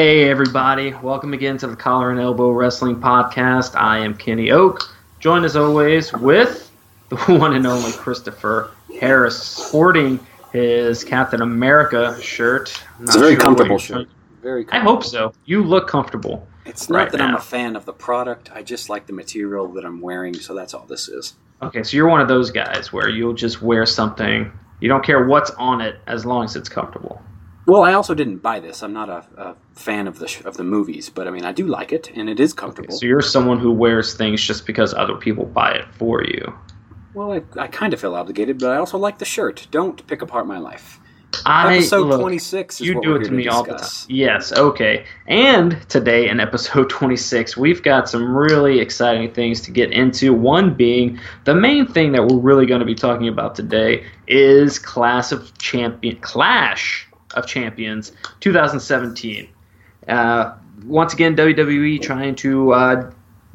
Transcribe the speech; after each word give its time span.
Hey, 0.00 0.30
everybody. 0.30 0.94
Welcome 0.94 1.34
again 1.34 1.58
to 1.58 1.66
the 1.66 1.76
Collar 1.76 2.10
and 2.10 2.18
Elbow 2.18 2.52
Wrestling 2.52 2.96
Podcast. 2.96 3.78
I 3.78 3.98
am 3.98 4.14
Kenny 4.14 4.50
Oak, 4.50 4.90
joined 5.18 5.44
as 5.44 5.56
always 5.56 6.10
with 6.14 6.72
the 7.10 7.16
one 7.38 7.54
and 7.54 7.66
only 7.66 7.92
Christopher 7.92 8.70
Harris, 8.98 9.42
sporting 9.42 10.18
his 10.52 11.04
Captain 11.04 11.42
America 11.42 12.18
shirt. 12.22 12.82
It's 13.02 13.14
a 13.14 13.18
very 13.18 13.34
sure 13.34 13.40
comfortable 13.42 13.76
shirt. 13.76 14.08
Very 14.40 14.64
comfortable. 14.64 14.90
I 14.90 14.94
hope 14.94 15.04
so. 15.04 15.34
You 15.44 15.62
look 15.62 15.86
comfortable. 15.86 16.48
It's 16.64 16.88
not 16.88 16.96
right 16.96 17.12
that 17.12 17.18
now. 17.18 17.28
I'm 17.28 17.34
a 17.34 17.40
fan 17.40 17.76
of 17.76 17.84
the 17.84 17.92
product. 17.92 18.50
I 18.54 18.62
just 18.62 18.88
like 18.88 19.06
the 19.06 19.12
material 19.12 19.68
that 19.74 19.84
I'm 19.84 20.00
wearing, 20.00 20.32
so 20.32 20.54
that's 20.54 20.72
all 20.72 20.86
this 20.86 21.08
is. 21.10 21.34
Okay, 21.60 21.82
so 21.82 21.98
you're 21.98 22.08
one 22.08 22.22
of 22.22 22.28
those 22.28 22.50
guys 22.50 22.90
where 22.90 23.10
you'll 23.10 23.34
just 23.34 23.60
wear 23.60 23.84
something. 23.84 24.50
You 24.80 24.88
don't 24.88 25.04
care 25.04 25.26
what's 25.26 25.50
on 25.50 25.82
it 25.82 26.00
as 26.06 26.24
long 26.24 26.46
as 26.46 26.56
it's 26.56 26.70
comfortable. 26.70 27.20
Well, 27.70 27.84
I 27.84 27.92
also 27.92 28.14
didn't 28.14 28.38
buy 28.38 28.58
this. 28.58 28.82
I'm 28.82 28.92
not 28.92 29.08
a, 29.08 29.24
a 29.36 29.56
fan 29.74 30.08
of 30.08 30.18
the 30.18 30.26
sh- 30.26 30.42
of 30.44 30.56
the 30.56 30.64
movies, 30.64 31.08
but 31.08 31.28
I 31.28 31.30
mean, 31.30 31.44
I 31.44 31.52
do 31.52 31.68
like 31.68 31.92
it, 31.92 32.10
and 32.16 32.28
it 32.28 32.40
is 32.40 32.52
comfortable. 32.52 32.88
Okay, 32.88 32.98
so 32.98 33.06
you're 33.06 33.20
someone 33.20 33.60
who 33.60 33.70
wears 33.70 34.14
things 34.14 34.42
just 34.42 34.66
because 34.66 34.92
other 34.92 35.14
people 35.14 35.44
buy 35.44 35.74
it 35.74 35.86
for 35.94 36.24
you. 36.24 36.52
Well, 37.14 37.32
I, 37.32 37.42
I 37.56 37.68
kind 37.68 37.94
of 37.94 38.00
feel 38.00 38.16
obligated, 38.16 38.58
but 38.58 38.70
I 38.70 38.76
also 38.78 38.98
like 38.98 39.18
the 39.18 39.24
shirt. 39.24 39.68
Don't 39.70 40.04
pick 40.08 40.20
apart 40.20 40.48
my 40.48 40.58
life. 40.58 40.98
I, 41.46 41.76
episode 41.76 42.08
look, 42.08 42.20
26 42.20 42.80
you 42.80 43.00
do 43.00 43.14
it 43.14 43.22
to 43.22 43.30
me 43.30 43.44
discuss. 43.44 43.56
all 43.56 43.62
the 43.62 43.76
time. 43.76 44.06
Yes, 44.08 44.52
okay. 44.52 45.04
And 45.28 45.88
today 45.88 46.28
in 46.28 46.40
episode 46.40 46.90
26, 46.90 47.56
we've 47.56 47.84
got 47.84 48.08
some 48.08 48.36
really 48.36 48.80
exciting 48.80 49.32
things 49.32 49.60
to 49.60 49.70
get 49.70 49.92
into. 49.92 50.34
One 50.34 50.74
being 50.74 51.20
the 51.44 51.54
main 51.54 51.86
thing 51.86 52.10
that 52.12 52.26
we're 52.26 52.40
really 52.40 52.66
going 52.66 52.80
to 52.80 52.86
be 52.86 52.96
talking 52.96 53.28
about 53.28 53.54
today 53.54 54.04
is 54.26 54.80
Class 54.80 55.30
of 55.30 55.56
Champion 55.58 56.16
Clash 56.16 57.06
of 57.34 57.46
Champions 57.46 58.12
2017. 58.40 59.48
Uh, 60.08 60.54
once 60.84 61.12
again, 61.12 61.36
WWE 61.36 62.00
trying 62.00 62.34
to 62.36 62.72
uh, 62.72 63.10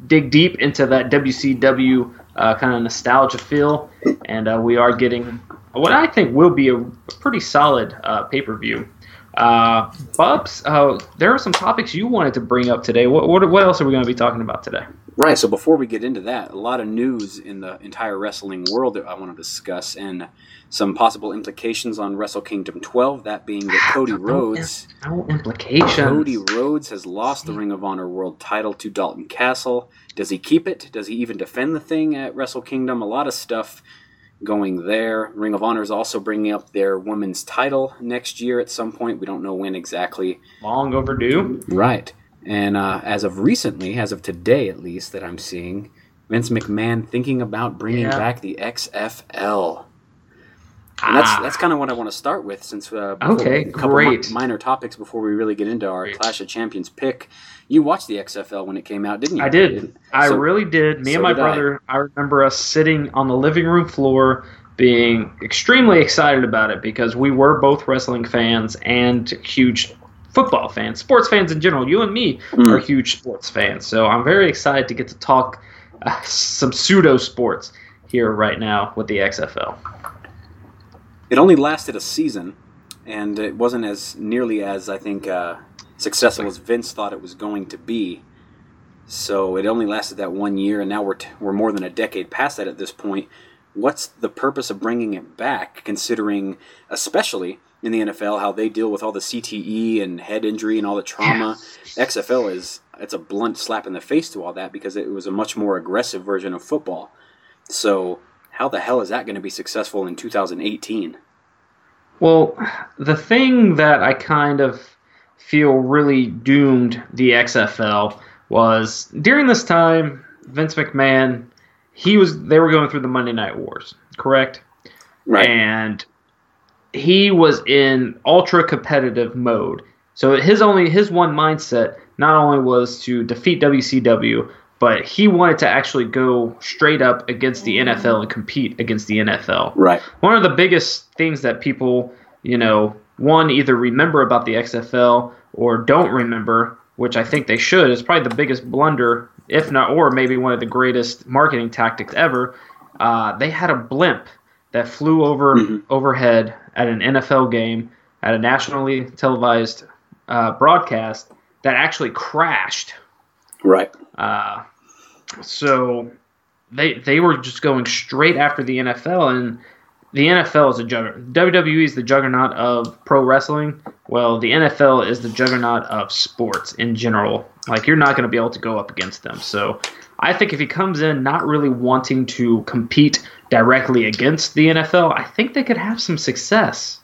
dig 0.06 0.30
deep 0.30 0.58
into 0.60 0.86
that 0.86 1.10
WCW 1.10 2.18
uh, 2.36 2.54
kind 2.56 2.74
of 2.74 2.82
nostalgia 2.82 3.38
feel, 3.38 3.90
and 4.26 4.48
uh, 4.48 4.60
we 4.62 4.76
are 4.76 4.94
getting 4.94 5.40
what 5.72 5.92
I 5.92 6.06
think 6.06 6.34
will 6.34 6.50
be 6.50 6.68
a 6.68 6.78
pretty 7.20 7.40
solid 7.40 7.96
uh, 8.04 8.24
pay 8.24 8.42
per 8.42 8.56
view. 8.56 8.88
Uh, 9.36 9.92
Bubs, 10.16 10.62
there 11.18 11.32
are 11.32 11.38
some 11.38 11.52
topics 11.52 11.94
you 11.94 12.06
wanted 12.06 12.32
to 12.34 12.40
bring 12.40 12.70
up 12.70 12.82
today. 12.82 13.06
What, 13.06 13.28
what, 13.28 13.48
what 13.50 13.62
else 13.62 13.80
are 13.80 13.84
we 13.84 13.92
going 13.92 14.02
to 14.02 14.06
be 14.06 14.14
talking 14.14 14.40
about 14.40 14.62
today? 14.62 14.86
Right. 15.16 15.38
So 15.38 15.48
before 15.48 15.76
we 15.76 15.86
get 15.86 16.04
into 16.04 16.20
that, 16.22 16.50
a 16.50 16.58
lot 16.58 16.80
of 16.80 16.86
news 16.86 17.38
in 17.38 17.60
the 17.60 17.78
entire 17.80 18.18
wrestling 18.18 18.66
world 18.70 18.94
that 18.94 19.06
I 19.06 19.14
want 19.14 19.32
to 19.32 19.36
discuss, 19.36 19.96
and 19.96 20.28
some 20.68 20.94
possible 20.94 21.32
implications 21.32 21.98
on 21.98 22.16
Wrestle 22.16 22.42
Kingdom 22.42 22.80
12. 22.80 23.24
That 23.24 23.46
being 23.46 23.66
that 23.66 23.90
Cody 23.94 24.12
Rhodes, 24.12 24.88
no 25.06 25.26
implications. 25.28 25.94
Cody 25.94 26.36
Rhodes 26.36 26.90
has 26.90 27.06
lost 27.06 27.46
the 27.46 27.52
Ring 27.52 27.72
of 27.72 27.82
Honor 27.82 28.08
World 28.08 28.38
Title 28.40 28.74
to 28.74 28.90
Dalton 28.90 29.26
Castle. 29.26 29.90
Does 30.14 30.28
he 30.28 30.38
keep 30.38 30.68
it? 30.68 30.90
Does 30.92 31.06
he 31.06 31.14
even 31.14 31.38
defend 31.38 31.74
the 31.74 31.80
thing 31.80 32.14
at 32.14 32.34
Wrestle 32.34 32.62
Kingdom? 32.62 33.00
A 33.00 33.06
lot 33.06 33.26
of 33.26 33.32
stuff 33.32 33.82
going 34.44 34.86
there. 34.86 35.32
Ring 35.34 35.54
of 35.54 35.62
Honor 35.62 35.82
is 35.82 35.90
also 35.90 36.20
bringing 36.20 36.52
up 36.52 36.72
their 36.72 36.98
women's 36.98 37.42
title 37.42 37.94
next 38.00 38.40
year 38.40 38.60
at 38.60 38.68
some 38.68 38.92
point. 38.92 39.18
We 39.18 39.26
don't 39.26 39.42
know 39.42 39.54
when 39.54 39.74
exactly. 39.74 40.40
Long 40.62 40.94
overdue. 40.94 41.62
Right. 41.68 42.12
And 42.46 42.76
uh, 42.76 43.00
as 43.02 43.24
of 43.24 43.40
recently, 43.40 43.98
as 43.98 44.12
of 44.12 44.22
today 44.22 44.68
at 44.68 44.80
least, 44.80 45.12
that 45.12 45.24
I'm 45.24 45.36
seeing, 45.36 45.90
Vince 46.28 46.48
McMahon 46.48 47.06
thinking 47.06 47.42
about 47.42 47.76
bringing 47.76 48.04
yeah. 48.04 48.18
back 48.18 48.40
the 48.40 48.56
XFL. 48.60 49.84
And 51.02 51.14
that's 51.14 51.28
ah. 51.28 51.40
that's 51.42 51.58
kind 51.58 51.74
of 51.74 51.78
what 51.78 51.90
I 51.90 51.92
want 51.92 52.10
to 52.10 52.16
start 52.16 52.44
with, 52.44 52.62
since 52.62 52.90
uh, 52.90 53.16
okay, 53.20 53.64
a 53.64 53.72
couple 53.72 53.90
great. 53.90 54.28
Mi- 54.28 54.32
minor 54.32 54.56
topics 54.56 54.96
before 54.96 55.20
we 55.20 55.32
really 55.32 55.54
get 55.54 55.68
into 55.68 55.86
our 55.86 56.04
great. 56.04 56.18
Clash 56.18 56.40
of 56.40 56.48
Champions 56.48 56.88
pick. 56.88 57.28
You 57.68 57.82
watched 57.82 58.06
the 58.06 58.16
XFL 58.16 58.64
when 58.64 58.78
it 58.78 58.86
came 58.86 59.04
out, 59.04 59.20
didn't 59.20 59.36
you? 59.36 59.42
I 59.42 59.50
did. 59.50 59.82
So, 59.82 59.92
I 60.14 60.26
really 60.28 60.64
did. 60.64 61.04
Me 61.04 61.12
so 61.12 61.16
and 61.16 61.22
my 61.22 61.34
brother. 61.34 61.82
I. 61.86 61.94
I 61.94 61.96
remember 61.98 62.42
us 62.44 62.56
sitting 62.56 63.10
on 63.12 63.28
the 63.28 63.36
living 63.36 63.66
room 63.66 63.86
floor, 63.86 64.46
being 64.78 65.36
extremely 65.42 66.00
excited 66.00 66.44
about 66.44 66.70
it 66.70 66.80
because 66.80 67.14
we 67.14 67.30
were 67.30 67.60
both 67.60 67.86
wrestling 67.86 68.24
fans 68.24 68.76
and 68.80 69.28
huge 69.44 69.92
football 70.36 70.68
fans, 70.68 71.00
sports 71.00 71.28
fans 71.28 71.50
in 71.50 71.62
general. 71.62 71.88
You 71.88 72.02
and 72.02 72.12
me 72.12 72.38
mm. 72.52 72.70
are 72.70 72.76
huge 72.76 73.16
sports 73.16 73.48
fans, 73.48 73.86
so 73.86 74.04
I'm 74.04 74.22
very 74.22 74.50
excited 74.50 74.86
to 74.88 74.92
get 74.92 75.08
to 75.08 75.16
talk 75.16 75.62
uh, 76.02 76.20
some 76.24 76.74
pseudo 76.74 77.16
sports 77.16 77.72
here 78.08 78.30
right 78.30 78.60
now 78.60 78.92
with 78.96 79.06
the 79.06 79.16
XFL. 79.16 79.78
It 81.30 81.38
only 81.38 81.56
lasted 81.56 81.96
a 81.96 82.02
season, 82.02 82.54
and 83.06 83.38
it 83.38 83.56
wasn't 83.56 83.86
as 83.86 84.14
nearly 84.16 84.62
as 84.62 84.90
I 84.90 84.98
think 84.98 85.26
uh, 85.26 85.56
successful 85.96 86.46
as 86.46 86.58
Vince 86.58 86.92
thought 86.92 87.14
it 87.14 87.22
was 87.22 87.34
going 87.34 87.64
to 87.68 87.78
be. 87.78 88.20
So 89.06 89.56
it 89.56 89.64
only 89.64 89.86
lasted 89.86 90.18
that 90.18 90.32
one 90.32 90.58
year, 90.58 90.82
and 90.82 90.90
now 90.90 91.02
we're 91.02 91.14
t- 91.14 91.28
we're 91.40 91.54
more 91.54 91.72
than 91.72 91.82
a 91.82 91.88
decade 91.88 92.30
past 92.30 92.58
that 92.58 92.68
at 92.68 92.76
this 92.76 92.92
point. 92.92 93.26
What's 93.72 94.06
the 94.06 94.28
purpose 94.28 94.68
of 94.68 94.80
bringing 94.80 95.14
it 95.14 95.38
back, 95.38 95.82
considering, 95.84 96.58
especially 96.90 97.58
in 97.82 97.92
the 97.92 98.00
NFL 98.00 98.40
how 98.40 98.52
they 98.52 98.68
deal 98.68 98.90
with 98.90 99.02
all 99.02 99.12
the 99.12 99.20
CTE 99.20 100.02
and 100.02 100.20
head 100.20 100.44
injury 100.44 100.78
and 100.78 100.86
all 100.86 100.96
the 100.96 101.02
trauma. 101.02 101.56
Yeah. 101.96 102.04
XFL 102.06 102.52
is 102.52 102.80
it's 102.98 103.14
a 103.14 103.18
blunt 103.18 103.58
slap 103.58 103.86
in 103.86 103.92
the 103.92 104.00
face 104.00 104.30
to 104.30 104.42
all 104.42 104.52
that 104.54 104.72
because 104.72 104.96
it 104.96 105.08
was 105.10 105.26
a 105.26 105.30
much 105.30 105.56
more 105.56 105.76
aggressive 105.76 106.24
version 106.24 106.54
of 106.54 106.62
football. 106.62 107.10
So 107.68 108.20
how 108.50 108.68
the 108.68 108.80
hell 108.80 109.00
is 109.00 109.10
that 109.10 109.26
going 109.26 109.34
to 109.34 109.40
be 109.40 109.50
successful 109.50 110.06
in 110.06 110.16
2018? 110.16 111.18
Well, 112.18 112.56
the 112.98 113.16
thing 113.16 113.76
that 113.76 114.02
I 114.02 114.14
kind 114.14 114.60
of 114.60 114.96
feel 115.36 115.72
really 115.72 116.26
doomed 116.26 117.02
the 117.12 117.30
XFL 117.30 118.18
was 118.48 119.12
during 119.20 119.46
this 119.46 119.64
time 119.64 120.24
Vince 120.44 120.74
McMahon 120.74 121.46
he 121.96 122.18
was 122.18 122.40
they 122.42 122.58
were 122.58 122.70
going 122.70 122.88
through 122.88 123.00
the 123.00 123.08
Monday 123.08 123.32
Night 123.32 123.56
Wars, 123.56 123.94
correct? 124.18 124.62
Right. 125.24 125.48
And 125.48 126.04
he 126.96 127.30
was 127.30 127.62
in 127.66 128.18
ultra 128.24 128.66
competitive 128.66 129.34
mode. 129.34 129.82
So 130.14 130.36
his 130.36 130.62
only 130.62 130.88
his 130.88 131.10
one 131.10 131.34
mindset 131.34 131.98
not 132.18 132.34
only 132.36 132.58
was 132.58 133.00
to 133.02 133.22
defeat 133.22 133.60
WCW, 133.60 134.50
but 134.78 135.04
he 135.04 135.28
wanted 135.28 135.58
to 135.58 135.68
actually 135.68 136.04
go 136.04 136.56
straight 136.60 137.02
up 137.02 137.28
against 137.28 137.64
the 137.64 137.78
NFL 137.78 138.20
and 138.22 138.30
compete 138.30 138.78
against 138.78 139.06
the 139.06 139.18
NFL. 139.18 139.72
Right. 139.74 140.00
One 140.20 140.34
of 140.34 140.42
the 140.42 140.50
biggest 140.50 141.12
things 141.14 141.42
that 141.42 141.60
people, 141.60 142.12
you 142.42 142.58
know, 142.58 142.94
one 143.16 143.50
either 143.50 143.74
remember 143.74 144.20
about 144.22 144.44
the 144.44 144.54
XFL 144.54 145.32
or 145.54 145.78
don't 145.78 146.10
remember, 146.10 146.78
which 146.96 147.16
I 147.16 147.24
think 147.24 147.46
they 147.46 147.56
should, 147.56 147.90
is 147.90 148.02
probably 148.02 148.28
the 148.28 148.34
biggest 148.34 148.70
blunder, 148.70 149.30
if 149.48 149.70
not, 149.70 149.90
or 149.90 150.10
maybe 150.10 150.36
one 150.36 150.52
of 150.52 150.60
the 150.60 150.66
greatest 150.66 151.26
marketing 151.26 151.70
tactics 151.70 152.12
ever. 152.14 152.54
Uh, 153.00 153.36
they 153.38 153.50
had 153.50 153.70
a 153.70 153.76
blimp 153.76 154.26
that 154.72 154.86
flew 154.86 155.24
over 155.24 155.56
mm-hmm. 155.56 155.78
overhead 155.90 156.54
at 156.76 156.86
an 156.86 157.00
NFL 157.00 157.50
game 157.50 157.90
at 158.22 158.34
a 158.34 158.38
nationally 158.38 159.06
televised 159.10 159.84
uh, 160.28 160.52
broadcast 160.52 161.32
that 161.62 161.74
actually 161.74 162.10
crashed. 162.10 162.94
Right. 163.64 163.92
Uh, 164.16 164.62
so 165.42 166.10
they 166.70 166.94
they 166.94 167.20
were 167.20 167.36
just 167.38 167.62
going 167.62 167.86
straight 167.86 168.36
after 168.36 168.62
the 168.62 168.78
NFL, 168.78 169.36
and 169.36 169.58
the 170.12 170.26
NFL 170.28 170.72
is 170.72 170.78
a 170.78 170.84
juggernaut. 170.84 171.32
WWE 171.32 171.84
is 171.84 171.94
the 171.94 172.02
juggernaut 172.02 172.52
of 172.52 173.04
pro 173.04 173.22
wrestling. 173.22 173.80
Well, 174.08 174.38
the 174.38 174.52
NFL 174.52 175.08
is 175.08 175.20
the 175.20 175.28
juggernaut 175.28 175.82
of 175.84 176.12
sports 176.12 176.74
in 176.74 176.94
general. 176.94 177.48
Like 177.66 177.86
you're 177.86 177.96
not 177.96 178.16
going 178.16 178.22
to 178.22 178.28
be 178.28 178.36
able 178.36 178.50
to 178.50 178.60
go 178.60 178.78
up 178.78 178.90
against 178.90 179.22
them. 179.22 179.38
So 179.40 179.80
I 180.18 180.32
think 180.32 180.52
if 180.52 180.60
he 180.60 180.66
comes 180.66 181.02
in 181.02 181.22
not 181.22 181.44
really 181.44 181.68
wanting 181.68 182.26
to 182.26 182.62
compete 182.62 183.28
directly 183.50 184.06
against 184.06 184.54
the 184.54 184.68
NFL, 184.68 185.16
I 185.16 185.24
think 185.24 185.54
they 185.54 185.64
could 185.64 185.76
have 185.76 186.00
some 186.00 186.18
success. 186.18 187.00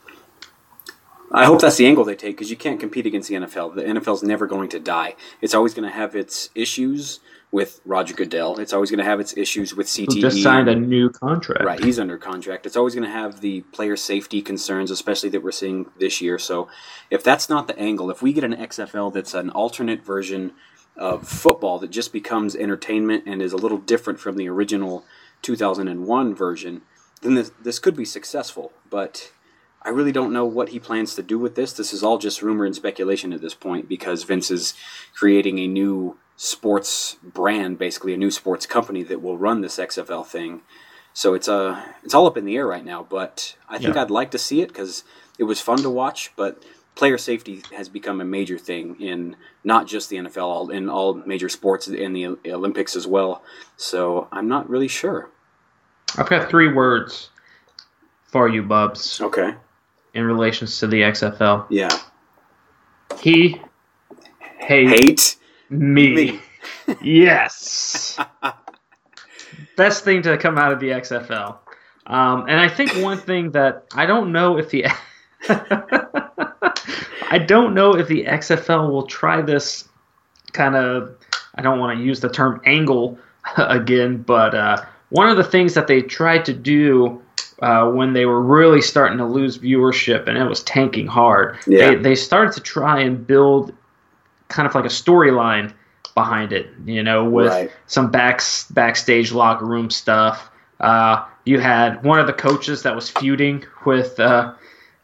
I 1.34 1.46
hope 1.46 1.60
that's 1.60 1.76
the 1.76 1.86
angle 1.86 2.04
they 2.04 2.14
take 2.14 2.36
because 2.36 2.50
you 2.50 2.56
can't 2.56 2.78
compete 2.78 3.06
against 3.06 3.28
the 3.28 3.36
NFL. 3.36 3.74
The 3.74 3.82
NFL 3.82 4.14
is 4.14 4.22
never 4.22 4.46
going 4.46 4.68
to 4.70 4.78
die. 4.78 5.14
It's 5.40 5.54
always 5.54 5.72
going 5.72 5.88
to 5.88 5.94
have 5.94 6.14
its 6.14 6.50
issues 6.54 7.20
with 7.50 7.80
Roger 7.84 8.14
Goodell. 8.14 8.58
It's 8.58 8.72
always 8.72 8.90
going 8.90 8.98
to 8.98 9.04
have 9.04 9.20
its 9.20 9.36
issues 9.36 9.74
with 9.74 9.86
CTE. 9.86 10.14
Who 10.14 10.20
just 10.20 10.42
signed 10.42 10.68
a 10.68 10.74
new 10.74 11.08
contract. 11.10 11.64
Right, 11.64 11.82
he's 11.82 11.98
under 11.98 12.18
contract. 12.18 12.66
It's 12.66 12.76
always 12.76 12.94
going 12.94 13.06
to 13.06 13.12
have 13.12 13.40
the 13.40 13.60
player 13.72 13.96
safety 13.96 14.42
concerns, 14.42 14.90
especially 14.90 15.30
that 15.30 15.42
we're 15.42 15.52
seeing 15.52 15.86
this 15.98 16.20
year. 16.20 16.38
So, 16.38 16.68
if 17.10 17.22
that's 17.22 17.48
not 17.48 17.66
the 17.66 17.78
angle, 17.78 18.10
if 18.10 18.20
we 18.22 18.32
get 18.32 18.44
an 18.44 18.54
XFL 18.54 19.12
that's 19.12 19.34
an 19.34 19.50
alternate 19.50 20.04
version 20.04 20.52
of 20.96 21.26
football 21.26 21.78
that 21.78 21.90
just 21.90 22.12
becomes 22.12 22.54
entertainment 22.54 23.24
and 23.26 23.40
is 23.40 23.52
a 23.52 23.58
little 23.58 23.78
different 23.78 24.20
from 24.20 24.36
the 24.36 24.48
original 24.48 25.04
2001 25.42 26.34
version, 26.34 26.82
then 27.22 27.34
this, 27.34 27.50
this 27.62 27.78
could 27.78 27.96
be 27.96 28.04
successful. 28.04 28.72
But 28.90 29.32
I 29.82 29.88
really 29.90 30.12
don't 30.12 30.32
know 30.32 30.44
what 30.44 30.70
he 30.70 30.78
plans 30.78 31.14
to 31.14 31.22
do 31.22 31.38
with 31.38 31.54
this. 31.54 31.72
This 31.72 31.92
is 31.92 32.02
all 32.02 32.18
just 32.18 32.42
rumor 32.42 32.64
and 32.64 32.74
speculation 32.74 33.32
at 33.32 33.40
this 33.40 33.54
point 33.54 33.88
because 33.88 34.22
Vince 34.22 34.50
is 34.50 34.74
creating 35.14 35.58
a 35.58 35.66
new 35.66 36.18
sports 36.36 37.16
brand, 37.22 37.78
basically 37.78 38.14
a 38.14 38.18
new 38.18 38.30
sports 38.30 38.66
company 38.66 39.02
that 39.02 39.22
will 39.22 39.38
run 39.38 39.60
this 39.60 39.78
XFL 39.78 40.26
thing. 40.26 40.62
So 41.14 41.34
it's 41.34 41.48
a 41.48 41.54
uh, 41.54 41.82
it's 42.02 42.14
all 42.14 42.26
up 42.26 42.36
in 42.36 42.44
the 42.44 42.56
air 42.56 42.66
right 42.66 42.84
now. 42.84 43.06
But 43.08 43.56
I 43.68 43.78
think 43.78 43.96
yeah. 43.96 44.02
I'd 44.02 44.10
like 44.10 44.30
to 44.30 44.38
see 44.38 44.62
it 44.62 44.68
because 44.68 45.04
it 45.38 45.44
was 45.44 45.60
fun 45.60 45.78
to 45.78 45.90
watch. 45.90 46.32
But 46.36 46.64
player 46.94 47.18
safety 47.18 47.62
has 47.74 47.88
become 47.88 48.20
a 48.20 48.24
major 48.24 48.58
thing 48.58 49.00
in 49.00 49.36
not 49.64 49.86
just 49.86 50.10
the 50.10 50.16
NFL, 50.16 50.42
all, 50.42 50.70
in 50.70 50.88
all 50.88 51.14
major 51.14 51.48
sports, 51.48 51.88
in 51.88 52.12
the 52.12 52.36
Olympics 52.46 52.96
as 52.96 53.06
well. 53.06 53.42
So 53.76 54.28
I'm 54.30 54.48
not 54.48 54.68
really 54.68 54.88
sure. 54.88 55.30
I've 56.16 56.28
got 56.28 56.50
three 56.50 56.72
words 56.72 57.30
for 58.26 58.48
you, 58.48 58.62
Bubs. 58.62 59.20
Okay. 59.20 59.54
In 60.14 60.24
relations 60.24 60.78
to 60.80 60.86
the 60.86 61.02
XFL. 61.02 61.66
Yeah. 61.70 61.88
He 63.20 63.60
hate, 64.58 64.88
hate 64.88 65.36
me. 65.70 66.14
me. 66.14 66.40
yes. 67.02 68.18
Best 69.76 70.04
thing 70.04 70.22
to 70.22 70.36
come 70.36 70.58
out 70.58 70.72
of 70.72 70.80
the 70.80 70.88
XFL. 70.88 71.58
Um, 72.06 72.46
and 72.48 72.60
I 72.60 72.68
think 72.68 72.90
one 73.02 73.18
thing 73.18 73.52
that 73.52 73.86
I 73.94 74.06
don't 74.06 74.32
know 74.32 74.58
if 74.58 74.70
the 74.70 74.86
I 77.32 77.38
don't 77.38 77.72
know 77.72 77.96
if 77.96 78.08
the 78.08 78.26
XFL 78.26 78.90
will 78.90 79.06
try 79.06 79.40
this 79.40 79.88
kind 80.52 80.76
of 80.76 81.16
I 81.54 81.62
don't 81.62 81.78
want 81.78 81.98
to 81.98 82.04
use 82.04 82.20
the 82.20 82.28
term 82.28 82.60
angle 82.66 83.18
again, 83.56 84.18
but 84.18 84.54
uh, 84.54 84.84
one 85.08 85.30
of 85.30 85.38
the 85.38 85.44
things 85.44 85.72
that 85.72 85.86
they 85.86 86.02
tried 86.02 86.44
to 86.44 86.52
do 86.52 87.22
uh, 87.62 87.90
when 87.90 88.12
they 88.12 88.26
were 88.26 88.42
really 88.42 88.82
starting 88.82 89.16
to 89.16 89.24
lose 89.24 89.56
viewership 89.56 90.28
and 90.28 90.36
it 90.36 90.44
was 90.44 90.62
tanking 90.64 91.06
hard, 91.06 91.56
yeah. 91.66 91.90
they, 91.90 91.94
they 91.96 92.14
started 92.14 92.52
to 92.52 92.60
try 92.60 93.00
and 93.00 93.26
build 93.26 93.72
kind 94.48 94.68
of 94.68 94.74
like 94.74 94.84
a 94.84 94.88
storyline 94.88 95.72
behind 96.14 96.52
it, 96.52 96.68
you 96.84 97.02
know, 97.02 97.24
with 97.24 97.46
right. 97.46 97.72
some 97.86 98.10
back, 98.10 98.42
backstage 98.72 99.32
locker 99.32 99.64
room 99.64 99.88
stuff. 99.88 100.50
Uh, 100.80 101.24
you 101.46 101.60
had 101.60 102.04
one 102.04 102.18
of 102.18 102.26
the 102.26 102.32
coaches 102.34 102.82
that 102.82 102.94
was 102.94 103.08
feuding 103.08 103.64
with 103.86 104.20
uh, 104.20 104.52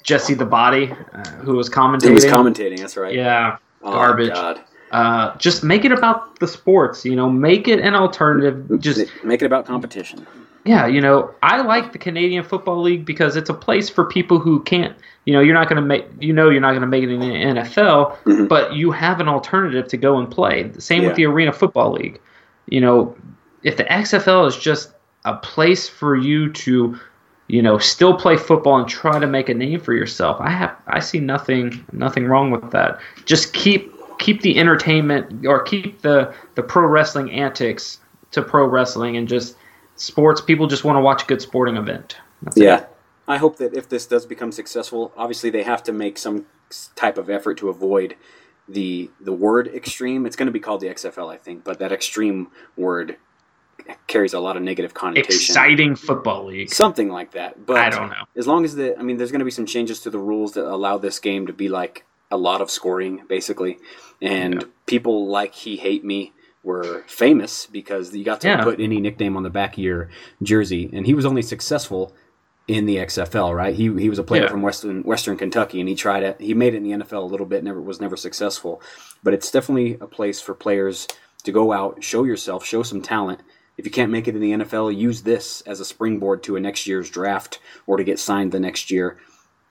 Jesse 0.09 0.33
the 0.33 0.47
Body, 0.47 0.91
uh, 1.13 1.23
who 1.43 1.55
was 1.55 1.69
commentating. 1.69 2.05
He 2.05 2.11
was 2.13 2.25
commentating. 2.25 2.79
That's 2.79 2.97
right. 2.97 3.15
Yeah, 3.15 3.59
oh, 3.83 3.93
garbage. 3.93 4.33
God. 4.33 4.59
Uh, 4.91 5.37
just 5.37 5.63
make 5.63 5.85
it 5.85 5.93
about 5.93 6.41
the 6.41 6.49
sports. 6.49 7.05
You 7.05 7.15
know, 7.15 7.29
make 7.29 7.69
it 7.69 7.81
an 7.81 7.95
alternative. 7.95 8.81
Just 8.81 9.05
make 9.23 9.43
it 9.43 9.45
about 9.45 9.67
competition. 9.67 10.27
Yeah, 10.65 10.87
you 10.87 11.03
know, 11.03 11.35
I 11.43 11.61
like 11.61 11.93
the 11.93 11.99
Canadian 11.99 12.43
Football 12.43 12.81
League 12.81 13.05
because 13.05 13.37
it's 13.37 13.51
a 13.51 13.55
place 13.55 13.91
for 13.91 14.07
people 14.07 14.39
who 14.39 14.63
can't. 14.63 14.97
You 15.27 15.35
know, 15.35 15.41
you're 15.41 15.55
not 15.55 15.69
going 15.69 15.81
to 15.81 15.87
make. 15.87 16.07
You 16.21 16.33
know, 16.33 16.49
you're 16.49 16.63
not 16.63 16.71
going 16.71 16.81
to 16.81 16.87
make 16.87 17.03
it 17.03 17.11
in 17.11 17.21
the 17.21 17.27
NFL, 17.27 18.17
mm-hmm. 18.23 18.47
but 18.47 18.73
you 18.73 18.91
have 18.91 19.21
an 19.21 19.29
alternative 19.29 19.89
to 19.89 19.99
go 19.99 20.17
and 20.17 20.31
play. 20.31 20.63
The 20.63 20.81
same 20.81 21.03
yeah. 21.03 21.09
with 21.09 21.17
the 21.19 21.27
Arena 21.27 21.53
Football 21.53 21.93
League. 21.93 22.19
You 22.67 22.81
know, 22.81 23.15
if 23.63 23.77
the 23.77 23.85
XFL 23.85 24.49
is 24.49 24.57
just 24.57 24.93
a 25.27 25.37
place 25.37 25.87
for 25.87 26.17
you 26.17 26.51
to 26.51 26.99
you 27.49 27.63
know, 27.63 27.79
still 27.79 28.15
play 28.15 28.37
football 28.37 28.79
and 28.79 28.89
try 28.89 29.19
to 29.19 29.27
make 29.27 29.49
a 29.49 29.55
name 29.55 29.81
for 29.81 29.95
yourself. 29.95 30.37
I 30.41 30.51
have 30.51 30.77
I 30.87 31.01
see 31.01 31.19
nothing 31.19 31.85
nothing 31.93 32.27
wrong 32.27 32.51
with 32.51 32.71
that. 32.71 33.01
Just 33.25 33.53
keep 33.55 33.93
keep 34.19 34.43
the 34.43 34.59
entertainment 34.59 35.47
or 35.47 35.63
keep 35.63 36.03
the 36.03 36.35
the 36.55 36.63
pro 36.63 36.87
wrestling 36.87 37.33
antics 37.33 37.99
to 38.33 38.43
pro 38.43 38.67
wrestling 38.67 39.17
and 39.17 39.27
just 39.27 39.57
sports 39.97 40.41
people 40.41 40.67
just 40.67 40.85
want 40.85 40.97
to 40.97 41.01
watch 41.01 41.25
a 41.25 41.27
good 41.27 41.41
sporting 41.41 41.77
event. 41.77 42.17
That's 42.43 42.57
yeah. 42.57 42.81
It. 42.81 42.89
I 43.27 43.37
hope 43.39 43.57
that 43.59 43.75
if 43.75 43.89
this 43.89 44.07
does 44.07 44.25
become 44.25 44.53
successful, 44.53 45.13
obviously 45.17 45.51
they 45.51 45.63
have 45.63 45.83
to 45.85 45.93
make 45.93 46.17
some 46.17 46.47
type 46.97 47.19
of 47.19 47.29
effort 47.29 47.59
to 47.59 47.69
avoid 47.69 48.17
the 48.69 49.11
the 49.21 49.33
word 49.33 49.69
extreme. 49.69 50.27
It's 50.27 50.37
going 50.37 50.47
to 50.47 50.53
be 50.53 50.61
called 50.61 50.81
the 50.81 50.89
XFL, 50.89 51.33
I 51.33 51.39
think, 51.39 51.65
but 51.65 51.79
that 51.79 51.93
extreme 51.93 52.49
word 52.77 53.17
carries 54.07 54.35
a 54.35 54.41
lot 54.41 54.57
of 54.57 54.63
negative 54.63 54.95
connotation. 54.95 55.33
Exciting 55.33 55.97
football 55.97 56.47
league, 56.47 56.73
something 56.73 57.09
like 57.09 57.33
that. 57.33 57.67
But 57.67 57.79
I 57.79 57.91
don't 57.91 58.11
know. 58.11 58.25
As 58.37 58.47
long 58.47 58.65
as 58.65 58.75
the, 58.75 58.99
I 58.99 59.03
mean, 59.03 59.17
there's 59.17 59.31
going 59.31 59.41
to 59.41 59.45
be 59.45 59.51
some 59.51 59.67
changes 59.67 60.01
to 60.01 60.11
the 60.11 60.19
rules 60.19 60.53
that 60.53 60.65
allow 60.65 60.99
this 60.99 61.19
game 61.19 61.47
to 61.47 61.53
be 61.53 61.69
like 61.69 62.05
a 62.31 62.37
lot 62.37 62.61
of 62.61 62.71
scoring, 62.71 63.23
basically. 63.29 63.79
And 64.21 64.55
yeah. 64.55 64.69
people 64.87 65.29
like 65.29 65.55
he 65.55 65.77
hate 65.77 66.05
me 66.05 66.33
were 66.63 67.05
famous 67.07 67.67
because 67.67 68.15
you 68.15 68.25
got 68.25 68.41
to 68.43 68.49
yeah. 68.49 68.65
put 68.65 68.81
any 68.81 69.01
nickname 69.01 69.37
on 69.37 69.43
the 69.43 69.51
back 69.51 69.75
of 69.75 69.79
your 69.79 70.11
jersey, 70.43 70.91
and 70.93 71.07
he 71.07 71.15
was 71.15 71.25
only 71.25 71.43
successful 71.43 72.15
in 72.67 72.85
the 72.85 72.97
XFL, 72.97 73.57
right? 73.57 73.75
He 73.75 73.85
he 73.99 74.11
was 74.11 74.19
a 74.19 74.23
player 74.23 74.43
yeah. 74.43 74.51
from 74.51 74.63
Western 74.63 75.03
Western 75.03 75.37
Kentucky, 75.39 75.81
and 75.81 75.89
he 75.89 75.95
tried 75.95 76.23
it. 76.23 76.41
He 76.41 76.53
made 76.55 76.75
it 76.75 76.79
in 76.79 76.83
the 76.83 76.91
NFL 76.91 77.23
a 77.23 77.27
little 77.27 77.47
bit, 77.47 77.65
never 77.65 77.81
was 77.81 78.01
never 78.01 78.17
successful. 78.17 78.83
But 79.23 79.35
it's 79.35 79.51
definitely 79.51 79.97
a 80.01 80.07
place 80.07 80.41
for 80.41 80.55
players 80.55 81.09
to 81.45 81.53
go 81.53 81.73
out, 81.73 82.05
show 82.05 82.25
yourself, 82.25 82.65
show 82.65 82.83
some 82.83 83.01
talent, 83.01 83.41
if 83.79 83.85
you 83.85 83.91
can't 83.91 84.11
make 84.11 84.29
it 84.29 84.35
in 84.35 84.41
the 84.41 84.53
NFL, 84.53 84.95
use 84.95 85.23
this 85.23 85.63
as 85.63 85.81
a 85.81 85.85
springboard 85.85 86.43
to 86.43 86.57
a 86.57 86.61
next 86.61 86.87
year's 86.87 87.09
draft 87.09 87.61
or 87.87 87.97
to 87.97 88.05
get 88.05 88.19
signed 88.19 88.53
the 88.53 88.61
next 88.61 88.91
year. 88.91 89.19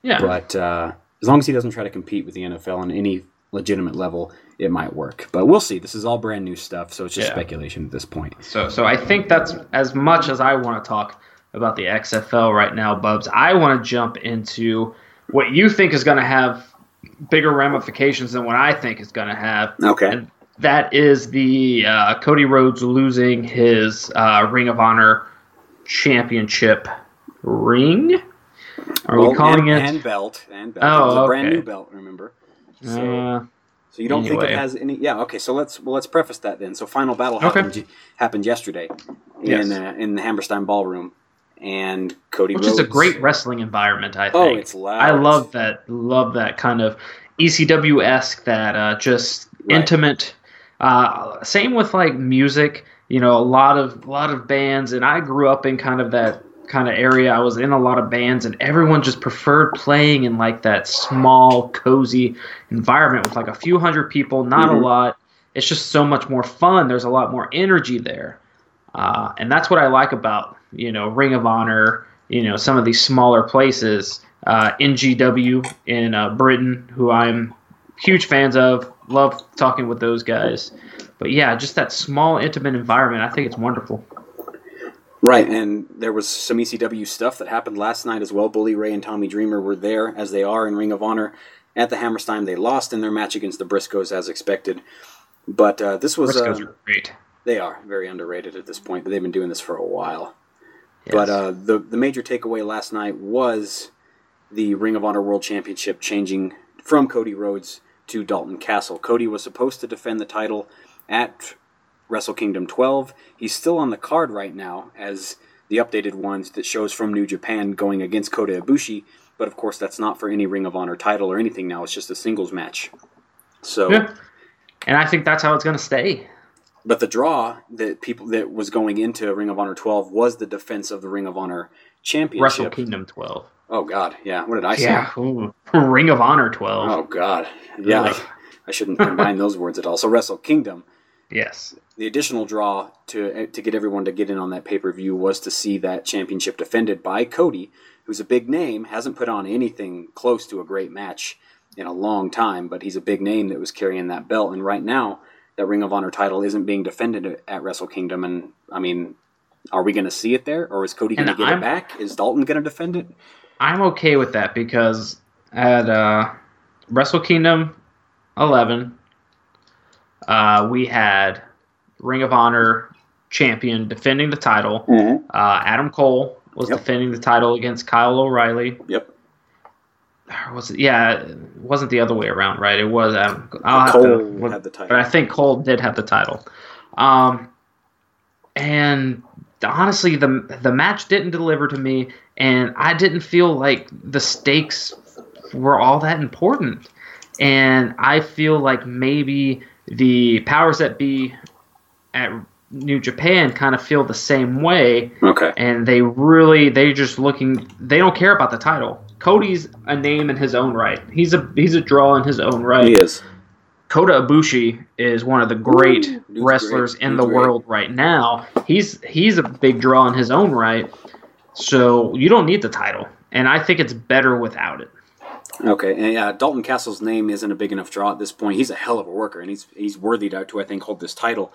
Yeah. 0.02 0.22
But 0.22 0.56
uh, 0.56 0.94
as 1.22 1.28
long 1.28 1.40
as 1.40 1.46
he 1.46 1.54
doesn't 1.54 1.72
try 1.72 1.84
to 1.84 1.90
compete 1.90 2.26
with 2.26 2.34
the 2.34 2.42
NFL 2.42 2.80
on 2.80 2.90
any 2.90 3.26
legitimate 3.52 3.96
level, 3.96 4.32
it 4.60 4.72
might 4.72 4.96
work. 4.96 5.28
But 5.34 5.46
we'll 5.46 5.60
see. 5.60 5.78
This 5.78 5.94
is 5.94 6.06
all 6.06 6.18
brand 6.18 6.46
new 6.46 6.56
stuff, 6.56 6.94
so 6.94 7.06
it's 7.06 7.14
just 7.14 7.28
yeah. 7.28 7.34
speculation 7.34 7.86
at 7.86 7.92
this 7.92 8.06
point. 8.06 8.34
So, 8.40 8.70
so 8.70 8.86
I 8.86 8.96
think 8.96 9.28
that's 9.28 9.54
as 9.74 9.94
much 9.94 10.30
as 10.30 10.40
I 10.40 10.56
want 10.56 10.84
to 10.84 10.88
talk 10.88 11.22
about 11.54 11.76
the 11.76 11.84
XFL 11.84 12.54
right 12.54 12.74
now, 12.74 12.96
Bubs. 12.96 13.28
I 13.34 13.54
want 13.54 13.84
to 13.84 13.88
jump 13.88 14.18
into 14.18 14.96
what 15.32 15.52
you 15.52 15.70
think 15.70 15.94
is 15.94 16.04
going 16.04 16.18
to 16.18 16.26
have 16.26 16.74
bigger 17.30 17.52
ramifications 17.52 18.32
than 18.32 18.46
what 18.46 18.56
I 18.56 18.74
think 18.74 19.02
is 19.02 19.12
going 19.12 19.28
to 19.28 19.36
have. 19.36 19.74
Okay. 19.84 20.12
And 20.12 20.32
that 20.60 20.94
is 20.94 21.30
the 21.30 21.86
uh, 21.86 22.20
Cody 22.20 22.46
Rhodes 22.46 22.82
losing 22.82 23.44
his 23.44 24.12
uh, 24.16 24.48
Ring 24.52 24.70
of 24.70 24.80
Honor 24.80 25.28
championship 25.86 26.88
ring. 27.44 28.22
Are 29.06 29.20
well, 29.20 29.32
we 29.32 29.36
calling 29.36 29.70
and, 29.70 29.84
it 29.84 29.90
and 29.90 30.04
belt 30.04 30.46
and 30.52 30.74
belt? 30.74 30.86
Oh, 30.86 31.04
it 31.04 31.06
was 31.06 31.16
a 31.16 31.20
okay. 31.20 31.28
brand 31.28 31.50
new 31.50 31.62
belt. 31.62 31.90
Remember? 31.92 32.34
So, 32.84 33.20
uh, 33.20 33.46
so 33.92 34.02
you 34.02 34.10
don't 34.10 34.26
anyway. 34.26 34.42
think 34.42 34.52
it 34.52 34.58
has 34.58 34.76
any? 34.76 34.96
Yeah. 34.96 35.20
Okay. 35.22 35.40
So 35.40 35.54
let's 35.54 35.80
well 35.80 35.96
let's 35.96 36.08
preface 36.08 36.38
that 36.40 36.60
then. 36.60 36.76
So 36.76 36.86
final 36.86 37.16
battle 37.16 37.40
happened 37.40 37.72
okay. 37.72 37.86
happened 38.18 38.46
yesterday 38.46 38.88
in 39.42 39.50
yes. 39.50 39.72
uh, 39.72 39.96
in 39.98 40.16
the 40.16 40.22
Hammerstein 40.22 40.66
Ballroom, 40.66 41.12
and 41.62 42.16
Cody 42.32 42.56
Which 42.56 42.66
Rhodes. 42.66 42.80
is 42.80 42.86
a 42.86 42.88
great 42.88 43.20
wrestling 43.22 43.60
environment. 43.60 44.16
I 44.16 44.30
oh, 44.30 44.44
think. 44.44 44.58
Oh, 44.58 44.60
it's 44.60 44.76
loud. 44.76 45.02
I 45.02 45.12
love 45.20 45.52
that. 45.54 45.90
Love 45.90 46.34
that 46.36 46.58
kind 46.58 46.82
of 46.82 46.98
ECW 47.40 48.04
esque. 48.04 48.44
That 48.44 48.76
uh, 48.76 48.98
just 49.00 49.50
right. 49.64 49.80
intimate 49.80 50.36
uh, 50.80 51.44
same 51.44 51.74
with 51.74 51.94
like 51.94 52.16
music. 52.16 52.86
You 53.10 53.20
know, 53.20 53.38
a 53.38 53.40
lot 53.40 53.78
of 53.78 54.04
a 54.06 54.10
lot 54.10 54.32
of 54.32 54.48
bands, 54.48 54.92
and 54.94 55.04
I 55.04 55.20
grew 55.20 55.50
up 55.50 55.66
in 55.66 55.78
kind 55.78 56.02
of 56.02 56.12
that 56.12 56.44
kind 56.68 56.90
of 56.90 56.96
area. 56.96 57.34
I 57.34 57.40
was 57.40 57.58
in 57.58 57.72
a 57.72 57.80
lot 57.80 57.98
of 57.98 58.10
bands, 58.10 58.46
and 58.46 58.56
everyone 58.60 59.02
just 59.02 59.22
preferred 59.22 59.74
playing 59.74 60.26
in 60.26 60.38
like 60.38 60.62
that 60.64 60.88
small, 60.88 61.70
cozy 61.70 62.36
environment 62.70 63.26
with 63.26 63.36
like 63.36 63.48
a 63.48 63.56
few 63.56 63.80
hundred 63.80 64.10
people, 64.10 64.44
not 64.44 64.68
mm-hmm. 64.68 64.84
a 64.84 64.86
lot. 64.86 65.18
It's 65.56 65.68
just 65.68 65.88
so 65.88 66.06
much 66.06 66.30
more 66.30 66.44
fun. 66.44 66.88
There's 66.88 67.06
a 67.06 67.10
lot 67.10 67.32
more 67.32 67.50
energy 67.54 67.98
there, 67.98 68.40
uh, 68.94 69.34
and 69.38 69.52
that's 69.52 69.70
what 69.70 69.80
I 69.80 69.88
like 69.88 70.12
about 70.12 70.58
you 70.74 70.92
know 70.92 71.08
Ring 71.08 71.34
of 71.34 71.46
Honor. 71.46 72.06
You 72.30 72.44
know, 72.44 72.58
some 72.58 72.78
of 72.78 72.86
these 72.86 73.02
smaller 73.02 73.44
places. 73.44 74.22
Uh, 74.46 74.72
NGW 74.80 75.74
in 75.88 76.14
uh, 76.14 76.30
Britain, 76.30 76.88
who 76.94 77.12
I'm 77.12 77.54
huge 78.00 78.26
fans 78.26 78.56
of. 78.56 78.92
Love 79.08 79.42
talking 79.56 79.88
with 79.88 80.00
those 80.00 80.24
guys. 80.24 80.72
But 81.20 81.32
yeah, 81.32 81.56
just 81.56 81.76
that 81.76 81.92
small, 81.92 82.38
intimate 82.38 82.76
environment. 82.76 83.24
I 83.24 83.30
think 83.30 83.48
it's 83.48 83.58
wonderful. 83.58 84.06
Right, 85.22 85.50
and 85.50 85.88
there 85.90 86.14
was 86.14 86.28
some 86.28 86.58
ECW 86.58 87.08
stuff 87.08 87.40
that 87.40 87.48
happened 87.48 87.78
last 87.78 88.06
night 88.06 88.22
as 88.22 88.32
well. 88.32 88.50
Bully 88.50 88.76
Ray 88.76 88.94
and 88.94 89.02
Tommy 89.02 89.28
Dreamer 89.28 89.60
were 89.60 89.76
there, 89.76 90.16
as 90.16 90.32
they 90.32 90.44
are 90.44 90.68
in 90.68 90.76
Ring 90.76 90.92
of 90.92 91.02
Honor. 91.02 91.34
At 91.76 91.90
the 91.90 91.98
Hammerstein, 91.98 92.46
they 92.46 92.56
lost 92.56 92.94
in 92.94 93.02
their 93.02 93.12
match 93.12 93.36
against 93.36 93.60
the 93.60 93.66
Briscoes, 93.66 94.12
as 94.12 94.30
expected. 94.30 94.82
But 95.48 95.82
uh, 95.82 95.98
this 95.98 96.18
was 96.18 96.36
Briscoes 96.36 96.62
uh, 96.62 96.66
are 96.66 96.76
great. 96.86 97.14
They 97.46 97.60
are 97.60 97.80
very 97.86 98.08
underrated 98.08 98.56
at 98.56 98.68
this 98.68 98.80
point, 98.80 99.04
but 99.04 99.10
they've 99.10 99.22
been 99.22 99.32
doing 99.32 99.50
this 99.50 99.60
for 99.60 99.76
a 99.76 99.86
while. 99.86 100.36
Yes. 101.06 101.14
But 101.14 101.30
uh, 101.30 101.52
the 101.52 101.80
the 101.80 101.98
major 101.98 102.22
takeaway 102.22 102.66
last 102.66 102.94
night 102.94 103.16
was 103.18 103.92
the 104.52 104.76
Ring 104.76 104.96
of 104.96 105.04
Honor 105.04 105.22
World 105.22 105.42
Championship 105.42 106.00
changing 106.00 106.54
from 106.84 107.08
Cody 107.08 107.34
Rhodes 107.34 107.82
to 108.08 108.24
Dalton 108.24 108.58
Castle. 108.58 109.00
Cody 109.00 109.28
was 109.28 109.44
supposed 109.44 109.80
to 109.82 109.88
defend 109.88 110.20
the 110.20 110.26
title 110.26 110.68
at 111.08 111.56
Wrestle 112.10 112.34
Kingdom 112.34 112.68
12. 112.68 113.14
He's 113.38 113.54
still 113.54 113.78
on 113.78 113.90
the 113.90 113.98
card 113.98 114.32
right 114.32 114.56
now 114.56 114.92
as 114.98 115.36
the 115.70 115.78
updated 115.78 116.16
ones 116.16 116.52
that 116.52 116.66
shows 116.66 116.94
from 116.94 117.14
New 117.14 117.28
Japan 117.28 117.74
going 117.74 118.02
against 118.02 118.32
Kota 118.32 118.62
Ibushi, 118.62 119.04
but 119.38 119.48
of 119.48 119.58
course 119.58 119.78
that's 119.78 120.00
not 120.00 120.20
for 120.20 120.30
any 120.30 120.46
Ring 120.46 120.66
of 120.66 120.76
Honor 120.76 120.96
title 120.96 121.32
or 121.32 121.38
anything 121.38 121.68
now. 121.68 121.84
It's 121.84 121.94
just 121.94 122.10
a 122.10 122.16
singles 122.16 122.52
match. 122.52 122.90
So 123.62 123.92
yeah. 123.92 124.16
And 124.86 124.96
I 124.96 125.06
think 125.06 125.26
that's 125.26 125.44
how 125.44 125.54
it's 125.54 125.64
going 125.64 125.76
to 125.76 125.84
stay. 125.84 126.28
But 126.86 127.02
the 127.02 127.08
draw 127.08 127.58
that 127.72 128.02
people 128.02 128.28
that 128.28 128.52
was 128.52 128.70
going 128.70 128.98
into 128.98 129.34
Ring 129.36 129.50
of 129.50 129.60
Honor 129.60 129.76
12 129.76 130.12
was 130.12 130.38
the 130.38 130.46
defense 130.46 130.90
of 130.90 131.02
the 131.02 131.10
Ring 131.10 131.28
of 131.28 131.38
Honor 131.38 131.70
championship. 132.02 132.44
Wrestle 132.44 132.70
Kingdom 132.70 133.06
12. 133.06 133.46
Oh 133.70 133.84
God, 133.84 134.16
yeah. 134.24 134.46
What 134.46 134.56
did 134.56 134.66
I 134.66 134.76
say? 134.76 134.84
Yeah. 134.84 135.12
Ring 135.74 136.10
of 136.10 136.22
Honor 136.22 136.50
12. 136.50 136.90
Oh 136.90 137.04
God, 137.04 137.48
yeah. 137.80 138.04
I, 138.04 138.22
I 138.68 138.72
shouldn't 138.72 139.00
combine 139.00 139.38
those 139.38 139.58
words 139.58 139.78
at 139.78 139.86
all. 139.86 139.98
So 139.98 140.08
Wrestle 140.08 140.38
Kingdom. 140.38 140.84
Yes. 141.30 141.76
The 141.98 142.08
additional 142.08 142.46
draw 142.46 142.92
to 143.08 143.48
to 143.48 143.62
get 143.62 143.76
everyone 143.76 144.06
to 144.06 144.12
get 144.12 144.30
in 144.30 144.38
on 144.38 144.50
that 144.52 144.64
pay 144.66 144.78
per 144.80 144.92
view 144.92 145.16
was 145.16 145.40
to 145.42 145.52
see 145.52 145.78
that 145.80 146.06
championship 146.06 146.58
defended 146.58 147.04
by 147.04 147.26
Cody, 147.26 147.72
who's 148.06 148.20
a 148.20 148.26
big 148.26 148.50
name, 148.50 148.86
hasn't 148.86 149.18
put 149.18 149.28
on 149.28 149.46
anything 149.46 150.08
close 150.16 150.48
to 150.48 150.62
a 150.62 150.66
great 150.66 150.92
match, 150.92 151.38
in 151.78 151.86
a 151.86 151.94
long 151.94 152.30
time, 152.30 152.68
but 152.68 152.82
he's 152.82 152.96
a 152.96 153.02
big 153.02 153.22
name 153.22 153.50
that 153.50 153.60
was 153.60 153.72
carrying 153.72 154.08
that 154.08 154.28
belt. 154.28 154.52
And 154.52 154.66
right 154.66 154.84
now, 154.84 155.20
that 155.56 155.66
Ring 155.68 155.84
of 155.84 155.94
Honor 155.94 156.12
title 156.12 156.44
isn't 156.44 156.66
being 156.66 156.84
defended 156.84 157.42
at 157.48 157.62
Wrestle 157.62 157.88
Kingdom. 157.88 158.24
And 158.24 158.50
I 158.72 158.80
mean, 158.80 159.16
are 159.72 159.84
we 159.84 159.94
going 159.94 160.06
to 160.06 160.12
see 160.12 160.34
it 160.34 160.46
there, 160.46 160.68
or 160.72 160.84
is 160.84 160.94
Cody 160.94 161.16
going 161.16 161.28
to 161.28 161.36
get 161.36 161.48
I'm- 161.48 161.58
it 161.60 161.62
back? 161.62 162.00
Is 162.00 162.16
Dalton 162.16 162.46
going 162.46 162.58
to 162.62 162.64
defend 162.68 162.96
it? 162.96 163.08
I'm 163.60 163.82
okay 163.82 164.16
with 164.18 164.34
that 164.34 164.54
because 164.54 165.18
at 165.54 165.90
uh, 165.90 166.32
Wrestle 166.90 167.20
Kingdom 167.20 167.76
11, 168.38 168.98
uh, 170.28 170.68
we 170.70 170.86
had 170.86 171.42
Ring 172.00 172.22
of 172.24 172.34
Honor 172.34 172.94
champion 173.30 173.88
defending 173.88 174.30
the 174.30 174.38
title. 174.38 174.86
Mm-hmm. 174.88 175.26
Uh, 175.34 175.62
Adam 175.66 175.90
Cole 175.90 176.38
was 176.56 176.70
Yep. 176.70 176.80
defending 176.80 177.12
the 177.12 177.20
title 177.20 177.56
against 177.56 177.88
Kyle 177.88 178.20
O'Reilly. 178.20 178.78
Yep. 178.88 179.10
Or 180.50 180.54
Was 180.54 180.72
it? 180.72 180.80
Yeah, 180.80 181.14
it 181.22 181.38
wasn't 181.62 181.90
the 181.92 182.00
other 182.00 182.14
way 182.14 182.28
around, 182.28 182.60
right? 182.60 182.80
It 182.80 182.86
was 182.86 183.16
Adam. 183.16 183.50
I'll 183.64 183.92
Cole 183.92 184.04
to, 184.04 184.48
had 184.50 184.64
the 184.64 184.70
title. 184.70 184.88
but 184.90 185.00
I 185.00 185.04
think 185.10 185.30
Cole 185.30 185.58
did 185.58 185.80
have 185.80 185.96
the 185.96 186.04
title. 186.04 186.46
Um, 186.98 187.48
and 188.56 189.22
honestly, 189.64 190.16
the 190.16 190.60
the 190.62 190.72
match 190.72 191.08
didn't 191.08 191.32
deliver 191.32 191.68
to 191.68 191.78
me, 191.78 192.10
and 192.38 192.74
I 192.78 192.94
didn't 192.94 193.22
feel 193.22 193.54
like 193.58 193.88
the 194.12 194.20
stakes 194.20 194.94
were 195.54 195.80
all 195.80 196.00
that 196.00 196.20
important. 196.20 196.90
And 197.40 197.94
I 198.00 198.20
feel 198.20 198.60
like 198.60 198.86
maybe 198.88 199.62
the 199.88 200.40
powers 200.42 200.80
that 200.80 200.98
be 200.98 201.34
at 202.14 202.32
New 202.72 203.00
Japan 203.00 203.54
kind 203.54 203.74
of 203.76 203.82
feel 203.82 204.04
the 204.04 204.14
same 204.14 204.62
way, 204.62 205.12
Okay. 205.24 205.54
and 205.56 205.88
they 205.88 206.02
really 206.02 206.70
they 206.70 206.94
just 206.94 207.18
looking 207.20 207.68
they 207.80 207.98
don't 207.98 208.16
care 208.16 208.36
about 208.36 208.52
the 208.52 208.58
title. 208.58 209.04
Cody's 209.20 209.70
a 209.86 209.96
name 209.96 210.30
in 210.30 210.36
his 210.36 210.54
own 210.54 210.74
right. 210.74 211.00
He's 211.12 211.34
a 211.34 211.50
he's 211.56 211.76
a 211.76 211.82
draw 211.82 212.16
in 212.16 212.24
his 212.24 212.40
own 212.40 212.64
right. 212.64 212.86
He 212.86 212.94
is. 212.94 213.22
Kota 213.90 214.14
Ibushi 214.14 214.86
is 214.98 215.24
one 215.24 215.42
of 215.42 215.50
the 215.50 215.56
great 215.56 216.08
Ooh, 216.08 216.24
wrestlers 216.30 216.96
great. 216.96 217.04
in 217.04 217.18
the 217.18 217.26
great. 217.26 217.36
world 217.36 217.64
right 217.68 217.92
now. 217.92 218.48
He's 218.66 219.02
he's 219.02 219.38
a 219.38 219.44
big 219.44 219.80
draw 219.80 220.08
in 220.08 220.14
his 220.14 220.32
own 220.32 220.52
right. 220.52 220.94
So 221.54 222.14
you 222.16 222.30
don't 222.30 222.46
need 222.46 222.62
the 222.62 222.70
title, 222.70 223.08
and 223.32 223.48
I 223.48 223.64
think 223.64 223.80
it's 223.80 223.94
better 223.94 224.38
without 224.38 224.82
it. 224.82 224.90
Okay, 225.64 225.94
and 225.94 226.14
yeah, 226.14 226.32
Dalton 226.32 226.62
Castle's 226.62 227.02
name 227.02 227.30
isn't 227.30 227.52
a 227.52 227.56
big 227.56 227.72
enough 227.72 227.90
draw 227.90 228.12
at 228.12 228.20
this 228.20 228.32
point. 228.32 228.58
He's 228.58 228.70
a 228.70 228.76
hell 228.76 229.00
of 229.00 229.08
a 229.08 229.12
worker, 229.12 229.40
and 229.40 229.50
he's 229.50 229.68
he's 229.76 229.98
worthy 229.98 230.30
to, 230.30 230.46
to 230.46 230.62
I 230.62 230.64
think 230.66 230.84
hold 230.84 231.00
this 231.00 231.16
title. 231.16 231.52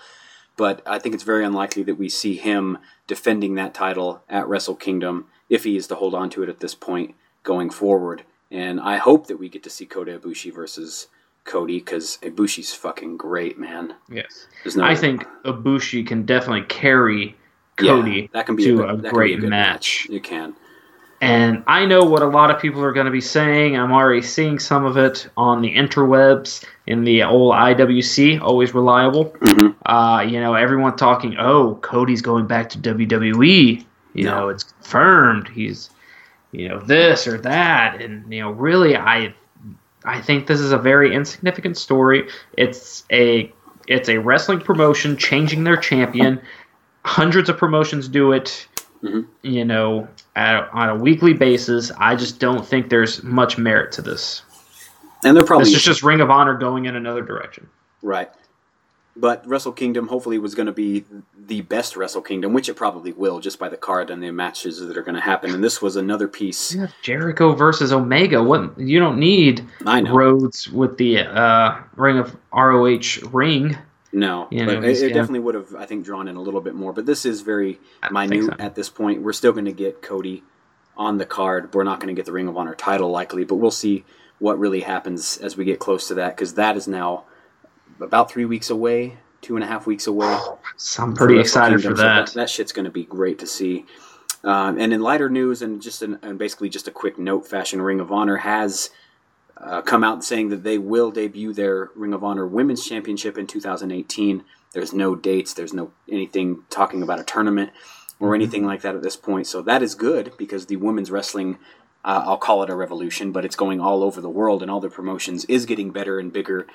But 0.56 0.82
I 0.86 0.98
think 0.98 1.14
it's 1.14 1.24
very 1.24 1.44
unlikely 1.44 1.82
that 1.84 1.94
we 1.98 2.08
see 2.08 2.36
him 2.36 2.78
defending 3.06 3.54
that 3.54 3.72
title 3.74 4.22
at 4.28 4.46
Wrestle 4.48 4.74
Kingdom 4.74 5.26
if 5.48 5.64
he 5.64 5.76
is 5.76 5.86
to 5.86 5.94
hold 5.94 6.14
on 6.14 6.30
to 6.30 6.42
it 6.42 6.48
at 6.48 6.60
this 6.60 6.74
point 6.74 7.14
going 7.42 7.70
forward. 7.70 8.24
And 8.50 8.78
I 8.80 8.98
hope 8.98 9.28
that 9.28 9.38
we 9.38 9.48
get 9.48 9.62
to 9.62 9.70
see 9.70 9.86
Kota 9.86 10.18
Ibushi 10.18 10.52
versus 10.52 11.08
Cody 11.44 11.78
because 11.78 12.18
Ibushi's 12.22 12.75
fucking 12.75 13.16
great, 13.16 13.58
man. 13.58 13.94
Yes, 14.11 14.46
no, 14.76 14.84
I 14.84 14.94
think 14.94 15.25
Ibushi 15.44 16.06
can 16.06 16.25
definitely 16.25 16.62
carry 16.62 17.37
yeah, 17.80 17.90
Cody 17.92 18.30
that 18.32 18.46
can 18.46 18.56
be 18.56 18.64
to 18.64 18.82
a, 18.82 18.88
a 18.88 18.96
good, 18.96 19.02
be 19.04 19.08
great 19.11 19.40
good 19.40 19.50
match. 19.50 20.06
It 20.11 20.22
can. 20.22 20.54
And 21.20 21.62
I 21.68 21.87
know 21.87 22.02
what 22.04 22.22
a 22.22 22.26
lot 22.26 22.50
of 22.50 22.61
people 22.61 22.82
are 22.82 22.90
going 22.92 23.06
to 23.06 23.12
be 23.12 23.20
saying. 23.20 23.76
I'm 23.78 23.92
already 23.92 24.22
seeing 24.22 24.58
some 24.58 24.84
of 24.84 24.96
it 24.96 25.28
on 25.37 25.62
the 25.62 25.72
interwebs 25.72 26.64
in 26.88 27.04
the 27.04 27.22
old 27.22 27.54
IWC, 27.54 28.40
always 28.40 28.75
reliable. 28.75 29.26
Mhm. 29.40 29.76
Uh, 29.87 30.22
you 30.22 30.40
know, 30.40 30.54
everyone 30.54 30.96
talking, 30.96 31.37
oh, 31.38 31.76
Cody's 31.76 32.22
going 32.22 32.49
back 32.49 32.68
to 32.70 32.78
WWE. 32.78 33.84
You 34.14 34.25
No. 34.25 34.30
know, 34.40 34.49
it's 34.49 34.64
confirmed. 34.64 35.46
He's, 35.46 35.90
you 36.50 36.68
know, 36.68 36.80
this 36.80 37.28
or 37.28 37.38
that. 37.38 38.00
And, 38.02 38.25
you 38.32 38.40
know, 38.40 38.50
really, 38.50 38.96
I. 38.96 39.32
I 40.04 40.21
think 40.21 40.47
this 40.47 40.61
is 40.61 40.73
a 40.73 40.78
very 40.78 41.14
insignificant 41.14 41.76
story. 41.76 42.28
It's 42.56 43.04
a 43.12 43.52
it's 43.88 44.09
a 44.09 44.18
wrestling 44.18 44.61
promotion 44.61 45.16
changing 45.16 45.64
their 45.64 45.76
champion. 45.76 46.40
Hundreds 47.04 47.49
of 47.49 47.56
promotions 47.59 48.09
do 48.09 48.32
it 48.32 48.66
Mhm. 49.02 49.26
you 49.42 49.64
know, 49.64 50.06
at, 50.37 50.68
on 50.73 50.88
a 50.88 50.94
weekly 50.94 51.32
basis. 51.32 51.90
I 51.99 52.14
just 52.14 52.38
don't 52.38 52.64
think 52.64 52.88
there's 52.88 53.23
much 53.25 53.59
merit 53.59 53.90
to 53.92 54.02
this. 54.02 54.42
And 55.25 55.37
they're 55.37 55.44
probably 55.44 55.64
This 55.64 55.78
is 55.78 55.82
just 55.82 56.02
Ring 56.04 56.21
of 56.21 56.30
Honor 56.30 56.54
going 56.54 56.85
in 56.85 56.94
another 56.94 57.23
direction. 57.23 57.68
Right. 58.02 58.30
But 59.14 59.47
Wrestle 59.47 59.73
Kingdom 59.73 60.09
hopefully 60.09 60.38
was 60.38 60.54
going 60.54 60.66
to 60.66 60.73
be 60.73 61.04
the 61.47 61.61
best 61.61 61.97
Wrestle 61.97 62.23
Kingdom, 62.23 62.54
which 62.54 62.69
it 62.71 62.75
probably 62.75 63.12
will, 63.12 63.40
just 63.40 63.59
by 63.59 63.69
the 63.69 63.76
card 63.76 64.09
and 64.09 64.23
the 64.23 64.31
matches 64.31 64.81
that 64.81 64.97
are 64.97 65.02
going 65.02 65.14
to 65.16 65.21
happen. 65.21 65.52
And 65.52 65.62
this 65.62 65.83
was 65.83 65.97
another 65.97 66.28
piece. 66.28 66.75
Yeah, 66.75 66.87
Jericho 67.02 67.52
versus 67.52 67.92
Omega. 67.92 68.42
What 68.42 68.78
you 68.78 68.99
don't 68.99 69.19
need. 69.19 69.66
Rhodes 69.85 70.69
with 70.71 70.97
the 70.97 71.19
uh, 71.19 71.76
Ring 71.97 72.19
of 72.19 72.35
ROH 72.54 73.28
ring. 73.31 73.76
No, 74.14 74.47
You 74.50 74.66
but 74.66 74.81
know, 74.81 74.88
it, 74.88 74.97
it 74.99 75.09
got- 75.09 75.14
definitely 75.14 75.40
would 75.40 75.54
have, 75.54 75.75
I 75.75 75.87
think, 75.87 76.04
drawn 76.04 76.28
in 76.28 76.37
a 76.37 76.40
little 76.42 76.61
bit 76.61 76.75
more. 76.75 76.92
But 76.92 77.07
this 77.07 77.25
is 77.26 77.40
very 77.42 77.81
minute 78.11 78.45
so. 78.45 78.54
at 78.59 78.75
this 78.75 78.88
point. 78.88 79.23
We're 79.23 79.33
still 79.33 79.52
going 79.52 79.64
to 79.66 79.73
get 79.73 80.02
Cody 80.02 80.42
on 80.97 81.19
the 81.19 81.26
card. 81.26 81.75
We're 81.75 81.85
not 81.85 82.00
going 82.00 82.14
to 82.14 82.19
get 82.19 82.26
the 82.26 82.33
Ring 82.33 82.49
of 82.49 82.57
Honor 82.57 82.75
title 82.75 83.11
likely, 83.11 83.45
but 83.45 83.57
we'll 83.57 83.71
see 83.71 84.04
what 84.38 84.59
really 84.59 84.81
happens 84.81 85.37
as 85.38 85.57
we 85.57 85.64
get 85.64 85.78
close 85.78 86.09
to 86.09 86.14
that 86.14 86.37
because 86.37 86.54
that 86.54 86.76
is 86.76 86.87
now 86.88 87.25
about 88.00 88.30
three 88.30 88.44
weeks 88.44 88.70
away, 88.70 89.18
two 89.40 89.56
and 89.56 89.64
a 89.64 89.66
half 89.66 89.87
weeks 89.87 90.06
away. 90.06 90.38
So 90.76 91.02
I'm 91.02 91.14
pretty 91.14 91.34
Wrestle 91.34 91.40
excited 91.62 91.76
Kingdom, 91.76 91.92
for 91.92 91.96
so 91.96 92.02
that. 92.04 92.32
that 92.34 92.50
shit's 92.50 92.72
going 92.72 92.84
to 92.84 92.90
be 92.90 93.04
great 93.04 93.38
to 93.40 93.46
see. 93.46 93.87
Um, 94.44 94.78
and 94.78 94.92
in 94.92 95.00
lighter 95.02 95.28
news, 95.30 95.62
and 95.62 95.80
just 95.80 96.02
an, 96.02 96.18
and 96.22 96.38
basically 96.38 96.68
just 96.68 96.88
a 96.88 96.90
quick 96.90 97.18
note, 97.18 97.46
Fashion 97.46 97.80
Ring 97.80 98.00
of 98.00 98.11
Honor 98.11 98.38
has 98.38 98.90
uh, 99.56 99.82
come 99.82 100.02
out 100.02 100.25
saying 100.25 100.49
that 100.49 100.64
they 100.64 100.78
will 100.78 101.11
debut 101.12 101.52
their 101.52 101.90
Ring 101.94 102.12
of 102.12 102.25
Honor 102.25 102.46
Women's 102.46 102.84
Championship 102.87 103.38
in 103.38 103.46
2018. 103.46 104.44
There's 104.72 104.92
no 104.92 105.14
dates. 105.14 105.54
There's 105.54 105.72
no 105.75 105.92
anything 106.11 106.62
talking 106.70 107.02
about 107.02 107.20
a 107.20 107.25
tournament 107.25 107.70
or 108.18 108.28
Mm-hmm. 108.28 108.34
anything 108.37 108.66
like 108.66 108.82
that 108.82 108.94
at 108.96 109.02
this 109.02 109.16
point. 109.16 109.46
So 109.49 109.62
that 109.62 109.82
is 109.82 109.94
good 109.96 110.32
because 110.38 110.66
the 110.66 110.76
women's 110.76 111.11
wrestling, 111.11 111.58
uh, 112.04 112.22
I'll 112.25 112.37
call 112.38 112.62
it 112.62 112.70
a 112.70 112.75
revolution, 112.76 113.32
but 113.32 113.44
it's 113.44 113.56
going 113.56 113.80
all 113.80 114.02
over 114.04 114.20
the 114.20 114.30
world 114.30 114.62
and 114.62 114.70
all 114.70 114.80
the 114.80 114.88
promotions 114.88 115.44
is 115.46 115.66
getting 115.66 115.90
better 115.90 116.18
and 116.20 116.32
bigger 116.32 116.66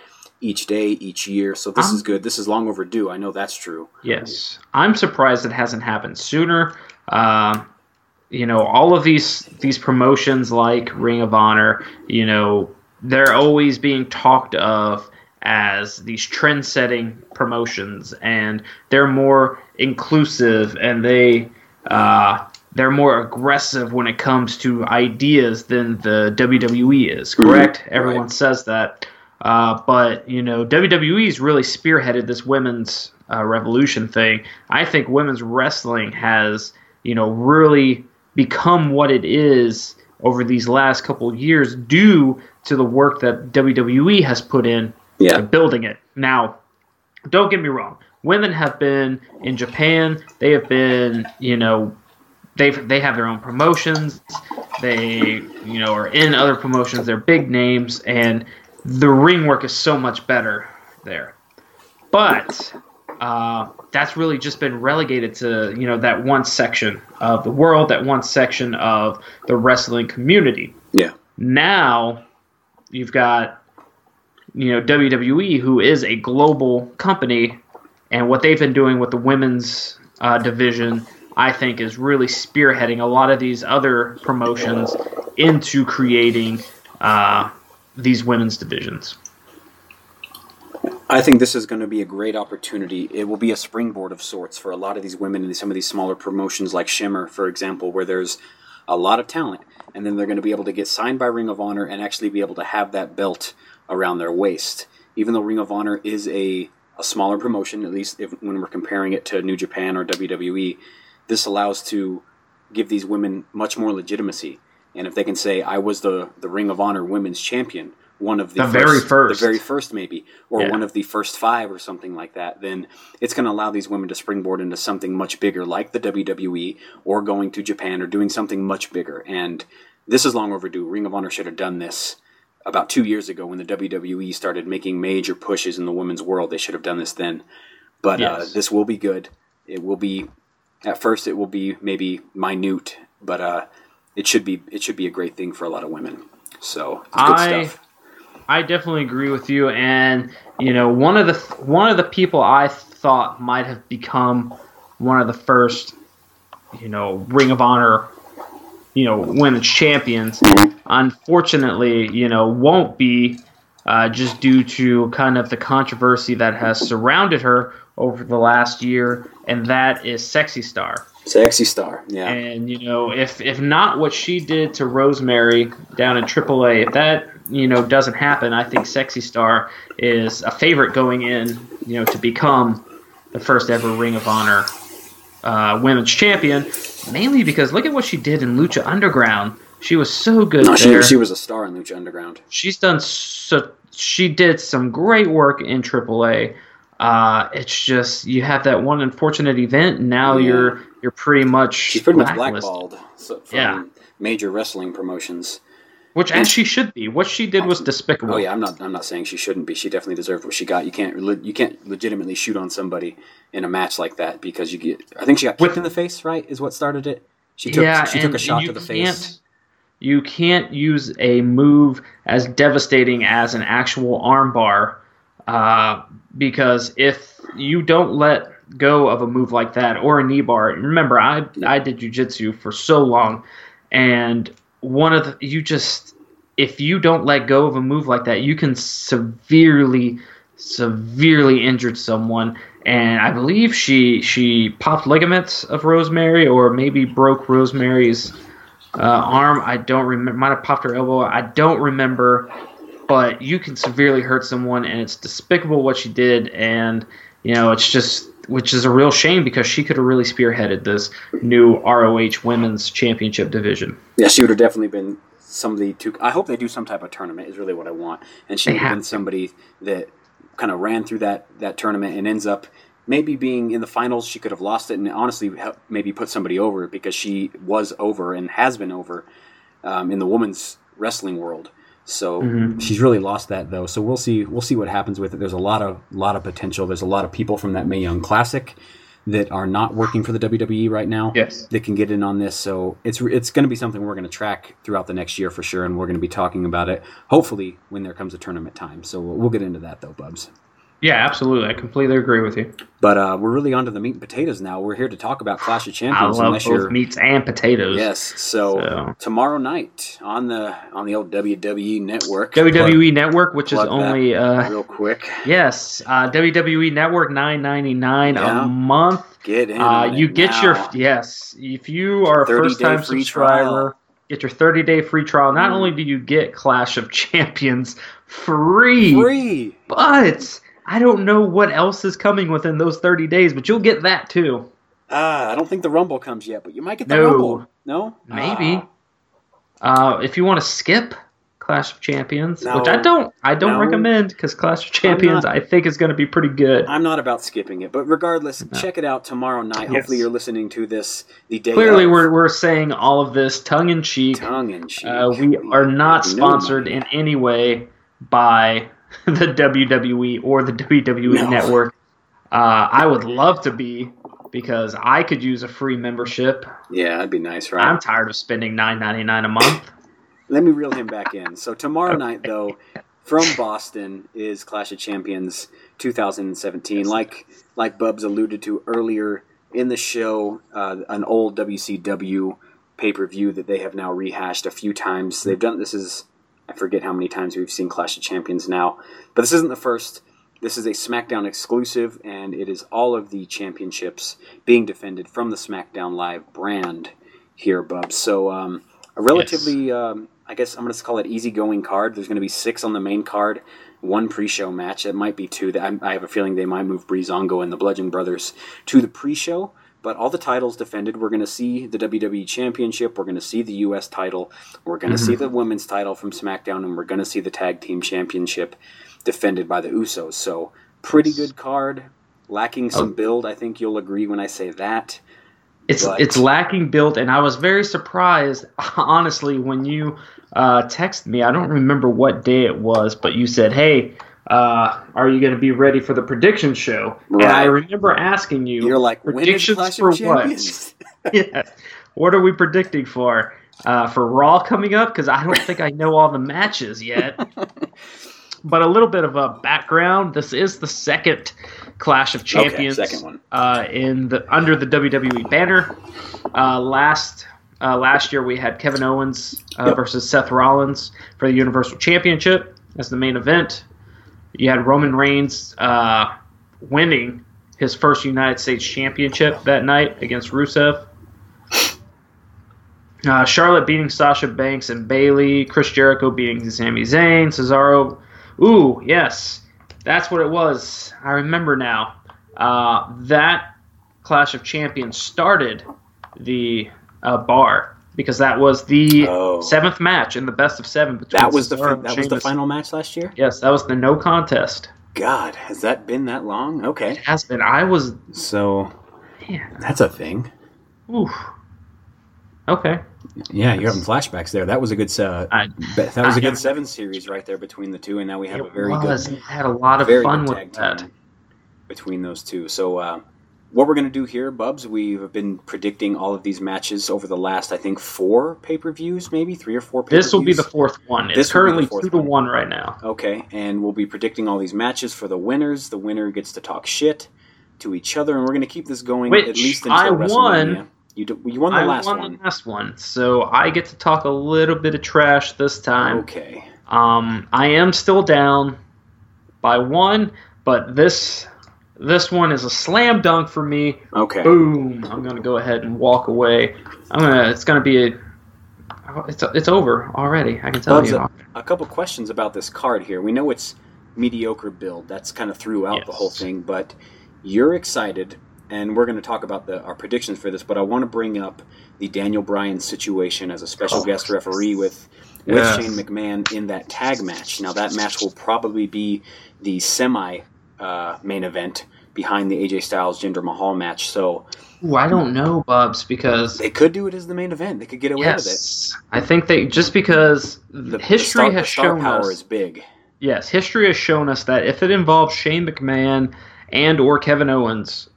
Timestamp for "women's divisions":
88.23-89.17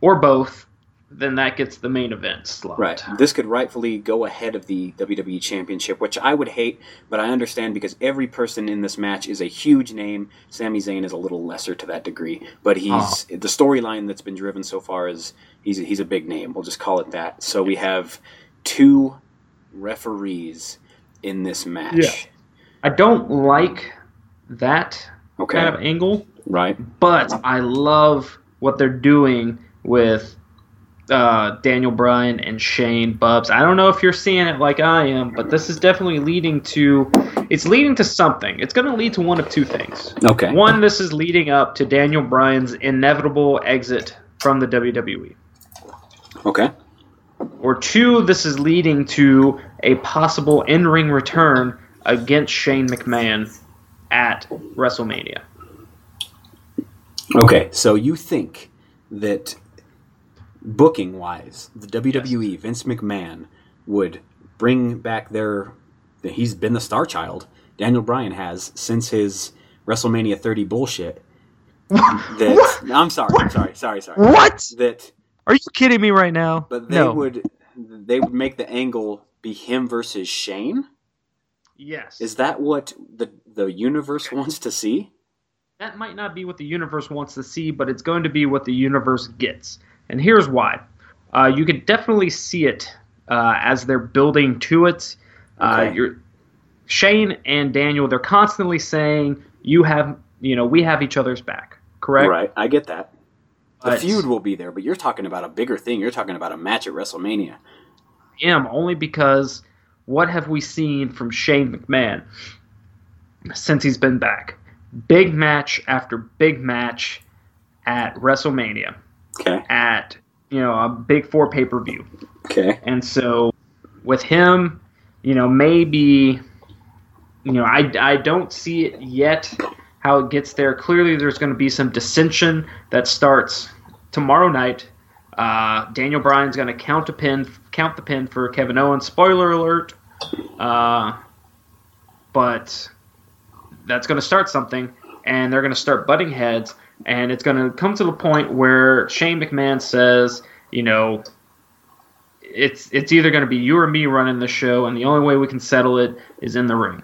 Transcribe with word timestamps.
or 0.00 0.16
both, 0.16 0.66
then 1.12 1.34
that 1.34 1.56
gets 1.56 1.78
the 1.78 1.88
main 1.88 2.12
event 2.12 2.46
slot. 2.46 2.78
Right. 2.78 3.02
This 3.18 3.32
could 3.32 3.46
rightfully 3.46 3.98
go 3.98 4.24
ahead 4.26 4.54
of 4.54 4.66
the 4.66 4.92
WWE 4.92 5.42
Championship, 5.42 6.00
which 6.00 6.16
I 6.16 6.34
would 6.34 6.48
hate, 6.50 6.80
but 7.08 7.18
I 7.18 7.30
understand 7.30 7.74
because 7.74 7.96
every 8.00 8.28
person 8.28 8.68
in 8.68 8.80
this 8.80 8.96
match 8.96 9.28
is 9.28 9.40
a 9.40 9.46
huge 9.46 9.92
name. 9.92 10.30
Sami 10.50 10.78
Zayn 10.78 11.04
is 11.04 11.10
a 11.12 11.16
little 11.16 11.44
lesser 11.44 11.74
to 11.74 11.86
that 11.86 12.04
degree, 12.04 12.46
but 12.62 12.76
he's 12.76 12.92
Oh. 12.92 13.14
the 13.28 13.48
storyline 13.48 14.06
that's 14.06 14.22
been 14.22 14.36
driven 14.36 14.62
so 14.62 14.78
far 14.78 15.08
is 15.08 15.32
he's 15.62 15.80
a, 15.80 15.82
he's 15.82 15.98
a 16.00 16.04
big 16.04 16.28
name. 16.28 16.52
We'll 16.52 16.62
just 16.64 16.78
call 16.78 17.00
it 17.00 17.10
that. 17.10 17.42
So 17.42 17.62
we 17.62 17.74
have 17.74 18.20
two 18.62 19.16
referees 19.72 20.78
in 21.22 21.42
this 21.42 21.66
match. 21.66 21.96
Yeah. 21.96 22.12
I 22.82 22.88
don't 22.90 23.30
like 23.30 23.92
that 24.48 25.10
Okay. 25.38 25.58
kind 25.58 25.74
of 25.74 25.80
angle, 25.82 26.26
Right. 26.46 26.76
but 27.00 27.32
I 27.44 27.58
love 27.60 28.38
what 28.60 28.78
they're 28.78 28.88
doing 28.88 29.58
with 29.82 30.36
uh, 31.10 31.58
Daniel 31.62 31.90
Bryan 31.90 32.40
and 32.40 32.60
Shane 32.60 33.14
Bubs. 33.14 33.50
I 33.50 33.60
don't 33.60 33.76
know 33.76 33.88
if 33.88 34.02
you're 34.02 34.12
seeing 34.12 34.46
it 34.46 34.58
like 34.58 34.80
I 34.80 35.06
am, 35.06 35.30
but 35.30 35.50
this 35.50 35.68
is 35.68 35.78
definitely 35.78 36.20
leading 36.20 36.60
to 36.62 37.10
it's 37.50 37.66
leading 37.66 37.94
to 37.96 38.04
something. 38.04 38.58
It's 38.60 38.72
going 38.72 38.86
to 38.86 38.94
lead 38.94 39.12
to 39.14 39.20
one 39.20 39.40
of 39.40 39.48
two 39.48 39.64
things. 39.64 40.14
Okay. 40.24 40.52
One, 40.52 40.80
this 40.80 41.00
is 41.00 41.12
leading 41.12 41.50
up 41.50 41.74
to 41.76 41.84
Daniel 41.84 42.22
Bryan's 42.22 42.74
inevitable 42.74 43.60
exit 43.64 44.16
from 44.40 44.60
the 44.60 44.66
WWE. 44.66 45.34
Okay. 46.46 46.70
Or 47.60 47.74
two, 47.74 48.22
this 48.22 48.46
is 48.46 48.58
leading 48.58 49.04
to 49.06 49.60
a 49.82 49.96
possible 49.96 50.62
in 50.62 50.86
ring 50.86 51.10
return 51.10 51.78
against 52.06 52.52
Shane 52.52 52.86
McMahon 52.86 53.52
at 54.10 54.46
WrestleMania. 54.76 55.42
Okay. 57.34 57.68
So 57.72 57.94
you 57.94 58.16
think 58.16 58.70
that 59.10 59.56
booking 60.62 61.18
wise, 61.18 61.70
the 61.74 61.86
WWE, 61.86 62.58
Vince 62.58 62.82
McMahon, 62.84 63.46
would 63.86 64.20
bring 64.58 64.98
back 64.98 65.30
their. 65.30 65.72
He's 66.22 66.54
been 66.54 66.74
the 66.74 66.80
star 66.80 67.06
child. 67.06 67.46
Daniel 67.78 68.02
Bryan 68.02 68.32
has 68.32 68.72
since 68.74 69.08
his 69.08 69.52
WrestleMania 69.86 70.38
30 70.38 70.64
bullshit. 70.64 71.22
That 71.90 72.90
I'm 72.92 73.10
sorry, 73.10 73.34
I'm 73.38 73.50
sorry, 73.50 73.74
sorry, 73.74 74.00
sorry. 74.00 74.16
What? 74.22 74.70
That, 74.78 75.10
Are 75.46 75.54
you 75.54 75.60
kidding 75.74 76.00
me 76.00 76.10
right 76.12 76.32
now? 76.32 76.66
but 76.68 76.88
they 76.88 76.96
no. 76.96 77.12
would, 77.12 77.42
they 77.76 78.20
would 78.20 78.32
make 78.32 78.56
the 78.56 78.68
angle 78.70 79.26
be 79.42 79.52
him 79.52 79.88
versus 79.88 80.28
Shane. 80.28 80.84
Yes. 81.76 82.20
Is 82.20 82.36
that 82.36 82.60
what 82.60 82.92
the 83.16 83.32
the 83.52 83.66
universe 83.66 84.30
wants 84.30 84.60
to 84.60 84.70
see? 84.70 85.10
that 85.80 85.96
might 85.96 86.14
not 86.14 86.34
be 86.34 86.44
what 86.44 86.58
the 86.58 86.64
universe 86.64 87.08
wants 87.10 87.34
to 87.34 87.42
see, 87.42 87.70
but 87.70 87.88
it's 87.88 88.02
going 88.02 88.22
to 88.22 88.28
be 88.28 88.44
what 88.46 88.64
the 88.66 88.72
universe 88.72 89.26
gets. 89.26 89.78
And 90.10 90.20
here's 90.20 90.48
why. 90.48 90.80
Uh, 91.32 91.52
you 91.54 91.64
can 91.64 91.82
definitely 91.86 92.30
see 92.30 92.66
it 92.66 92.92
uh, 93.28 93.54
as 93.60 93.86
they're 93.86 93.98
building 93.98 94.58
to 94.60 94.86
it. 94.86 95.16
Uh, 95.58 95.86
Okay. 95.86 95.94
you're, 95.94 96.16
Shane 96.86 97.36
and 97.46 97.72
Daniel, 97.72 98.08
they're 98.08 98.18
constantly 98.18 98.80
saying, 98.80 99.42
"You 99.62 99.84
have, 99.84 100.18
you 100.40 100.56
know, 100.56 100.66
we 100.66 100.82
have 100.82 101.02
each 101.02 101.16
other's 101.16 101.40
back." 101.40 101.78
Correct. 102.00 102.28
Right, 102.28 102.52
I 102.56 102.66
get 102.66 102.88
that. 102.88 103.12
The 103.84 103.90
But 103.90 104.00
feud 104.00 104.26
will 104.26 104.40
be 104.40 104.56
there, 104.56 104.72
but 104.72 104.82
you're 104.82 104.96
talking 104.96 105.24
about 105.24 105.44
a 105.44 105.48
bigger 105.48 105.78
thing. 105.78 106.00
You're 106.00 106.10
talking 106.10 106.34
about 106.36 106.52
a 106.52 106.56
match 106.56 106.86
at 106.86 106.92
WrestleMania. 106.92 107.56
am 108.42 108.66
only 108.66 108.94
because 108.94 109.62
what 110.06 110.28
have 110.28 110.48
we 110.48 110.60
seen 110.60 111.10
from 111.10 111.30
Shane 111.30 111.72
McMahon 111.72 112.22
since 113.54 113.82
he's 113.82 113.96
been 113.98 114.18
back? 114.18 114.58
Big 115.06 115.32
match 115.32 115.80
after 115.86 116.18
big 116.18 116.60
match 116.60 117.22
at 117.86 118.14
WrestleMania, 118.16 118.96
Okay. 119.38 119.62
at 119.68 120.16
you 120.50 120.60
know 120.60 120.72
a 120.72 120.88
big 120.88 121.30
four 121.30 121.48
pay 121.48 121.64
per 121.64 121.80
view, 121.82 122.04
Okay. 122.46 122.80
and 122.84 123.04
so 123.04 123.52
with 124.04 124.22
him, 124.22 124.80
you 125.22 125.34
know 125.34 125.48
maybe, 125.48 126.40
you 127.44 127.52
know 127.52 127.64
I 127.64 127.90
I 127.98 128.16
don't 128.16 128.52
see 128.52 128.86
it 128.86 129.00
yet 129.00 129.52
how 130.00 130.18
it 130.18 130.30
gets 130.30 130.54
there. 130.54 130.74
Clearly, 130.74 131.16
there's 131.16 131.38
going 131.38 131.52
to 131.52 131.58
be 131.58 131.68
some 131.68 131.90
dissension 131.90 132.66
that 132.90 133.06
starts 133.06 133.68
tomorrow 134.12 134.48
night. 134.48 134.88
Uh, 135.38 135.90
Daniel 135.92 136.20
Bryan's 136.20 136.56
going 136.56 136.68
to 136.68 136.74
count 136.74 137.08
a 137.08 137.12
pin, 137.12 137.50
count 137.70 137.96
the 137.96 138.02
pin 138.02 138.26
for 138.26 138.48
Kevin 138.48 138.76
Owens. 138.78 139.06
Spoiler 139.06 139.52
alert. 139.52 139.94
Uh, 140.58 141.16
but 142.32 142.88
that's 143.86 144.06
going 144.06 144.16
to 144.20 144.26
start 144.26 144.48
something, 144.48 144.92
and 145.24 145.52
they're 145.52 145.62
going 145.62 145.72
to 145.72 145.80
start 145.80 146.06
butting 146.06 146.30
heads, 146.30 146.74
and 147.06 147.32
it's 147.32 147.42
going 147.42 147.56
to 147.56 147.70
come 147.70 147.94
to 147.94 148.04
the 148.04 148.12
point 148.12 148.52
where 148.52 149.08
Shane 149.08 149.40
McMahon 149.40 149.80
says, 149.80 150.42
you 150.70 150.82
know, 150.82 151.24
it's 152.42 152.90
it's 152.92 153.12
either 153.12 153.30
going 153.30 153.42
to 153.42 153.48
be 153.48 153.56
you 153.56 153.78
or 153.78 153.86
me 153.86 154.06
running 154.06 154.38
the 154.38 154.48
show, 154.48 154.86
and 154.86 154.96
the 154.96 155.04
only 155.04 155.24
way 155.26 155.36
we 155.36 155.46
can 155.46 155.60
settle 155.60 155.98
it 155.98 156.16
is 156.42 156.56
in 156.56 156.66
the 156.66 156.76
ring. 156.76 157.02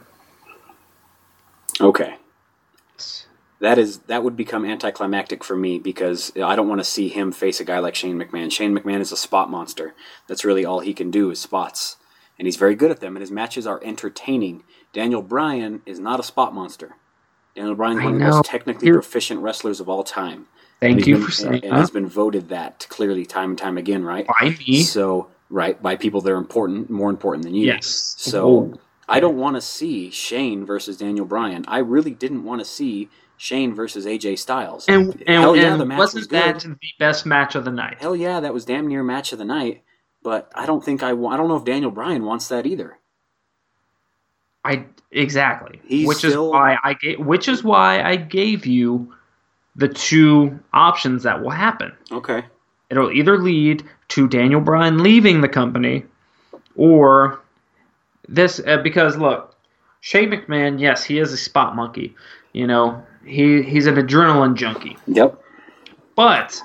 Okay. 1.80 2.16
That 3.60 3.78
is 3.78 3.98
that 4.00 4.22
would 4.22 4.36
become 4.36 4.64
anticlimactic 4.64 5.42
for 5.42 5.56
me 5.56 5.78
because 5.78 6.30
I 6.36 6.56
don't 6.56 6.68
want 6.68 6.80
to 6.80 6.84
see 6.84 7.08
him 7.08 7.32
face 7.32 7.58
a 7.58 7.64
guy 7.64 7.78
like 7.78 7.94
Shane 7.94 8.18
McMahon. 8.18 8.52
Shane 8.52 8.76
McMahon 8.76 9.00
is 9.00 9.12
a 9.12 9.16
spot 9.16 9.50
monster. 9.50 9.94
That's 10.26 10.44
really 10.44 10.64
all 10.64 10.80
he 10.80 10.92
can 10.92 11.10
do 11.10 11.30
is 11.30 11.40
spots, 11.40 11.96
and 12.38 12.46
he's 12.46 12.56
very 12.56 12.74
good 12.74 12.90
at 12.90 13.00
them. 13.00 13.16
And 13.16 13.22
his 13.22 13.30
matches 13.30 13.66
are 13.66 13.80
entertaining. 13.82 14.64
Daniel 14.92 15.22
Bryan 15.22 15.80
is 15.86 15.98
not 15.98 16.20
a 16.20 16.24
spot 16.24 16.54
monster. 16.54 16.96
Daniel 17.56 17.74
Bryan 17.74 17.98
is 17.98 18.04
one 18.04 18.12
of 18.14 18.20
the 18.20 18.26
most 18.26 18.44
technically 18.44 18.86
You're- 18.86 18.98
proficient 18.98 19.40
wrestlers 19.40 19.80
of 19.80 19.88
all 19.88 20.04
time. 20.04 20.46
Thank 20.78 21.06
you 21.06 21.16
he's 21.16 21.24
for 21.24 21.44
been, 21.44 21.52
saying 21.52 21.64
and 21.64 21.72
that. 21.72 21.80
has 21.80 21.90
been 21.90 22.06
voted 22.06 22.50
that 22.50 22.86
clearly 22.90 23.24
time 23.24 23.50
and 23.50 23.58
time 23.58 23.78
again, 23.78 24.04
right? 24.04 24.26
By 24.26 24.50
me. 24.66 24.82
So 24.82 25.28
right 25.48 25.80
by 25.82 25.96
people 25.96 26.20
that 26.20 26.30
are 26.30 26.36
important, 26.36 26.90
more 26.90 27.08
important 27.08 27.44
than 27.44 27.54
you. 27.54 27.66
Yes. 27.66 28.14
So 28.18 28.48
Whoa. 28.48 28.80
I 29.08 29.20
don't 29.20 29.36
want 29.38 29.56
to 29.56 29.62
see 29.62 30.10
Shane 30.10 30.66
versus 30.66 30.98
Daniel 30.98 31.24
Bryan. 31.24 31.64
I 31.66 31.78
really 31.78 32.10
didn't 32.10 32.44
want 32.44 32.60
to 32.60 32.64
see 32.66 33.08
Shane 33.38 33.74
versus 33.74 34.04
AJ 34.04 34.38
Styles. 34.38 34.86
And, 34.86 35.14
and, 35.26 35.42
Hell 35.42 35.56
yeah, 35.56 35.72
and 35.72 35.80
the 35.80 35.86
match 35.86 35.98
wasn't 35.98 36.22
was 36.22 36.28
that 36.28 36.60
the 36.60 36.76
best 36.98 37.24
match 37.24 37.54
of 37.54 37.64
the 37.64 37.70
night? 37.70 37.96
Hell 38.00 38.16
yeah, 38.16 38.40
that 38.40 38.52
was 38.52 38.66
damn 38.66 38.86
near 38.86 39.02
match 39.02 39.32
of 39.32 39.38
the 39.38 39.44
night. 39.46 39.82
But 40.22 40.50
I 40.54 40.66
don't 40.66 40.84
think 40.84 41.02
I. 41.02 41.10
I 41.10 41.36
don't 41.36 41.48
know 41.48 41.56
if 41.56 41.64
Daniel 41.64 41.90
Bryan 41.90 42.24
wants 42.24 42.48
that 42.48 42.66
either. 42.66 42.98
I 44.66 44.84
exactly. 45.12 45.80
He's 45.86 46.06
which 46.08 46.18
still- 46.18 46.48
is 46.48 46.52
why 46.52 46.76
I 46.82 46.94
gave. 46.94 47.18
Which 47.20 47.48
is 47.48 47.62
why 47.62 48.02
I 48.02 48.16
gave 48.16 48.66
you 48.66 49.14
the 49.76 49.88
two 49.88 50.58
options 50.72 51.22
that 51.22 51.42
will 51.42 51.50
happen. 51.50 51.92
Okay. 52.10 52.44
It'll 52.90 53.10
either 53.10 53.38
lead 53.38 53.84
to 54.08 54.28
Daniel 54.28 54.60
Bryan 54.60 55.02
leaving 55.02 55.40
the 55.40 55.48
company, 55.48 56.04
or 56.76 57.40
this 58.28 58.60
uh, 58.66 58.78
because 58.78 59.16
look, 59.16 59.54
Shane 60.00 60.30
McMahon. 60.30 60.80
Yes, 60.80 61.04
he 61.04 61.18
is 61.18 61.32
a 61.32 61.36
spot 61.36 61.74
monkey. 61.76 62.14
You 62.52 62.66
know, 62.66 63.02
he 63.24 63.62
he's 63.62 63.86
an 63.86 63.96
adrenaline 63.96 64.54
junkie. 64.54 64.96
Yep. 65.06 65.40
but 66.16 66.60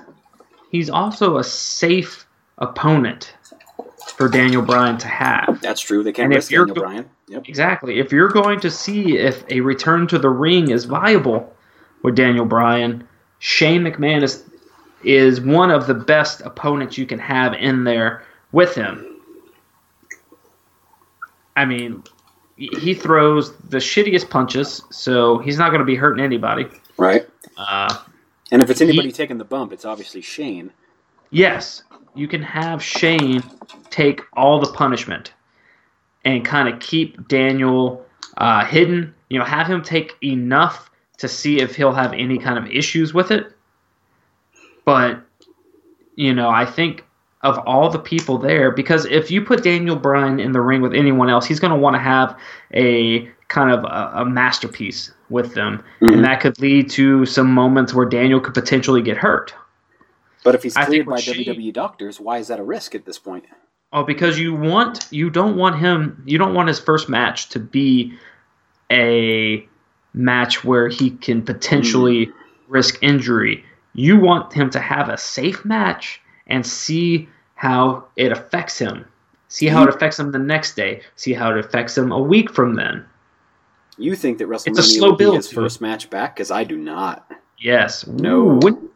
he's 0.71 0.89
also 0.89 1.37
a 1.37 1.43
safe 1.43 2.25
opponent 2.59 3.33
for 4.17 4.27
Daniel 4.29 4.61
Bryan 4.61 4.97
to 4.99 5.07
have. 5.07 5.59
That's 5.61 5.81
true. 5.81 6.03
They 6.03 6.11
can't 6.11 6.25
And 6.25 6.33
if 6.33 6.37
risk 6.37 6.51
you're 6.51 6.65
Daniel 6.65 6.75
go- 6.85 6.89
Bryan. 6.89 7.09
Yep. 7.27 7.47
Exactly. 7.49 7.99
If 7.99 8.11
you're 8.11 8.27
going 8.29 8.59
to 8.59 8.69
see 8.69 9.17
if 9.17 9.43
a 9.49 9.61
return 9.61 10.07
to 10.07 10.19
the 10.19 10.29
ring 10.29 10.69
is 10.71 10.85
viable 10.85 11.53
with 12.03 12.15
Daniel 12.15 12.45
Bryan, 12.45 13.07
Shane 13.39 13.83
McMahon 13.83 14.23
is 14.23 14.43
is 15.03 15.41
one 15.41 15.71
of 15.71 15.87
the 15.87 15.93
best 15.95 16.41
opponents 16.41 16.95
you 16.97 17.07
can 17.07 17.17
have 17.17 17.53
in 17.53 17.83
there 17.83 18.23
with 18.51 18.75
him. 18.75 19.19
I 21.55 21.65
mean, 21.65 22.03
he 22.57 22.93
throws 22.93 23.55
the 23.69 23.77
shittiest 23.77 24.29
punches, 24.29 24.83
so 24.91 25.39
he's 25.39 25.57
not 25.57 25.69
going 25.69 25.79
to 25.79 25.85
be 25.85 25.95
hurting 25.95 26.23
anybody. 26.23 26.67
Right. 26.97 27.27
Uh, 27.57 27.97
And 28.51 28.61
if 28.61 28.69
it's 28.69 28.81
anybody 28.81 29.07
He- 29.07 29.11
taking 29.13 29.37
the 29.39 29.43
bump, 29.45 29.73
it's 29.73 29.85
obviously 29.85 30.21
Shane. 30.21 30.71
Yes, 31.31 31.83
you 32.15 32.27
can 32.27 32.41
have 32.41 32.83
Shane 32.83 33.43
take 33.89 34.21
all 34.33 34.59
the 34.59 34.71
punishment 34.71 35.33
and 36.25 36.45
kind 36.45 36.67
of 36.67 36.79
keep 36.79 37.27
Daniel 37.27 38.05
uh, 38.37 38.65
hidden. 38.65 39.13
You 39.29 39.39
know, 39.39 39.45
have 39.45 39.67
him 39.67 39.81
take 39.81 40.15
enough 40.23 40.89
to 41.17 41.27
see 41.27 41.61
if 41.61 41.75
he'll 41.75 41.93
have 41.93 42.13
any 42.13 42.37
kind 42.37 42.57
of 42.57 42.67
issues 42.67 43.13
with 43.13 43.31
it. 43.31 43.51
But, 44.85 45.21
you 46.15 46.33
know, 46.33 46.49
I 46.49 46.65
think 46.65 47.05
of 47.41 47.57
all 47.59 47.89
the 47.89 47.99
people 47.99 48.37
there, 48.37 48.71
because 48.71 49.05
if 49.05 49.31
you 49.31 49.43
put 49.43 49.63
Daniel 49.63 49.95
Bryan 49.95 50.39
in 50.39 50.51
the 50.51 50.61
ring 50.61 50.81
with 50.81 50.93
anyone 50.93 51.29
else, 51.29 51.45
he's 51.45 51.59
going 51.59 51.71
to 51.71 51.77
want 51.77 51.95
to 51.95 51.99
have 51.99 52.37
a 52.73 53.29
kind 53.47 53.71
of 53.71 53.83
a, 53.83 54.21
a 54.21 54.25
masterpiece 54.25 55.11
with 55.29 55.53
them. 55.53 55.83
Mhm. 56.01 56.13
And 56.13 56.23
that 56.25 56.41
could 56.41 56.59
lead 56.59 56.89
to 56.91 57.25
some 57.25 57.51
moments 57.53 57.93
where 57.93 58.05
Daniel 58.05 58.39
could 58.39 58.53
potentially 58.53 59.01
get 59.01 59.17
hurt. 59.17 59.53
But 60.43 60.55
if 60.55 60.63
he's 60.63 60.75
cleared 60.75 61.05
by 61.05 61.19
Shane- 61.19 61.45
WWE 61.45 61.73
doctors, 61.73 62.19
why 62.19 62.39
is 62.39 62.47
that 62.47 62.59
a 62.59 62.63
risk 62.63 62.95
at 62.95 63.05
this 63.05 63.19
point? 63.19 63.45
Oh, 63.93 64.03
because 64.03 64.39
you 64.39 64.55
want 64.55 65.07
you 65.11 65.29
don't 65.29 65.57
want 65.57 65.79
him 65.79 66.23
you 66.25 66.37
don't 66.37 66.53
want 66.53 66.69
his 66.69 66.79
first 66.79 67.09
match 67.09 67.49
to 67.49 67.59
be 67.59 68.13
a 68.89 69.67
match 70.13 70.63
where 70.63 70.87
he 70.87 71.11
can 71.11 71.41
potentially 71.41 72.25
hmm. 72.25 72.31
risk 72.67 73.01
injury. 73.01 73.65
You 73.93 74.17
want 74.17 74.53
him 74.53 74.69
to 74.71 74.79
have 74.79 75.09
a 75.09 75.17
safe 75.17 75.65
match 75.65 76.21
and 76.47 76.65
see 76.65 77.27
how 77.55 78.05
it 78.15 78.31
affects 78.31 78.77
him. 78.77 79.05
See 79.49 79.67
how 79.67 79.83
it 79.83 79.89
affects 79.89 80.17
him 80.17 80.31
the 80.31 80.39
next 80.39 80.75
day. 80.75 81.01
See 81.17 81.33
how 81.33 81.51
it 81.51 81.57
affects 81.57 81.97
him 81.97 82.13
a 82.13 82.19
week 82.19 82.53
from 82.53 82.75
then. 82.75 83.05
You 83.97 84.15
think 84.15 84.37
that 84.37 84.49
It's 84.49 84.65
a 84.65 84.71
WrestleMania 84.71 84.97
slow 84.97 85.09
will 85.09 85.15
be 85.17 85.25
build 85.25 85.35
his 85.35 85.51
first 85.51 85.81
match 85.81 86.09
back? 86.09 86.35
Because 86.35 86.51
I 86.51 86.63
do 86.63 86.77
not. 86.77 87.29
Yes. 87.59 88.07
No. 88.07 88.59
Ooh, 88.63 88.90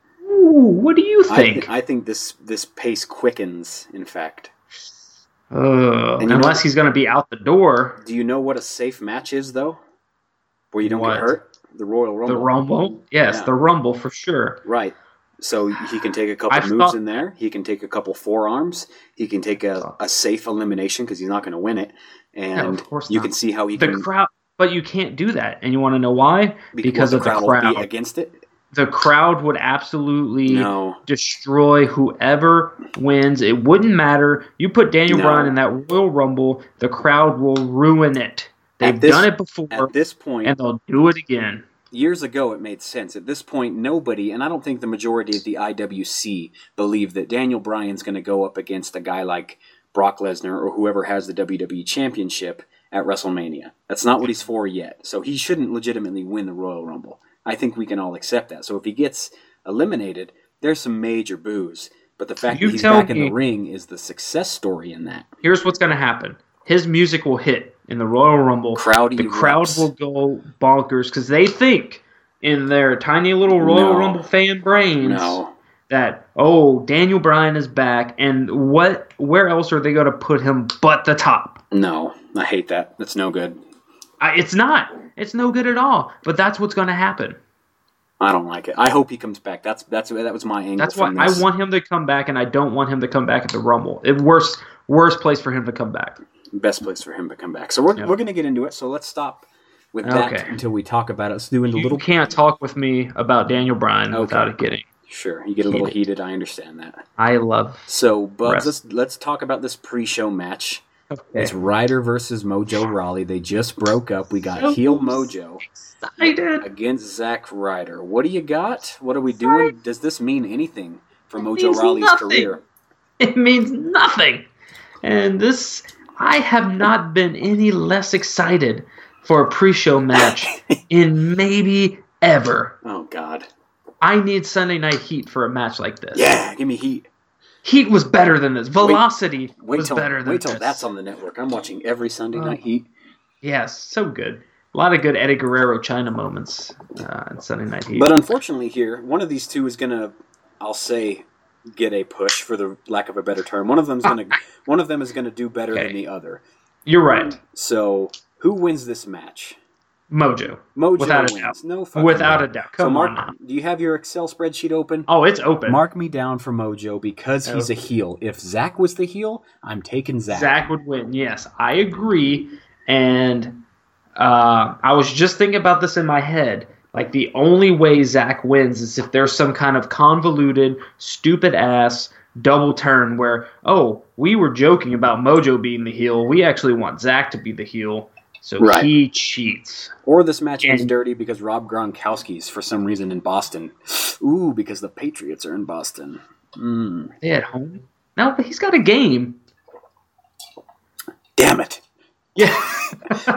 what, 0.45 0.55
ooh, 0.55 0.81
what 0.81 0.95
do 0.95 1.01
you 1.01 1.23
I, 1.29 1.35
think? 1.35 1.53
th- 1.55 1.69
I 1.69 1.81
think 1.81 2.05
this 2.05 2.33
this 2.43 2.65
pace 2.65 3.05
quickens. 3.05 3.87
In 3.93 4.05
fact, 4.05 4.51
Uh, 5.51 6.17
unless 6.17 6.57
know- 6.57 6.61
he's 6.63 6.75
going 6.75 6.87
to 6.87 6.91
be 6.93 7.07
out 7.07 7.29
the 7.29 7.35
door. 7.37 8.01
do 8.05 8.15
you 8.15 8.23
know 8.23 8.39
what 8.39 8.57
a 8.57 8.61
safe 8.61 9.01
match 9.01 9.33
is 9.33 9.53
though? 9.53 9.77
Where 10.71 10.83
you 10.83 10.89
don't 10.89 10.99
What? 10.99 11.13
get 11.13 11.19
hurt? 11.21 11.57
The 11.77 11.85
Royal 11.85 12.17
Rumble. 12.17 12.35
The 12.35 12.41
Rumble? 12.41 13.03
Yes, 13.11 13.35
Yeah. 13.37 13.43
the 13.45 13.53
Rumble 13.53 13.93
for 13.93 14.09
sure. 14.09 14.61
Right. 14.65 14.95
So 15.41 15.67
he 15.67 15.99
can 15.99 16.13
take 16.13 16.29
a 16.29 16.35
couple 16.35 16.57
I've 16.57 16.69
moves 16.69 16.91
thought- 16.91 16.95
in 16.95 17.05
there. 17.05 17.33
He 17.37 17.49
can 17.49 17.63
take 17.63 17.83
a 17.83 17.87
couple 17.87 18.13
forearms. 18.13 18.87
He 19.15 19.27
can 19.27 19.41
take 19.41 19.63
a, 19.65 19.93
a 19.99 20.07
safe 20.07 20.47
elimination 20.47 21.05
because 21.05 21.19
he's 21.19 21.27
not 21.29 21.43
going 21.43 21.51
to 21.51 21.57
win 21.57 21.77
it. 21.77 21.91
And 22.33 22.79
of 22.79 22.83
course 22.85 23.09
you 23.11 23.17
not. 23.19 23.23
can 23.23 23.31
see 23.33 23.51
how 23.51 23.67
he 23.67 23.75
The 23.77 23.87
can 23.87 24.01
crowd, 24.01 24.27
but 24.57 24.71
you 24.71 24.81
can't 24.81 25.15
do 25.17 25.31
that, 25.33 25.59
and 25.61 25.71
you 25.73 25.79
want 25.81 25.93
to 25.95 25.99
know 25.99 26.11
why? 26.11 26.55
Because 26.73 27.11
the 27.11 27.17
of 27.17 27.23
the 27.23 27.29
crowd 27.29 27.41
will 27.43 27.49
crowd. 27.49 27.75
be 27.75 27.81
against 27.81 28.17
it. 28.17 28.44
The 28.75 28.85
crowd 28.87 29.41
would 29.43 29.57
absolutely 29.57 30.49
No. 30.53 30.95
destroy 31.05 31.85
whoever 31.85 32.73
wins. 32.97 33.41
It 33.41 33.63
wouldn't 33.63 33.93
matter. 33.93 34.45
You 34.57 34.69
put 34.69 34.91
Daniel 34.91 35.17
No. 35.17 35.23
Bryan 35.23 35.47
in 35.47 35.55
that 35.55 35.89
Royal 35.91 36.09
Rumble, 36.09 36.61
the 36.79 36.89
crowd 36.89 37.39
will 37.39 37.55
ruin 37.55 38.17
it. 38.17 38.49
They've 38.77 38.99
this- 38.99 39.11
done 39.11 39.25
it 39.25 39.37
before, 39.37 39.67
At 39.71 39.93
this 39.93 40.13
point, 40.13 40.47
and 40.47 40.57
they'll 40.57 40.81
do 40.87 41.07
it 41.07 41.15
again. 41.15 41.63
years 41.91 42.21
ago 42.21 42.51
it 42.51 42.59
made 42.59 42.81
sense. 42.81 43.15
At 43.15 43.25
this 43.25 43.41
point, 43.41 43.75
nobody, 43.77 44.31
and 44.31 44.43
I 44.43 44.49
don't 44.49 44.61
think 44.63 44.81
the 44.81 44.87
majority 44.87 45.37
of 45.37 45.45
the 45.45 45.57
IWC 45.57 46.51
believe 46.75 47.13
that 47.13 47.29
Daniel 47.29 47.61
Bryan's 47.61 48.03
going 48.03 48.15
to 48.15 48.21
go 48.21 48.43
up 48.43 48.57
against 48.57 48.95
a 48.97 48.99
guy 48.99 49.23
like 49.23 49.57
Brock 49.93 50.19
Lesnar 50.19 50.61
or 50.61 50.71
whoever 50.71 51.05
has 51.05 51.25
the 51.27 51.33
WWE 51.33 51.85
Championship 51.85 52.63
at 52.91 53.05
WrestleMania. 53.05 53.71
That's 53.87 54.03
not 54.03 54.19
what 54.19 54.29
he's 54.29 54.41
for 54.41 54.67
yet. 54.67 54.99
So 55.07 55.21
he 55.21 55.37
shouldn't 55.37 55.71
legitimately 55.71 56.25
win 56.25 56.45
the 56.47 56.53
Royal 56.53 56.85
Rumble. 56.85 57.21
I 57.45 57.55
think 57.55 57.77
we 57.77 57.85
can 57.85 57.99
all 57.99 58.15
accept 58.15 58.49
that. 58.49 58.65
So 58.65 58.75
if 58.77 58.85
he 58.85 58.91
gets 58.91 59.31
eliminated, 59.65 60.31
there's 60.61 60.79
some 60.79 60.99
major 61.01 61.37
boos. 61.37 61.89
But 62.17 62.27
the 62.27 62.35
fact 62.35 62.61
You 62.61 62.67
that 62.67 62.71
he's 62.73 62.81
back 62.81 63.09
in 63.09 63.19
the 63.19 63.31
ring 63.31 63.67
is 63.67 63.87
the 63.87 63.97
success 63.97 64.49
story 64.49 64.93
in 64.93 65.03
that. 65.05 65.25
Here's 65.41 65.65
what's 65.65 65.77
going 65.79 65.91
to 65.91 65.97
happen. 65.97 66.37
His 66.65 66.87
music 66.87 67.25
will 67.25 67.37
hit 67.37 67.77
in 67.89 67.97
the 67.97 68.07
Royal 68.07 68.37
Rumble. 68.37 68.75
Crowd 68.75 69.15
the 69.17 69.25
crowd 69.27 69.69
will 69.77 69.91
go 69.91 70.41
bonkers 70.61 71.05
because 71.05 71.27
they 71.27 71.45
think 71.45 72.03
in 72.41 72.67
their 72.67 72.95
tiny 72.95 73.33
little 73.33 73.61
Royal 73.61 73.93
No. 73.93 73.99
Rumble 73.99 74.23
fan 74.23 74.61
brains 74.61 75.09
No. 75.09 75.53
that 75.89 76.27
oh 76.35 76.79
Daniel 76.85 77.19
Bryan 77.19 77.55
is 77.55 77.67
back 77.67 78.15
and 78.17 78.71
what 78.71 79.11
where 79.17 79.47
else 79.49 79.71
are 79.71 79.79
they 79.79 79.93
going 79.93 80.05
to 80.07 80.11
put 80.13 80.41
him 80.41 80.67
but 80.81 81.05
the 81.05 81.15
top? 81.15 81.63
No. 81.71 82.13
I 82.35 82.45
hate 82.45 82.69
that. 82.69 82.95
That's 82.97 83.15
no 83.15 83.29
good. 83.29 83.59
I, 84.21 84.35
it's 84.35 84.53
not. 84.53 84.89
It's 85.15 85.33
no 85.33 85.51
good 85.51 85.67
at 85.67 85.77
all. 85.77 86.11
But 86.23 86.37
that's 86.37 86.59
what's 86.59 86.73
going 86.73 86.87
to 86.87 86.93
happen. 86.93 87.35
I 88.19 88.31
don't 88.31 88.45
like 88.45 88.67
it. 88.69 88.75
I 88.77 88.89
hope 88.89 89.09
he 89.09 89.17
comes 89.17 89.39
back. 89.39 89.61
That's 89.61 89.83
that's 89.83 90.09
that 90.09 90.33
was 90.33 90.45
my 90.45 90.61
angle. 90.61 90.77
That's 90.77 90.95
why 90.95 91.13
I 91.17 91.29
want 91.41 91.59
him 91.59 91.69
to 91.71 91.81
come 91.81 92.05
back, 92.05 92.29
and 92.29 92.39
I 92.39 92.45
don't 92.45 92.73
want 92.73 92.89
him 92.89 93.01
to 93.01 93.07
come 93.09 93.25
back 93.25 93.43
at 93.43 93.51
the 93.51 93.59
Rumble. 93.59 94.01
It 94.05 94.21
worse 94.21 94.55
Worst 94.87 95.19
place 95.19 95.41
for 95.41 95.51
him 95.51 95.65
to 95.65 95.71
come 95.71 95.91
back. 95.91 96.19
Best 96.53 96.83
place 96.83 97.01
for 97.01 97.11
him 97.13 97.27
to 97.29 97.35
come 97.35 97.51
back. 97.51 97.71
So 97.71 97.81
we're, 97.81 97.97
Yep. 97.97 98.07
we're 98.07 98.15
going 98.15 98.27
to 98.27 98.33
get 98.33 98.45
into 98.45 98.65
it. 98.65 98.73
So 98.73 98.87
let's 98.87 99.07
stop 99.07 99.45
with 99.93 100.05
that 100.05 100.31
Okay. 100.31 100.47
until 100.47 100.69
we 100.69 100.83
talk 100.83 101.09
about 101.09 101.31
it. 101.31 101.33
Let's 101.33 101.49
do 101.49 101.65
a 101.65 101.67
You 101.67 101.77
little. 101.81 101.97
can't 101.97 102.29
talk 102.29 102.61
with 102.61 102.75
me 102.77 103.09
about 103.15 103.49
Daniel 103.49 103.75
Bryan 103.75 104.13
Okay. 104.13 104.21
without 104.21 104.47
it 104.47 104.57
getting. 104.59 104.83
Sure, 105.07 105.45
you 105.47 105.55
get 105.55 105.65
a 105.65 105.69
little 105.69 105.87
heated. 105.87 106.19
I 106.19 106.33
understand 106.33 106.79
that. 106.79 107.07
I 107.17 107.37
love. 107.37 107.79
So, 107.87 108.31
Rest. 108.37 108.65
let's 108.65 108.85
let's 108.85 109.17
talk 109.17 109.41
about 109.41 109.61
this 109.61 109.75
pre-show 109.75 110.29
match. 110.29 110.83
Okay. 111.11 111.21
It's 111.41 111.53
Ryder 111.53 112.01
versus 112.01 112.43
Mojo 112.43 112.91
Rawley. 112.91 113.23
They 113.23 113.39
just 113.39 113.75
broke 113.75 114.09
up. 114.09 114.31
We 114.31 114.39
got 114.39 114.59
So 114.61 114.73
heel 114.73 114.95
oh, 114.95 114.99
Mojo 114.99 115.59
Excited. 115.61 116.63
against 116.65 117.15
Zack 117.15 117.51
Ryder. 117.51 118.03
What 118.03 118.25
do 118.25 118.31
you 118.31 118.41
got? 118.41 118.97
What 118.99 119.15
are 119.15 119.21
we 119.21 119.33
doing? 119.33 119.79
Does 119.83 119.99
this 119.99 120.19
mean 120.19 120.45
anything 120.45 120.99
for 121.27 121.39
It 121.39 121.43
Mojo 121.43 121.61
means 121.63 121.77
Rawley's 121.77 122.03
nothing. 122.05 122.29
career? 122.29 122.61
It 123.19 123.37
means 123.37 123.71
nothing. 123.71 124.45
And 125.03 125.39
this, 125.39 125.83
I 126.17 126.37
have 126.37 126.73
not 126.73 127.13
been 127.13 127.35
any 127.35 127.71
less 127.71 128.13
excited 128.15 128.83
for 129.23 129.41
a 129.41 129.49
pre-show 129.49 129.99
match 129.99 130.47
in 130.89 131.35
maybe 131.35 131.99
ever. 132.23 132.79
Oh 132.83 133.03
God! 133.03 133.45
I 134.01 134.19
need 134.19 134.45
Sunday 134.45 134.77
Night 134.79 134.99
Heat 134.99 135.29
for 135.29 135.45
a 135.45 135.49
match 135.49 135.79
like 135.79 135.99
this. 135.99 136.17
Yeah, 136.17 136.55
give 136.55 136.67
me 136.67 136.75
heat. 136.75 137.07
Heat 137.65 137.89
was 137.89 138.03
better 138.03 138.37
than 138.37 138.53
this. 138.53 138.67
Velocity 138.67 139.51
Wait 139.59 139.77
was 139.77 139.87
till 139.87 139.97
better 139.97 140.21
than 140.21 140.33
wait 140.33 140.41
till 140.41 140.51
this. 140.51 140.59
that's 140.59 140.83
on 140.83 140.93
the 140.93 141.01
network. 141.01 141.39
I'm 141.39 141.49
watching 141.49 141.83
every 141.83 142.11
Sunday 142.11 142.37
Oh. 142.37 142.43
night 142.45 142.59
Heat. 142.59 142.85
Yes, 143.41 143.75
so 143.79 144.05
good. 144.07 144.43
A 144.73 144.77
lot 144.77 144.93
of 144.93 145.01
good 145.01 145.15
Eddie 145.17 145.35
Guerrero 145.35 145.79
Chyna 145.79 146.13
moments 146.15 146.71
uh, 146.99 147.23
in 147.31 147.41
Sunday 147.41 147.65
Night 147.65 147.85
Heat. 147.85 147.99
But 147.99 148.11
unfortunately, 148.11 148.67
here 148.67 149.01
one 149.01 149.19
of 149.19 149.29
these 149.29 149.47
two 149.47 149.65
is 149.65 149.77
gonna, 149.77 150.13
I'll 150.61 150.75
say, 150.75 151.25
get 151.75 151.91
a 151.91 152.03
push 152.03 152.43
for 152.43 152.55
the 152.55 152.77
lack 152.87 153.09
of 153.09 153.17
a 153.17 153.23
better 153.23 153.41
term. 153.43 153.67
One 153.67 153.79
of 153.79 153.87
them's 153.87 154.03
gonna 154.03 154.25
one 154.65 154.79
of 154.79 154.87
them 154.87 155.01
is 155.01 155.11
gonna 155.11 155.31
do 155.31 155.49
better 155.49 155.73
Okay. 155.73 155.87
than 155.87 155.95
the 155.95 156.07
other. 156.07 156.43
You're 156.83 157.03
right. 157.03 157.39
So 157.55 158.11
who 158.41 158.53
wins 158.53 158.85
this 158.85 159.07
match? 159.07 159.55
Mojo. 160.11 160.59
Mojo 160.77 160.99
Without 160.99 161.31
a 161.31 161.33
wins. 161.33 161.43
doubt. 161.43 161.63
No 161.63 161.85
fucking 161.85 162.03
Without 162.03 162.41
a 162.43 162.47
doubt. 162.47 162.53
doubt. 162.53 162.77
So 162.77 162.89
Mark, 162.89 163.17
on 163.17 163.37
do 163.45 163.53
you 163.53 163.61
have 163.63 163.81
your 163.81 163.95
Excel 163.95 164.27
spreadsheet 164.27 164.71
open? 164.71 165.03
Oh, 165.07 165.23
it's 165.23 165.39
open. 165.39 165.71
Mark 165.71 165.95
me 165.95 166.07
down 166.09 166.37
for 166.39 166.53
Mojo 166.53 167.01
because 167.01 167.47
he's 167.47 167.69
a 167.69 167.73
heel. 167.73 168.17
If 168.21 168.39
Zack 168.39 168.77
was 168.77 168.95
the 168.95 169.05
heel, 169.05 169.43
I'm 169.63 169.81
taking 169.81 170.19
Zack. 170.19 170.39
Zack 170.39 170.69
would 170.69 170.85
win. 170.85 171.13
Yes, 171.13 171.47
I 171.57 171.73
agree. 171.73 172.49
And 172.87 173.63
uh, 174.15 174.75
I 174.83 174.93
was 174.93 175.11
just 175.11 175.37
thinking 175.37 175.59
about 175.59 175.81
this 175.81 175.97
in 175.97 176.05
my 176.05 176.21
head. 176.21 176.67
Like 176.93 177.11
the 177.11 177.31
only 177.33 177.71
way 177.71 178.03
Zack 178.03 178.43
wins 178.43 178.81
is 178.81 178.97
if 178.97 179.11
there's 179.11 179.35
some 179.35 179.53
kind 179.53 179.75
of 179.75 179.89
convoluted, 179.89 180.77
stupid 180.97 181.55
ass 181.55 182.09
double 182.41 182.73
turn 182.73 183.17
where, 183.17 183.47
oh, 183.65 184.03
we 184.17 184.35
were 184.35 184.49
joking 184.49 184.93
about 184.93 185.19
Mojo 185.19 185.61
being 185.61 185.83
the 185.83 185.91
heel. 185.91 186.25
We 186.27 186.43
actually 186.43 186.73
want 186.73 187.01
Zack 187.01 187.31
to 187.31 187.37
be 187.37 187.51
the 187.51 187.63
heel. 187.65 188.09
So 188.45 188.59
Right. 188.59 188.85
he 188.85 189.09
cheats. 189.09 189.89
Or 190.05 190.23
this 190.23 190.39
match 190.39 190.65
ends 190.65 190.85
dirty 190.85 191.15
because 191.15 191.41
Rob 191.41 191.67
Gronkowski's 191.67 192.47
for 192.47 192.61
some 192.61 192.85
reason 192.85 193.11
in 193.11 193.19
Boston. 193.19 193.71
Ooh, 194.21 194.53
because 194.55 194.81
the 194.81 194.87
Patriots 194.87 195.47
are 195.47 195.55
in 195.55 195.65
Boston. 195.65 196.21
Mm, 196.55 197.09
They 197.23 197.31
at 197.31 197.43
home? 197.43 197.87
No, 198.15 198.35
but 198.37 198.45
he's 198.45 198.59
got 198.59 198.75
a 198.75 198.79
game. 198.79 199.39
damn 201.35 201.59
it. 201.59 201.81
Yeah. 202.35 202.55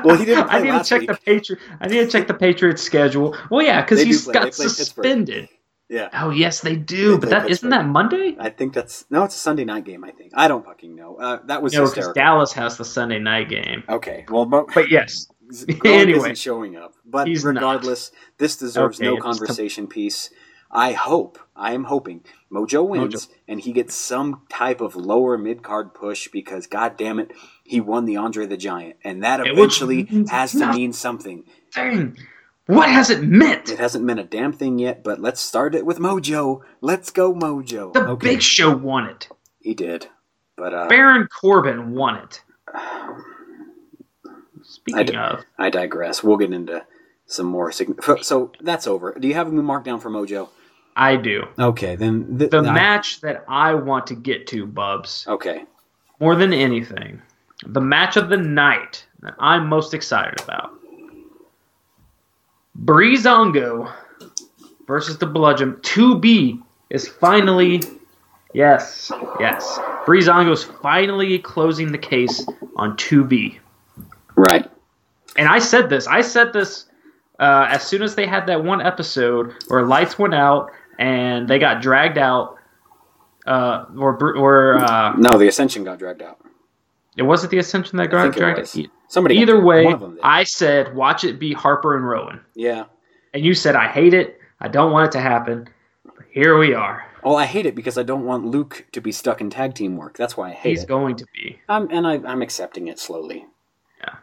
Well, 0.05 0.17
he 0.17 0.25
didn't 0.27 0.49
I 0.51 0.61
need 0.61 0.71
last 0.71 0.89
to 0.89 0.95
check 0.95 1.01
week. 1.01 1.11
the 1.11 1.17
Patriot. 1.25 1.61
I 1.81 1.89
need 1.89 1.97
to 1.99 2.07
check 2.09 2.29
the 2.29 2.35
Patriots 2.35 2.83
schedule. 2.83 3.35
Well, 3.51 3.63
yeah, 3.65 3.81
because 3.81 3.99
They 3.99 4.05
do 4.05 4.09
he's 4.11 4.27
got 4.27 4.33
play 4.35 4.49
Pittsburgh. 4.51 4.71
suspended. 4.71 5.49
Yeah. 5.89 6.09
Oh 6.13 6.31
yes, 6.31 6.61
they 6.61 6.77
do. 6.77 7.13
They 7.15 7.19
but 7.21 7.31
that 7.31 7.51
isn't 7.51 7.69
that 7.71 7.87
Monday? 7.87 8.37
I 8.39 8.51
think 8.51 8.75
that's 8.75 9.07
no, 9.11 9.25
it's 9.25 9.35
a 9.35 9.39
Sunday 9.39 9.65
night 9.65 9.85
game. 9.85 10.05
I 10.05 10.11
think 10.11 10.33
I 10.35 10.47
don't 10.49 10.65
fucking 10.65 10.95
know. 10.95 11.17
Uh, 11.17 11.39
that 11.47 11.63
was 11.63 11.73
No, 11.73 11.87
because. 11.89 12.13
Dallas 12.13 12.53
has 12.53 12.77
the 12.77 12.85
Sunday 12.85 13.19
night 13.19 13.49
game. 13.49 13.85
okay, 13.89 14.27
well, 14.29 14.45
but, 14.45 14.67
But 14.75 14.91
yes, 14.91 15.29
Anyway. 15.85 16.19
isn't 16.19 16.39
showing 16.39 16.77
up. 16.77 16.93
But 17.07 17.27
He's 17.27 17.43
not. 17.45 17.55
regardless, 17.55 18.11
this 18.37 18.57
deserves 18.57 18.99
Okay, 19.01 19.07
no 19.07 19.15
it's 19.17 19.23
t- 19.23 19.23
conversation 19.23 19.87
piece. 19.87 20.29
I 20.71 20.93
hope, 20.93 21.39
I 21.57 21.73
am 21.73 21.85
hoping, 21.85 22.23
Mojo 22.53 22.87
wins 22.87 23.29
and 23.49 23.59
he 23.59 23.73
gets 23.73 23.95
some 23.95 24.43
type 24.51 24.83
of 24.83 24.95
lower 24.95 25.39
mid 25.39 25.63
card 25.63 25.95
push 25.95 26.29
because, 26.29 26.67
god 26.67 26.99
damn 26.99 27.19
it, 27.19 27.31
he 27.65 27.81
won 27.81 28.05
the 28.05 28.19
Andre 28.19 28.45
the 28.45 28.59
Giant, 28.59 28.97
and 29.03 29.23
that 29.23 29.41
eventually 29.47 30.07
has 30.29 30.53
to 30.53 30.71
mean 30.71 30.93
something. 30.93 31.45
dang, 31.75 32.19
what 32.69 32.89
has 32.89 33.11
it 33.11 33.23
meant? 33.23 33.69
It 33.71 33.79
hasn't 33.79 34.05
meant 34.05 34.21
a 34.21 34.25
damn 34.25 34.53
thing 34.53 34.79
yet, 34.79 35.03
but 35.03 35.21
let's 35.21 35.41
start 35.41 35.75
it 35.75 35.85
with 35.85 35.99
Mojo. 35.99 36.61
Let's 36.81 37.11
go, 37.11 37.35
Mojo. 37.35 37.93
The 37.93 38.07
okay, 38.09 38.29
Big 38.35 38.43
Show 38.43 38.75
won 38.77 39.07
it. 39.07 39.29
he 39.59 39.75
did, 39.75 40.07
but 40.57 40.73
uh, 40.73 40.87
Baron 40.89 41.27
Corbin 41.41 41.93
won 41.93 42.17
it. 42.17 42.43
I 42.73 43.15
Speaking 44.63 45.17
of, 45.17 45.45
I 45.59 45.71
digress. 45.71 46.23
We'll 46.23 46.37
get 46.37 46.53
into 46.53 46.85
some 47.27 47.47
more. 47.47 47.73
Sign- 47.73 47.95
so 48.23 48.53
that's 48.61 48.87
over. 48.87 49.17
Do 49.19 49.27
you 49.29 49.35
have 49.35 49.49
him 49.49 49.65
marked 49.65 49.87
down 49.87 50.01
for 50.01 50.11
Mojo? 50.11 50.49
I 50.97 51.17
do 51.17 51.45
Okay, 51.59 51.95
then 51.97 52.39
th- 52.39 52.51
the 52.51 52.59
I- 52.59 52.73
match 52.75 53.21
that 53.21 53.45
I 53.49 53.75
want 53.75 54.09
to 54.09 54.15
get 54.15 54.47
to, 54.49 54.67
Bubs, 54.67 55.25
Okay, 55.29 55.65
more 56.21 56.35
than 56.35 56.53
anything, 56.53 57.23
the 57.65 57.81
match 57.81 58.17
of 58.17 58.29
the 58.29 58.37
night 58.37 59.07
that 59.21 59.35
I'm 59.39 59.69
most 59.69 59.95
excited 59.95 60.41
about. 60.43 60.73
Breezango 62.85 63.93
versus 64.87 65.19
the 65.19 65.27
Bludgeon 65.27 65.75
2B 65.77 66.63
is 66.91 67.09
finally 67.09 67.83
yes, 68.55 69.11
yes. 69.41 69.79
Breezango's 70.07 70.65
finally 70.65 71.39
closing 71.39 71.93
the 71.93 71.99
case 71.99 72.47
on 72.77 72.97
2B. 72.97 73.59
right. 74.37 74.71
And 75.37 75.47
I 75.47 75.59
said 75.59 75.89
this. 75.89 76.07
I 76.07 76.21
said 76.21 76.53
this 76.53 76.87
uh, 77.39 77.67
as 77.69 77.87
soon 77.87 78.03
as 78.03 78.15
they 78.15 78.27
had 78.27 78.47
that 78.47 78.65
one 78.65 78.81
episode 78.81 79.55
where 79.69 79.85
lights 79.85 80.19
went 80.19 80.35
out 80.35 80.71
and 80.99 81.47
they 81.47 81.59
got 81.59 81.81
dragged 81.83 82.19
out. 82.19 82.57
Uh, 83.47 83.87
or 83.97 84.19
or 84.37 84.79
uh, 84.79 85.15
No, 85.17 85.39
the 85.39 85.49
Ascension 85.49 85.85
got 85.85 85.99
dragged 85.99 86.23
out. 86.23 86.39
It 87.19 87.23
wasn't 87.23 87.51
the 87.51 87.59
Ascension 87.59 87.99
that 87.99 88.11
got 88.11 88.29
it 88.29 88.35
dragged. 88.35 88.59
was. 88.61 88.79
out? 88.79 88.87
Somebody. 89.09 89.37
Either 89.39 89.61
way, 89.63 89.85
one 89.85 89.95
of 89.95 90.01
them 90.01 90.15
did. 90.15 90.21
I 90.23 90.45
said 90.45 90.95
watch 90.95 91.25
it 91.25 91.39
be 91.39 91.53
Harper 91.53 91.97
and 91.97 92.07
Rowan, 92.09 92.41
yeah. 92.55 92.85
and 93.35 93.45
you 93.45 93.53
said 93.55 93.75
I 93.77 93.89
hate 93.89 94.15
it. 94.15 94.39
I 94.61 94.69
don't 94.69 94.93
want 94.93 95.09
it 95.09 95.13
to 95.13 95.21
happen. 95.21 95.69
But 96.05 96.15
here 96.31 96.57
we 96.59 96.75
are. 96.75 97.05
Well, 97.25 97.37
I 97.37 97.47
hate 97.47 97.67
it 97.67 97.75
because 97.75 97.99
I 97.99 98.03
don't 98.05 98.25
want 98.25 98.47
Luke 98.47 98.87
to 98.93 99.01
be 99.01 99.13
stuck 99.13 99.41
in 99.41 99.51
tag 99.51 99.75
team 99.75 99.97
work. 99.97 100.17
That's 100.17 100.37
why 100.37 100.51
I 100.51 100.53
hate 100.55 100.71
He's 100.71 100.83
it. 100.85 100.89
going 100.89 101.17
to 101.17 101.27
be. 101.35 101.59
I'm, 101.69 101.91
and 101.91 102.07
I, 102.07 102.15
I'm 102.25 102.43
accepting 102.43 102.87
it 102.89 102.99
slowly. 102.99 103.45
Yeah. 104.01 104.15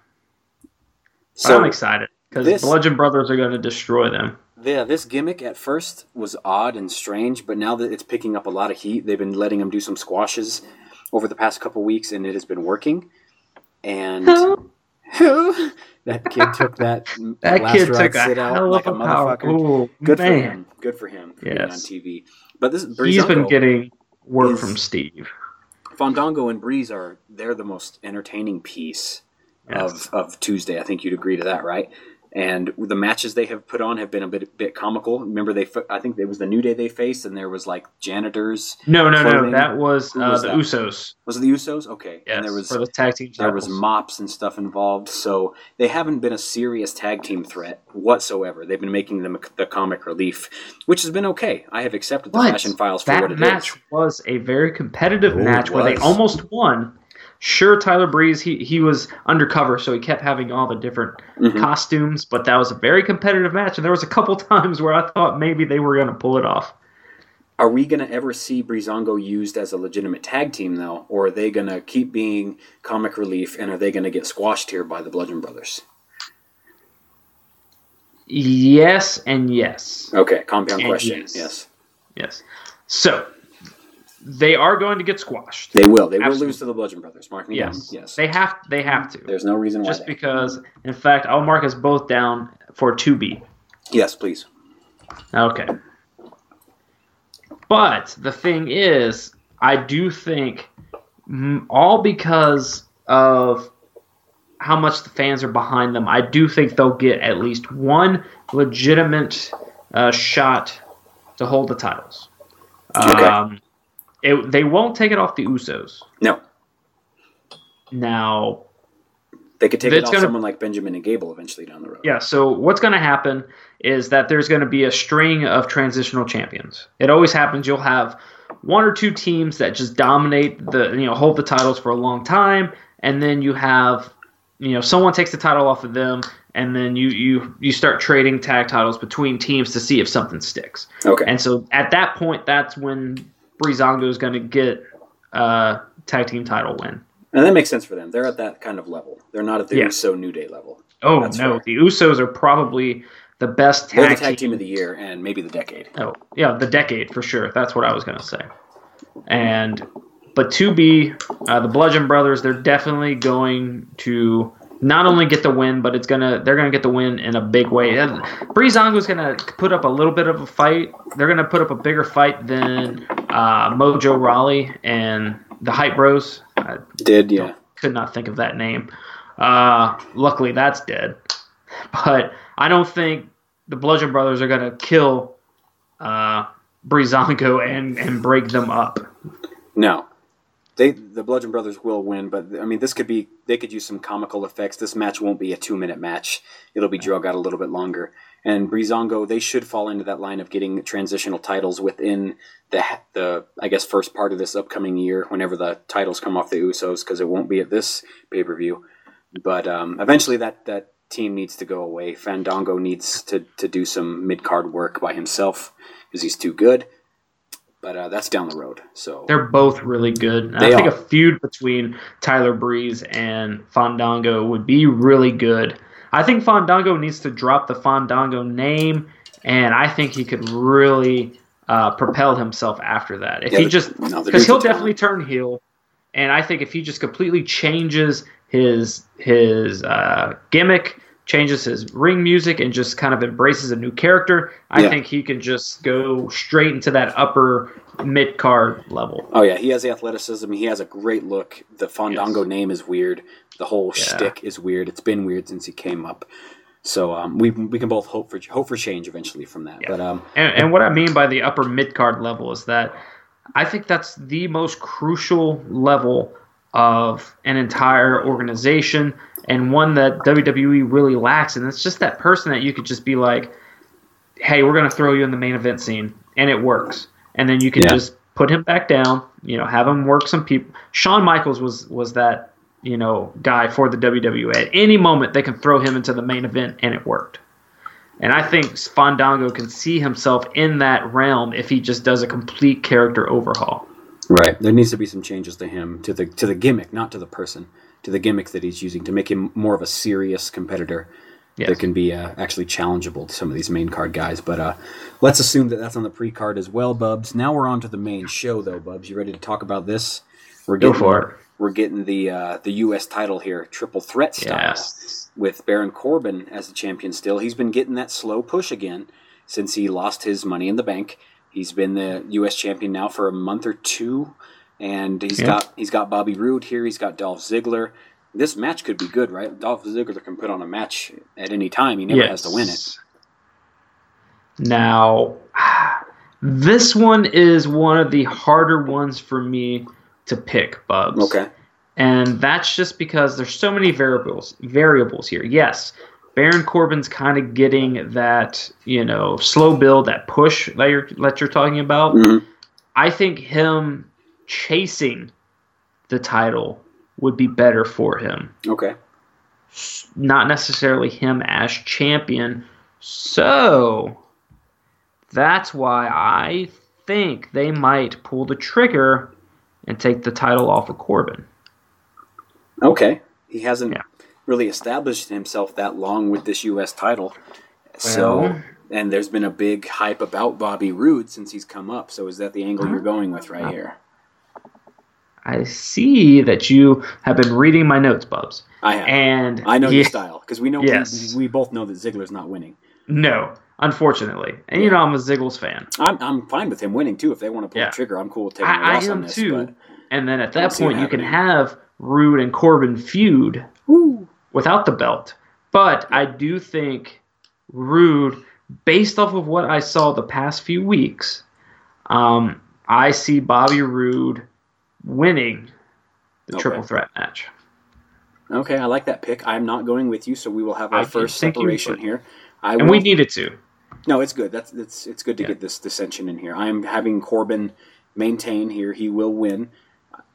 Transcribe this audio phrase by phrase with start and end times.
[1.34, 4.38] So I'm excited because this- Bludgeon Brothers are going to destroy them.
[4.63, 8.45] yeah, this gimmick at first was odd and strange, but now that it's picking up
[8.45, 10.62] a lot of heat, they've been letting them do some squashes
[11.13, 13.10] over the past couple weeks, and it has been working.
[13.84, 14.26] And
[15.20, 17.06] that kid took that
[17.41, 19.60] That last kid took sit out like a motherfucker.
[19.62, 20.65] Ooh, Good for him.
[20.82, 21.34] Good for him.
[21.34, 22.24] For being on TV.
[22.60, 23.91] But this he's been getting
[24.26, 25.30] work from Steve.
[25.96, 29.22] Fandango and Breeze are they're the most entertaining piece
[29.70, 30.08] Yes.
[30.10, 30.80] of, of Tuesday.
[30.80, 31.89] I think you'd agree to that, right?
[32.36, 35.21] And the matches they have put on have been a bit bit comical.
[35.21, 37.88] Remember, they I think it was the New Day they faced, and there was like
[38.02, 38.75] janitors.
[38.86, 39.52] No, no, no.
[39.52, 40.58] That was, uh, was the that?
[40.58, 41.13] Usos.
[41.25, 41.88] Was it the Usos?
[41.88, 45.08] Okay, Yes, and there was for the tag team there was mops and stuff involved.
[45.08, 48.65] So they haven't been a serious tag team threat whatsoever.
[48.65, 50.50] They've been making them the comic relief,
[50.88, 51.65] which has been okay.
[51.71, 53.40] I have accepted the But Fashion Files for that what it is.
[53.40, 57.00] match was a very competitive Oh, it match where they almost won.
[57.40, 61.60] Sure, Tyler Breeze he he was undercover, so he kept having all the different Mhm.
[61.60, 62.25] costumes.
[62.25, 65.10] But that was a very competitive match, and there was a couple times where I
[65.12, 66.73] thought maybe they were going to pull it off.
[67.58, 71.06] Are we going to ever see Breezango used as a legitimate tag team, though?
[71.08, 74.25] Or are they going to keep being comic relief and are they going to get
[74.25, 75.81] squashed here by the Bludgeon Brothers?
[78.27, 80.12] Yes and yes.
[80.13, 81.19] Okay, compound And question.
[81.21, 81.36] yes.
[81.36, 81.67] Yes.
[82.15, 82.44] Yes.
[82.88, 83.25] So
[84.28, 85.71] they are going to get squashed.
[85.73, 86.10] They will.
[86.10, 87.30] They will lose to the Bludgeon Brothers.
[87.30, 87.90] Mark me Yes.
[87.90, 88.02] down.
[88.02, 88.15] Yes.
[88.15, 89.19] They have they have to.
[89.19, 89.88] There's no reason why.
[89.88, 93.42] Just because in fact I'll mark us both down for 2B.
[93.92, 94.46] yes, please.
[95.34, 95.67] Okay.
[97.69, 100.69] But the thing is, I do think
[101.69, 103.69] all because of
[104.60, 108.23] how much the fans are behind them, I do think they'll get at least one
[108.54, 109.52] legitimate
[109.94, 110.80] uh, shot
[111.38, 112.30] to hold the titles.
[112.96, 113.23] Okay.
[113.26, 113.60] Um,
[114.26, 116.02] it, they won't take it off the Usos.
[116.21, 116.40] No,
[117.92, 118.63] Now.
[119.60, 122.02] they could take it off gonna- someone like Benjamin and Gable eventually down the road.
[122.04, 123.44] Yeah, so what's going to happen
[123.80, 126.88] is that there's going to be a string of transitional champions.
[127.00, 127.67] It always happens.
[127.67, 128.19] You'll have
[128.62, 131.96] one or two teams that just dominate the, you know, hold the titles for a
[131.96, 134.12] long time, and then you have,
[134.60, 136.21] you know, someone takes the title off of them,
[136.54, 140.42] and then you you you start trading tag titles between teams to see if something
[140.42, 140.88] sticks.
[141.06, 141.26] Okay.
[141.28, 143.17] And so at that point, that's when
[143.63, 144.83] Breezango is going to get
[145.33, 147.01] a tag team title win.
[147.33, 148.12] And that makes sense for them.
[148.12, 149.19] They're at that kind of level.
[149.33, 149.85] They're not at the Yeah.
[149.85, 150.81] USO New Day level.
[151.03, 151.62] Oh That's no, fair.
[151.65, 153.03] the Usos are probably
[153.39, 155.89] the best tag, the tag team of the year and maybe the decade.
[155.99, 157.51] Oh, yeah, the decade for sure.
[157.51, 158.39] That's what I was gonna say.
[159.27, 159.85] And
[160.35, 161.13] but to be
[161.47, 166.08] uh, the Bludgeon Brothers, they're definitely going to not only get the win, but it's
[166.08, 167.98] gonna they're gonna get the win in a big way.
[167.98, 168.21] And
[168.54, 170.92] Breezango's gonna put up a little bit of a fight.
[171.17, 176.42] They're gonna put up a bigger fight than uh, Mojo Rawley and the Hype Bros.
[176.58, 177.54] I Did yeah.
[177.76, 178.90] could not think of that name.
[179.38, 181.15] Uh, luckily, that's dead.
[181.92, 183.30] But I don't think
[183.67, 185.36] the Bludgeon Brothers are going to kill
[186.00, 186.46] uh,
[186.88, 189.00] Breezango and, and break them up.
[189.76, 190.06] No.
[190.78, 193.86] They the Bludgeon Brothers will win, but I mean this could be they could use
[193.86, 194.76] some comical effects.
[194.78, 196.42] This match won't be a two minute match.
[196.73, 198.12] It'll be drug out a little bit longer.
[198.44, 202.36] And Breezango, they should fall into that line of getting transitional titles within
[202.71, 206.50] the the I guess first part of this upcoming year, whenever the titles come off
[206.50, 208.86] the Usos, because it won't be at this pay per view.
[209.44, 212.13] But um, eventually, that that team needs to go away.
[212.15, 215.73] Fandango needs to to do some mid card work by himself
[216.12, 216.86] because he's too good.
[217.86, 218.81] But uh, that's down the road.
[218.96, 220.54] So They're both really good.
[220.54, 220.96] They I think are.
[220.96, 225.77] a feud between Tyler Breeze and Fandango would be really good.
[226.12, 229.08] I think Fandango needs to drop the Fandango name,
[229.44, 233.44] and I think he could really uh, propel himself after that.
[233.44, 235.62] If Yeah, he just because dude's he'll definitely turn heel,
[236.15, 242.21] and I think if he just completely changes his his uh, gimmick, changes his ring
[242.23, 244.90] music, and just kind of embraces a new character, I Yeah.
[244.90, 247.71] think he can just go straight into that upper
[248.04, 249.28] mid card level.
[249.34, 250.52] Oh yeah, he has the athleticism.
[250.52, 251.63] He has a great look.
[251.78, 252.48] The Fandango Yes.
[252.50, 253.21] name is weird.
[253.58, 254.04] The whole Yeah.
[254.04, 254.88] shtick is weird.
[254.90, 256.26] It's been weird since he came up.
[256.84, 259.80] So um, we we can both hope for hope for change eventually from that.
[259.82, 259.88] Yeah.
[259.90, 262.94] But um, And, and what I mean by the upper mid card level is that
[263.56, 266.34] I think that's the most crucial level
[266.76, 269.13] of an entire organization
[269.46, 271.56] and one that WWE really lacks.
[271.56, 273.52] And it's just that person that you could just be like,
[274.37, 276.13] hey, we're going to throw you in the main event scene.
[276.37, 277.08] And it works.
[277.35, 277.89] And then you can Yeah.
[277.93, 280.73] just put him back down, you know, have him work some people.
[280.91, 284.54] Shawn Michaels was, was that, you know, guy for the WWE.
[284.56, 287.39] At any moment, they can throw him into the main event, and it worked.
[288.19, 292.27] And I think Fandango can see himself in that realm if he just does a
[292.27, 293.87] complete character overhaul.
[294.29, 297.12] right, there needs to be some changes to him, to the to the gimmick, not
[297.12, 297.67] to the person,
[298.06, 301.08] to the gimmick that he's using to make him more of a serious competitor
[301.58, 301.69] Yes.
[301.69, 304.41] that can be uh, actually challengeable to some of these main card guys.
[304.41, 304.73] But uh,
[305.21, 307.33] let's assume that that's on the pre card as well, Bubs.
[307.33, 309.10] Now we're on to the main show, though, Bubs.
[309.10, 310.21] You ready to talk about this?
[310.67, 311.35] We're Go getting, for it.
[311.58, 313.06] We're getting the uh, the U.S.
[313.06, 315.29] title here, triple threat style, Yes.
[315.37, 317.13] with Baron Corbin as the champion.
[317.13, 319.08] Still, he's been getting that slow push again
[319.47, 321.17] since he lost his Money in the Bank.
[321.49, 322.56] He's been the U.S.
[322.56, 324.33] champion now for a month or two,
[324.80, 325.46] and he's Yeah.
[325.48, 326.86] got he's got Bobby Roode here.
[326.86, 327.92] He's got Dolph Ziggler.
[328.34, 329.58] This match could be good, right?
[329.60, 332.00] Dolph Ziggler can put on a match at any time.
[332.00, 332.98] He never has to win it.
[334.60, 335.36] Now,
[336.42, 339.88] this one is one of the harder ones for me
[340.26, 341.23] to pick, Bubs.
[341.23, 341.50] Okay.
[341.98, 345.44] And that's just because there's so many variables variables here.
[345.46, 345.94] Yes,
[346.36, 351.40] Baron Corbin's kind of getting that, you know, slow build, that push that you're that
[351.40, 352.15] you're talking about.
[352.15, 352.44] Mhm.
[352.98, 354.10] I think him
[354.48, 355.31] chasing
[356.10, 356.81] the title
[357.19, 358.54] would be better for him.
[358.67, 358.96] Okay.
[360.15, 362.65] Not necessarily him as champion.
[363.00, 364.17] So
[365.31, 366.69] that's why I
[367.06, 369.33] think they might pull the trigger
[369.87, 371.46] and take the title off of Corbin.
[372.81, 373.21] Okay.
[373.48, 374.02] He hasn't Yeah.
[374.46, 376.91] really established himself that long with this U.S.
[376.93, 377.35] title.
[377.98, 382.12] So, and there's been a big hype about Bobby Roode since he's come up.
[382.12, 383.96] So, is that the angle you're going with right uh, here?
[385.46, 388.63] I see that you have been reading my notes, Bubs.
[388.81, 389.08] I have.
[389.08, 391.33] And I know he- your style because we know Yes.
[391.35, 392.75] we, we both know that Ziggler's not winning.
[393.08, 394.56] No, unfortunately.
[394.69, 395.87] And you know I'm a Ziggles fan.
[396.00, 397.31] I'm, I'm fine with him winning too.
[397.31, 397.89] If they want to pull Yeah.
[397.91, 399.35] the trigger, I'm cool with taking a I, I loss on am this.
[399.35, 399.52] too.
[399.67, 399.73] But
[400.12, 403.63] And then at that point, you can have Roode and Corbin feud
[404.54, 405.35] without the belt.
[405.71, 407.21] But I do think
[407.71, 408.43] Roode,
[408.85, 411.43] based off of what I saw the past few weeks,
[412.08, 414.41] um, I see Bobby Roode
[415.06, 415.71] winning
[416.47, 416.62] the Okay.
[416.62, 417.47] triple threat match.
[418.51, 419.45] okay, I like that pick.
[419.47, 422.23] I'm not going with you, so we will have our I first separation here.
[422.63, 423.58] I And will, we needed to.
[424.08, 424.51] no, it's good.
[424.51, 425.47] That's it's it's good to Yeah.
[425.49, 426.56] get this dissension in here.
[426.56, 427.73] I'm having Corbin
[428.15, 428.93] maintain here.
[428.93, 429.69] He will win.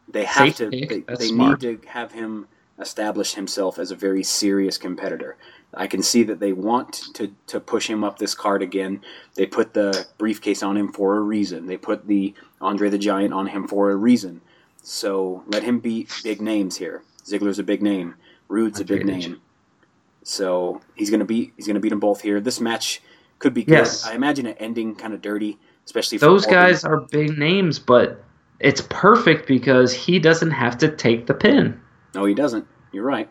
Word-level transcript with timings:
They 0.08 0.24
have 0.24 0.54
Safe 0.54 0.56
to. 0.56 0.70
pick. 0.72 0.88
They, 0.88 1.00
they 1.18 1.30
need 1.32 1.60
to 1.60 1.80
have 1.88 2.12
him 2.12 2.48
establish 2.80 3.34
himself 3.34 3.78
as 3.78 3.90
a 3.90 3.96
very 3.96 4.22
serious 4.24 4.78
competitor. 4.78 5.36
I 5.74 5.86
can 5.86 6.02
see 6.02 6.22
that 6.24 6.40
they 6.40 6.52
want 6.52 7.02
to, 7.14 7.34
to 7.48 7.60
push 7.60 7.88
him 7.88 8.04
up 8.04 8.18
this 8.18 8.34
card 8.34 8.62
again. 8.62 9.02
They 9.36 9.46
put 9.46 9.74
the 9.74 10.06
briefcase 10.18 10.62
on 10.62 10.76
him 10.76 10.92
for 10.92 11.16
a 11.16 11.20
reason. 11.20 11.66
They 11.66 11.76
put 11.76 12.06
the 12.08 12.34
Andre 12.60 12.90
the 12.90 12.98
Giant 12.98 13.34
on 13.34 13.48
him 13.48 13.68
for 13.68 13.90
a 13.90 13.96
reason. 13.96 14.40
So 14.82 15.44
let 15.46 15.62
him 15.62 15.80
beat 15.80 16.10
big 16.24 16.40
names 16.40 16.76
here. 16.76 17.02
Ziggler's 17.24 17.58
a 17.58 17.62
big 17.62 17.82
name. 17.82 18.14
Roode's 18.48 18.80
a 18.80 18.84
big 18.84 19.06
name. 19.06 19.40
So 20.22 20.80
he's 20.94 21.10
gonna 21.10 21.24
beat 21.24 21.52
he's 21.56 21.66
gonna 21.66 21.80
beat 21.80 21.90
them 21.90 22.00
both 22.00 22.20
here. 22.20 22.40
This 22.40 22.60
match 22.60 23.00
could 23.38 23.54
be 23.54 23.64
good. 23.64 23.74
Yes. 23.74 24.04
I 24.06 24.14
imagine 24.14 24.46
it 24.46 24.56
ending 24.60 24.94
kind 24.94 25.14
of 25.14 25.22
dirty, 25.22 25.58
especially 25.86 26.18
for 26.18 26.26
Those 26.26 26.46
guys 26.46 26.84
are 26.84 27.00
big 27.00 27.38
names, 27.38 27.78
but 27.78 28.22
it's 28.58 28.82
perfect 28.90 29.46
because 29.46 29.92
he 29.92 30.18
doesn't 30.18 30.50
have 30.50 30.76
to 30.78 30.88
take 30.94 31.26
the 31.26 31.34
pin. 31.34 31.80
No, 32.14 32.24
he 32.24 32.34
doesn't. 32.34 32.66
You're 32.92 33.04
right. 33.04 33.30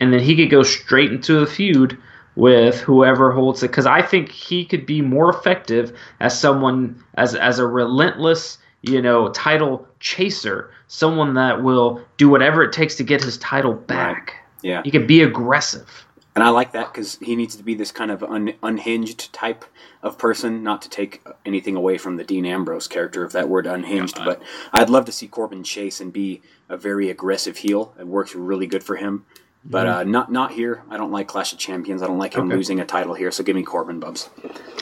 and 0.00 0.12
then 0.12 0.20
he 0.20 0.36
could 0.36 0.50
go 0.50 0.62
straight 0.62 1.10
into 1.12 1.40
a 1.40 1.46
feud 1.46 1.98
with 2.36 2.78
whoever 2.80 3.32
holds 3.32 3.62
it 3.64 3.68
because 3.68 3.86
I 3.86 4.00
think 4.00 4.30
he 4.30 4.64
could 4.64 4.86
be 4.86 5.02
more 5.02 5.28
effective 5.30 5.98
as 6.20 6.38
someone 6.38 7.02
as 7.16 7.34
as 7.34 7.58
a 7.58 7.66
relentless 7.66 8.58
you 8.82 9.02
know 9.02 9.28
title 9.30 9.86
chaser 10.00 10.70
someone 10.86 11.34
that 11.34 11.62
will 11.62 12.00
do 12.16 12.28
whatever 12.28 12.62
it 12.62 12.72
takes 12.72 12.94
to 12.96 13.04
get 13.04 13.22
his 13.22 13.36
title 13.38 13.74
back 13.74 14.34
Yeah. 14.62 14.82
he 14.84 14.90
can 14.90 15.06
be 15.06 15.22
aggressive 15.22 16.04
And 16.36 16.44
I 16.44 16.50
like 16.50 16.70
that 16.72 16.92
because 16.92 17.18
he 17.20 17.34
needs 17.34 17.56
to 17.56 17.64
be 17.64 17.74
this 17.74 17.90
kind 17.90 18.12
of 18.12 18.22
un- 18.22 18.54
unhinged 18.62 19.32
type 19.32 19.64
of 20.04 20.16
person, 20.18 20.62
not 20.62 20.82
to 20.82 20.88
take 20.88 21.20
anything 21.44 21.74
away 21.74 21.98
from 21.98 22.16
the 22.16 22.22
Dean 22.22 22.46
Ambrose 22.46 22.86
character 22.86 23.24
of 23.24 23.32
that 23.32 23.48
word 23.48 23.66
unhinged. 23.66 24.18
Yeah. 24.18 24.24
But 24.24 24.42
I'd 24.72 24.88
love 24.90 25.04
to 25.06 25.12
see 25.12 25.26
Corbin 25.26 25.64
chase 25.64 26.00
and 26.00 26.12
be 26.12 26.40
a 26.68 26.76
very 26.76 27.10
aggressive 27.10 27.56
heel. 27.56 27.92
It 27.98 28.06
works 28.06 28.36
really 28.36 28.68
good 28.68 28.84
for 28.84 28.94
him. 28.94 29.24
But 29.64 29.86
uh, 29.86 30.04
not 30.04 30.30
not 30.32 30.52
here. 30.52 30.82
I 30.88 30.96
don't 30.96 31.10
like 31.12 31.28
Clash 31.28 31.52
of 31.52 31.58
Champions. 31.58 32.02
I 32.02 32.06
don't 32.06 32.18
like 32.18 32.34
him. 32.34 32.46
Okay. 32.46 32.56
losing 32.56 32.80
a 32.80 32.86
title 32.86 33.12
here. 33.14 33.30
So 33.30 33.42
give 33.44 33.56
me 33.56 33.62
Corbin, 33.62 34.00
Bubs. 34.00 34.30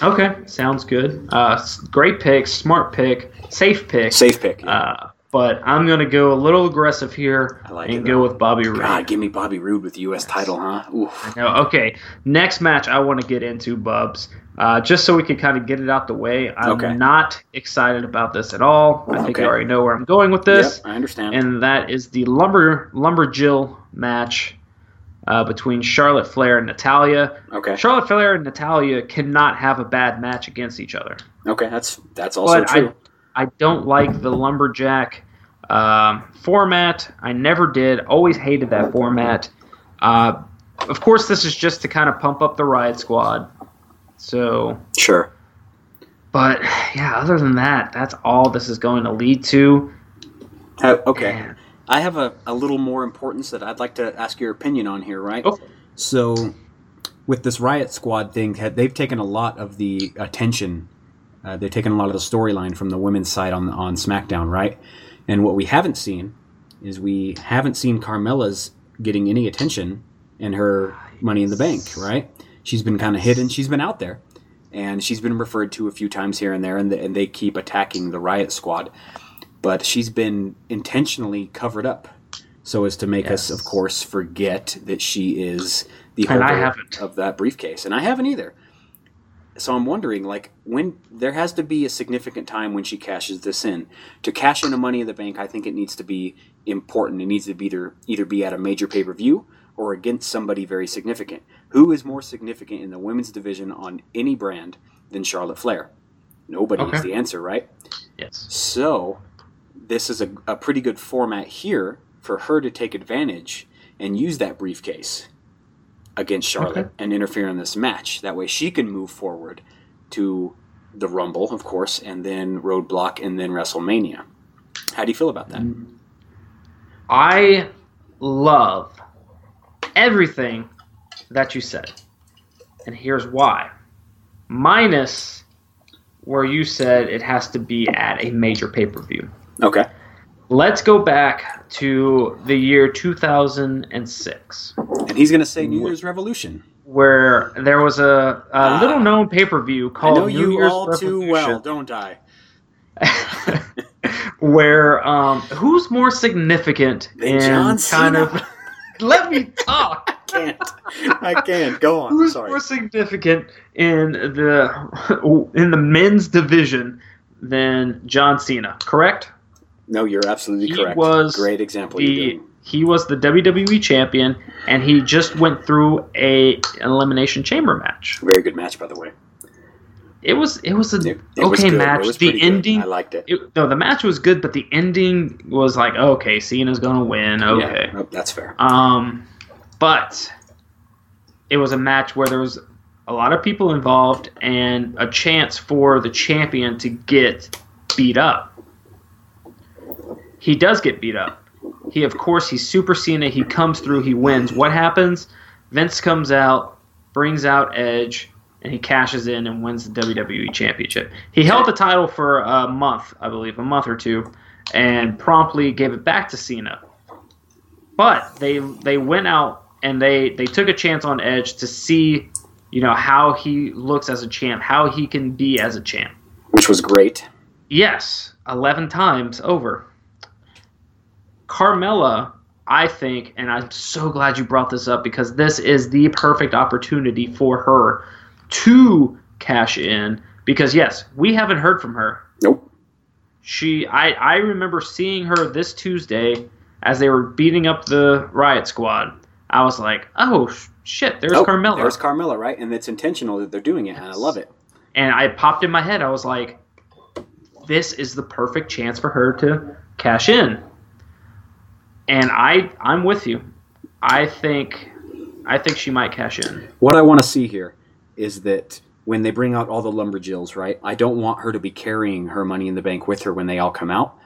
okay 0.02 0.36
sounds 0.46 0.84
good 0.84 1.26
uh 1.32 1.58
great 1.90 2.20
pick 2.20 2.46
smart 2.46 2.92
pick 2.92 3.32
safe 3.48 3.88
pick 3.88 4.12
Safe 4.12 4.40
pick. 4.40 4.60
yeah. 4.62 4.70
uh 4.70 5.10
but 5.32 5.60
I'm 5.64 5.86
gonna 5.86 6.06
go 6.08 6.32
a 6.32 6.34
little 6.34 6.66
aggressive 6.66 7.12
here 7.12 7.60
I 7.64 7.72
like 7.72 7.88
and 7.90 7.98
it, 7.98 8.04
go 8.10 8.22
with 8.22 8.38
Bobby 8.38 8.68
Roode. 8.68 8.80
God, 8.80 9.06
give 9.06 9.18
me 9.18 9.28
Bobby 9.28 9.58
Roode 9.58 9.82
with 9.82 9.94
the 9.94 10.00
U.S. 10.02 10.24
title, 10.24 10.58
huh? 10.58 10.84
Oof. 10.94 11.36
Okay. 11.36 11.96
Next 12.24 12.60
match 12.62 12.88
I 12.88 12.98
want 13.00 13.20
to 13.20 13.26
get 13.26 13.42
into, 13.42 13.76
Bubs. 13.76 14.28
Uh, 14.56 14.80
just 14.80 15.04
so 15.04 15.14
we 15.14 15.22
can 15.22 15.36
kind 15.36 15.58
of 15.58 15.66
get 15.66 15.78
it 15.80 15.90
out 15.90 16.06
the 16.06 16.14
way. 16.14 16.54
I'm 16.54 16.70
Okay. 16.70 16.94
not 16.94 17.42
excited 17.52 18.02
about 18.04 18.32
this 18.32 18.54
at 18.54 18.62
all. 18.62 19.04
I 19.10 19.16
think 19.18 19.30
Okay. 19.30 19.42
you 19.42 19.48
already 19.48 19.64
know 19.66 19.82
where 19.82 19.94
I'm 19.94 20.04
going 20.06 20.30
with 20.30 20.44
this, 20.46 20.78
Yep, 20.78 20.86
I 20.92 20.94
understand. 20.94 21.34
and 21.34 21.62
that 21.62 21.90
is 21.90 22.08
the 22.08 22.24
lumber 22.24 22.90
lumberjill 22.94 23.76
match 23.92 24.55
uh, 25.26 25.44
between 25.44 25.82
Charlotte 25.82 26.26
Flair 26.26 26.58
and 26.58 26.66
Natalya. 26.66 27.40
okay. 27.52 27.76
Charlotte 27.76 28.06
Flair 28.06 28.34
and 28.34 28.44
Natalya 28.44 29.02
cannot 29.02 29.56
have 29.56 29.78
a 29.80 29.84
bad 29.84 30.20
match 30.20 30.48
against 30.48 30.78
each 30.80 30.94
other. 30.94 31.16
Okay. 31.46 31.68
That's 31.68 32.00
that's 32.14 32.36
also 32.36 32.60
But 32.60 32.68
true. 32.68 32.94
I, 33.34 33.42
I 33.42 33.46
don't 33.58 33.86
like 33.86 34.20
the 34.22 34.30
lumberjack 34.30 35.22
um, 35.68 36.24
format. 36.40 37.12
I 37.20 37.32
never 37.32 37.66
did. 37.66 38.00
Always 38.06 38.36
hated 38.36 38.70
that 38.70 38.92
format. 38.92 39.50
Uh, 40.00 40.42
of 40.88 41.00
course, 41.00 41.26
this 41.26 41.44
is 41.44 41.54
just 41.56 41.82
to 41.82 41.88
kind 41.88 42.08
of 42.08 42.18
pump 42.20 42.40
up 42.42 42.56
the 42.56 42.64
Riot 42.64 42.98
Squad. 43.00 43.50
So, 44.18 44.80
Sure. 44.96 45.32
but 46.32 46.62
yeah, 46.94 47.14
other 47.16 47.38
than 47.38 47.54
that, 47.56 47.92
that's 47.92 48.14
all 48.24 48.48
this 48.48 48.68
is 48.68 48.78
going 48.78 49.04
to 49.04 49.12
lead 49.12 49.42
to. 49.44 49.92
Uh, 50.82 50.98
okay. 51.06 51.32
Man. 51.32 51.56
I 51.88 52.00
have 52.00 52.16
a, 52.16 52.34
a 52.46 52.54
little 52.54 52.78
more 52.78 53.04
importance 53.04 53.50
that 53.50 53.62
I'd 53.62 53.78
like 53.78 53.94
to 53.96 54.18
ask 54.18 54.40
your 54.40 54.50
opinion 54.50 54.86
on 54.86 55.02
here, 55.02 55.20
right? 55.20 55.44
Oh. 55.46 55.58
So, 55.94 56.54
with 57.26 57.42
this 57.42 57.60
Riot 57.60 57.92
Squad 57.92 58.34
thing, 58.34 58.52
they've 58.52 58.92
taken 58.92 59.18
a 59.18 59.24
lot 59.24 59.58
of 59.58 59.78
the 59.78 60.12
attention. 60.16 60.88
Uh, 61.44 61.56
they've 61.56 61.70
taken 61.70 61.92
a 61.92 61.96
lot 61.96 62.06
of 62.06 62.12
the 62.12 62.18
storyline 62.18 62.76
from 62.76 62.90
the 62.90 62.98
women's 62.98 63.30
side 63.30 63.52
on 63.52 63.68
on 63.70 63.94
SmackDown, 63.94 64.50
right? 64.50 64.78
And 65.28 65.44
what 65.44 65.54
we 65.54 65.64
haven't 65.64 65.96
seen 65.96 66.34
is 66.82 67.00
we 67.00 67.34
haven't 67.42 67.74
seen 67.74 68.00
Carmella's 68.00 68.72
getting 69.00 69.28
any 69.28 69.46
attention 69.46 70.02
in 70.38 70.52
her 70.54 70.94
Money 71.20 71.42
in 71.42 71.50
the 71.50 71.56
Bank, 71.56 71.96
right? 71.96 72.30
She's 72.62 72.82
been 72.82 72.98
kind 72.98 73.16
of 73.16 73.22
hidden. 73.22 73.48
She's 73.48 73.68
been 73.68 73.80
out 73.80 73.98
there, 74.00 74.20
and 74.72 75.02
she's 75.02 75.20
been 75.20 75.38
referred 75.38 75.72
to 75.72 75.88
a 75.88 75.92
few 75.92 76.08
times 76.08 76.38
here 76.38 76.52
and 76.52 76.62
there, 76.62 76.76
and, 76.76 76.92
the, 76.92 77.00
and 77.00 77.14
they 77.14 77.26
keep 77.26 77.56
attacking 77.56 78.10
the 78.10 78.20
Riot 78.20 78.52
Squad. 78.52 78.90
But 79.62 79.84
she's 79.84 80.10
been 80.10 80.54
intentionally 80.68 81.48
covered 81.52 81.86
up 81.86 82.08
so 82.62 82.84
as 82.84 82.96
to 82.96 83.06
make 83.06 83.30
us, 83.30 83.50
of 83.50 83.64
course, 83.64 84.02
forget 84.02 84.76
that 84.84 85.00
she 85.00 85.42
is 85.42 85.86
the 86.16 86.26
holder 86.26 86.74
of 87.00 87.14
that 87.14 87.36
briefcase, 87.38 87.84
and 87.84 87.94
I 87.94 88.00
haven't 88.00 88.26
either. 88.26 88.54
So 89.56 89.74
I'm 89.74 89.86
wondering, 89.86 90.24
like, 90.24 90.50
when 90.64 90.98
there 91.10 91.32
has 91.32 91.52
to 91.54 91.62
be 91.62 91.86
a 91.86 91.88
significant 91.88 92.46
time 92.46 92.74
when 92.74 92.84
she 92.84 92.96
cashes 92.98 93.42
this 93.42 93.64
in. 93.64 93.86
To 94.22 94.32
cash 94.32 94.64
in 94.64 94.72
a 94.72 94.76
Money 94.76 95.00
in 95.00 95.06
the 95.06 95.14
Bank, 95.14 95.38
I 95.38 95.46
think 95.46 95.66
it 95.66 95.74
needs 95.74 95.96
to 95.96 96.04
be 96.04 96.34
important. 96.66 97.22
It 97.22 97.26
needs 97.26 97.46
to 97.46 97.54
be 97.54 97.66
either 97.66 97.94
either 98.06 98.24
be 98.24 98.44
at 98.44 98.52
a 98.52 98.58
major 98.58 98.86
pay 98.86 99.04
per 99.04 99.14
view 99.14 99.46
or 99.76 99.92
against 99.92 100.28
somebody 100.28 100.64
very 100.64 100.86
significant. 100.86 101.42
Who 101.68 101.92
is 101.92 102.04
more 102.04 102.20
significant 102.20 102.82
in 102.82 102.90
the 102.90 102.98
women's 102.98 103.30
division 103.30 103.70
on 103.70 104.02
any 104.14 104.34
brand 104.34 104.76
than 105.10 105.22
Charlotte 105.22 105.58
Flair? 105.58 105.90
Nobody 106.48 106.84
is 106.84 107.02
the 107.02 107.12
answer, 107.14 107.40
right? 107.40 107.68
Yes. 108.18 108.46
So, 108.48 109.18
this 109.86 110.10
is 110.10 110.20
a, 110.20 110.30
a 110.46 110.56
pretty 110.56 110.80
good 110.80 110.98
format 110.98 111.46
here 111.46 111.98
for 112.20 112.38
her 112.38 112.60
to 112.60 112.70
take 112.70 112.94
advantage 112.94 113.66
and 114.00 114.18
use 114.18 114.38
that 114.38 114.58
briefcase 114.58 115.28
against 116.16 116.48
Charlotte 116.48 116.76
Okay. 116.78 116.88
and 116.98 117.12
interfere 117.12 117.48
in 117.48 117.58
this 117.58 117.76
match. 117.76 118.20
That 118.22 118.36
way, 118.36 118.46
she 118.46 118.70
can 118.70 118.90
move 118.90 119.10
forward 119.10 119.60
to 120.10 120.54
the 120.94 121.08
Rumble, 121.08 121.50
of 121.52 121.62
course, 121.62 121.98
and 122.00 122.24
then 122.24 122.60
Roadblock, 122.62 123.24
and 123.24 123.38
then 123.38 123.50
WrestleMania. 123.50 124.24
How 124.94 125.04
do 125.04 125.10
you 125.10 125.14
feel 125.14 125.28
about 125.28 125.48
that? 125.50 125.62
I 127.08 127.68
love 128.20 128.98
everything 129.94 130.68
that 131.30 131.54
you 131.54 131.60
said. 131.60 131.92
And 132.86 132.96
here's 132.96 133.26
why. 133.26 133.70
Minus 134.48 135.44
where 136.22 136.44
you 136.44 136.64
said 136.64 137.08
it 137.08 137.22
has 137.22 137.48
to 137.50 137.58
be 137.58 137.88
at 137.88 138.24
a 138.24 138.30
major 138.30 138.68
pay 138.68 138.86
per 138.86 139.02
view. 139.02 139.28
Okay. 139.62 139.84
Let's 140.48 140.80
go 140.82 140.98
back 141.00 141.68
to 141.70 142.38
the 142.46 142.54
year 142.56 142.88
2006, 142.90 144.74
And 144.78 145.16
he's 145.16 145.30
going 145.30 145.40
to 145.40 145.46
say 145.46 145.66
New 145.66 145.84
Year's 145.86 146.04
Revolution. 146.04 146.62
where 146.84 147.52
there 147.64 147.80
was 147.82 147.98
a, 147.98 148.04
a 148.04 148.44
Ah. 148.54 148.78
little 148.80 149.00
known 149.00 149.28
pay 149.28 149.44
per 149.44 149.60
view 149.62 149.90
called 149.90 150.18
I 150.18 150.20
know 150.20 150.26
New 150.28 150.38
you 150.38 150.52
Year's 150.58 150.72
all 150.72 150.92
too 150.92 151.28
well, 151.28 151.58
don't 151.58 151.90
I? 151.90 152.18
where 154.40 155.06
um, 155.06 155.40
who's 155.42 155.90
more 155.90 156.10
significant 156.10 157.10
Than 157.16 157.28
in 157.28 157.40
John 157.40 157.66
kind 157.66 157.80
Cena. 157.80 158.22
of. 158.22 158.42
Let 159.00 159.30
me 159.30 159.44
talk. 159.66 160.12
Can't. 160.28 160.60
I 161.22 161.40
can't. 161.46 161.80
Go 161.80 162.00
on. 162.00 162.10
Who's 162.12 162.32
Sorry. 162.32 162.50
more 162.50 162.60
significant 162.60 163.46
in 163.74 164.12
the 164.12 165.50
in 165.54 165.70
the 165.70 165.76
men's 165.76 166.28
division 166.28 167.00
than 167.40 168.00
John 168.06 168.38
Cena? 168.38 168.76
Correct. 168.84 169.30
No, 169.88 170.04
you're 170.04 170.26
absolutely 170.26 170.66
He 170.66 170.74
correct. 170.74 170.96
was 170.96 171.36
Great 171.36 171.60
example 171.60 171.98
The 171.98 172.40
he 172.62 172.82
was 172.84 173.06
the 173.06 173.16
WWE 173.16 173.80
champion, 173.80 174.34
and 174.66 174.82
he 174.82 175.00
just 175.00 175.36
went 175.36 175.64
through 175.64 176.04
a 176.16 176.60
elimination 176.80 177.44
chamber 177.44 177.76
match. 177.76 178.18
Very 178.20 178.42
good 178.42 178.56
match, 178.56 178.76
by 178.76 178.88
the 178.88 178.96
way. 178.98 179.12
it 180.22 180.32
was 180.32 180.56
it 180.64 180.72
was 180.72 180.92
a 180.92 180.96
It, 181.08 181.20
it 181.36 181.44
was 181.44 181.60
okay. 181.60 181.68
It 181.68 181.78
match. 181.78 182.04
was 182.04 182.18
The 182.18 182.26
pretty 182.30 182.40
good. 182.40 182.46
ending, 182.54 182.82
I 182.82 182.86
liked 182.86 183.14
it. 183.14 183.24
it, 183.28 183.40
no, 183.54 183.68
the 183.68 183.76
match 183.76 184.02
was 184.02 184.18
good, 184.18 184.42
but 184.42 184.52
the 184.52 184.66
ending 184.72 185.40
was 185.48 185.76
like, 185.76 185.94
okay, 185.94 186.40
Cena's 186.40 186.80
gonna 186.80 187.04
win. 187.04 187.42
Okay, 187.44 187.90
Yeah, 187.92 188.00
oh, 188.00 188.08
that's 188.10 188.32
fair. 188.32 188.56
um, 188.58 189.24
but 189.78 190.32
it 191.50 191.58
was 191.58 191.70
a 191.70 191.78
match 191.78 192.16
where 192.16 192.26
there 192.26 192.40
was 192.40 192.58
a 193.06 193.12
lot 193.12 193.32
of 193.32 193.40
people 193.44 193.72
involved 193.72 194.30
and 194.42 194.96
a 194.98 195.08
chance 195.08 195.56
for 195.56 196.00
the 196.00 196.10
champion 196.10 196.76
to 196.78 196.88
get 196.88 197.56
beat 197.96 198.16
up. 198.18 198.55
He 200.38 200.54
does 200.54 200.80
get 200.80 201.00
beat 201.00 201.16
up. 201.16 201.42
He, 201.92 202.04
of 202.04 202.16
course, 202.16 202.48
he's 202.48 202.66
Super 202.68 202.94
Cena. 202.94 203.28
He 203.28 203.42
comes 203.44 203.80
through. 203.80 204.02
He 204.02 204.14
wins. 204.14 204.52
What 204.52 204.72
happens? 204.72 205.28
Vince 205.70 206.00
comes 206.00 206.30
out, 206.30 206.78
brings 207.12 207.44
out 207.44 207.76
Edge, 207.76 208.30
and 208.62 208.72
he 208.72 208.78
cashes 208.78 209.26
in 209.26 209.46
and 209.46 209.62
wins 209.62 209.88
the 209.88 210.00
WWE 210.00 210.52
Championship. 210.52 211.10
He 211.32 211.44
held 211.44 211.66
the 211.66 211.72
title 211.72 212.08
for 212.08 212.40
a 212.40 212.68
month, 212.68 213.14
I 213.20 213.28
believe, 213.28 213.58
a 213.58 213.64
month 213.64 213.86
or 213.86 213.96
two, 213.96 214.32
and 214.74 215.18
promptly 215.18 215.72
gave 215.72 215.92
it 215.92 216.04
back 216.04 216.28
to 216.30 216.36
Cena. 216.36 216.80
But 217.96 218.36
they 218.36 218.58
they 218.58 218.98
went 218.98 219.26
out 219.26 219.64
and 219.82 220.00
they 220.00 220.30
they 220.30 220.46
took 220.46 220.68
a 220.68 220.74
chance 220.74 221.04
on 221.04 221.20
Edge 221.20 221.54
to 221.54 221.66
see, 221.66 222.28
you 222.70 222.80
know, 222.80 222.94
how 222.94 223.32
he 223.32 223.72
looks 223.72 224.08
as 224.08 224.22
a 224.22 224.28
champ, 224.28 224.62
how 224.62 224.90
he 224.90 225.06
can 225.06 225.32
be 225.32 225.58
as 225.58 225.76
a 225.76 225.80
champ. 225.80 226.12
Which 226.50 226.68
was 226.68 226.80
great. 226.80 227.26
Yes, 227.68 228.34
11 228.48 228.88
times 228.88 229.40
over. 229.42 229.86
Carmella, 231.48 232.32
I 232.66 232.88
think, 232.88 233.32
and 233.36 233.50
I'm 233.50 233.70
so 233.70 234.10
glad 234.10 234.36
you 234.38 234.44
brought 234.44 234.70
this 234.70 234.88
up 234.88 235.04
because 235.04 235.34
this 235.36 235.58
is 235.58 235.90
the 235.90 236.08
perfect 236.10 236.54
opportunity 236.54 237.26
for 237.32 237.62
her 237.62 238.04
to 238.50 239.18
cash 239.38 239.78
in. 239.78 240.20
Because, 240.44 240.74
yes, 240.74 241.04
we 241.16 241.34
haven't 241.34 241.58
heard 241.58 241.80
from 241.80 241.94
her. 241.94 242.22
Nope. 242.42 242.70
She, 243.42 243.86
I, 243.86 244.10
I 244.10 244.34
remember 244.36 244.80
seeing 244.80 245.24
her 245.26 245.48
this 245.48 245.72
Tuesday 245.72 246.48
as 246.82 246.98
they 246.98 247.08
were 247.08 247.22
beating 247.22 247.66
up 247.66 247.84
the 247.86 248.28
Riot 248.32 248.66
Squad. 248.66 249.12
I 249.50 249.62
was 249.64 249.78
like, 249.78 250.08
oh, 250.16 250.52
shit, 250.84 251.20
there's 251.20 251.32
Oh, 251.32 251.44
Carmella. 251.44 251.76
There's 251.76 251.96
Carmella, 251.96 252.36
right? 252.38 252.58
And 252.58 252.72
it's 252.74 252.88
intentional 252.88 253.38
that 253.38 253.50
they're 253.52 253.60
doing 253.60 253.86
it, 253.86 253.96
and 253.96 254.04
I 254.04 254.12
love 254.14 254.36
it. 254.36 254.50
and 254.96 255.14
I 255.14 255.28
popped 255.28 255.62
in 255.62 255.70
my 255.70 255.82
head. 255.82 256.00
I 256.02 256.08
was 256.10 256.24
like, 256.24 256.58
"This 257.68 257.92
is 257.92 258.14
the 258.14 258.22
perfect 258.22 258.70
chance 258.70 258.98
for 258.98 259.10
her 259.10 259.32
to 259.34 259.76
cash 259.98 260.28
in." 260.28 260.62
And 262.08 262.30
I, 262.30 262.70
I'm 262.80 263.04
with 263.04 263.26
you. 263.26 263.42
I 264.02 264.26
think, 264.26 264.90
I 265.46 265.58
think 265.58 265.76
she 265.76 265.90
might 265.90 266.12
cash 266.12 266.38
in. 266.38 266.68
What 266.78 266.94
I 266.96 267.02
want 267.02 267.20
to 267.20 267.26
see 267.26 267.46
here 267.46 267.74
is 268.16 268.42
that 268.42 268.80
when 269.04 269.22
they 269.22 269.30
bring 269.30 269.54
out 269.54 269.68
all 269.68 269.82
the 269.82 269.90
lumberjills, 269.90 270.56
right? 270.56 270.78
I 270.82 270.94
don't 270.94 271.20
want 271.20 271.40
her 271.40 271.52
to 271.52 271.60
be 271.60 271.70
carrying 271.70 272.28
her 272.28 272.44
money 272.44 272.68
in 272.68 272.74
the 272.74 272.82
bank 272.82 273.06
with 273.08 273.22
her 273.22 273.32
when 273.32 273.46
they 273.46 273.58
all 273.58 273.70
come 273.70 273.90
out. 273.90 274.16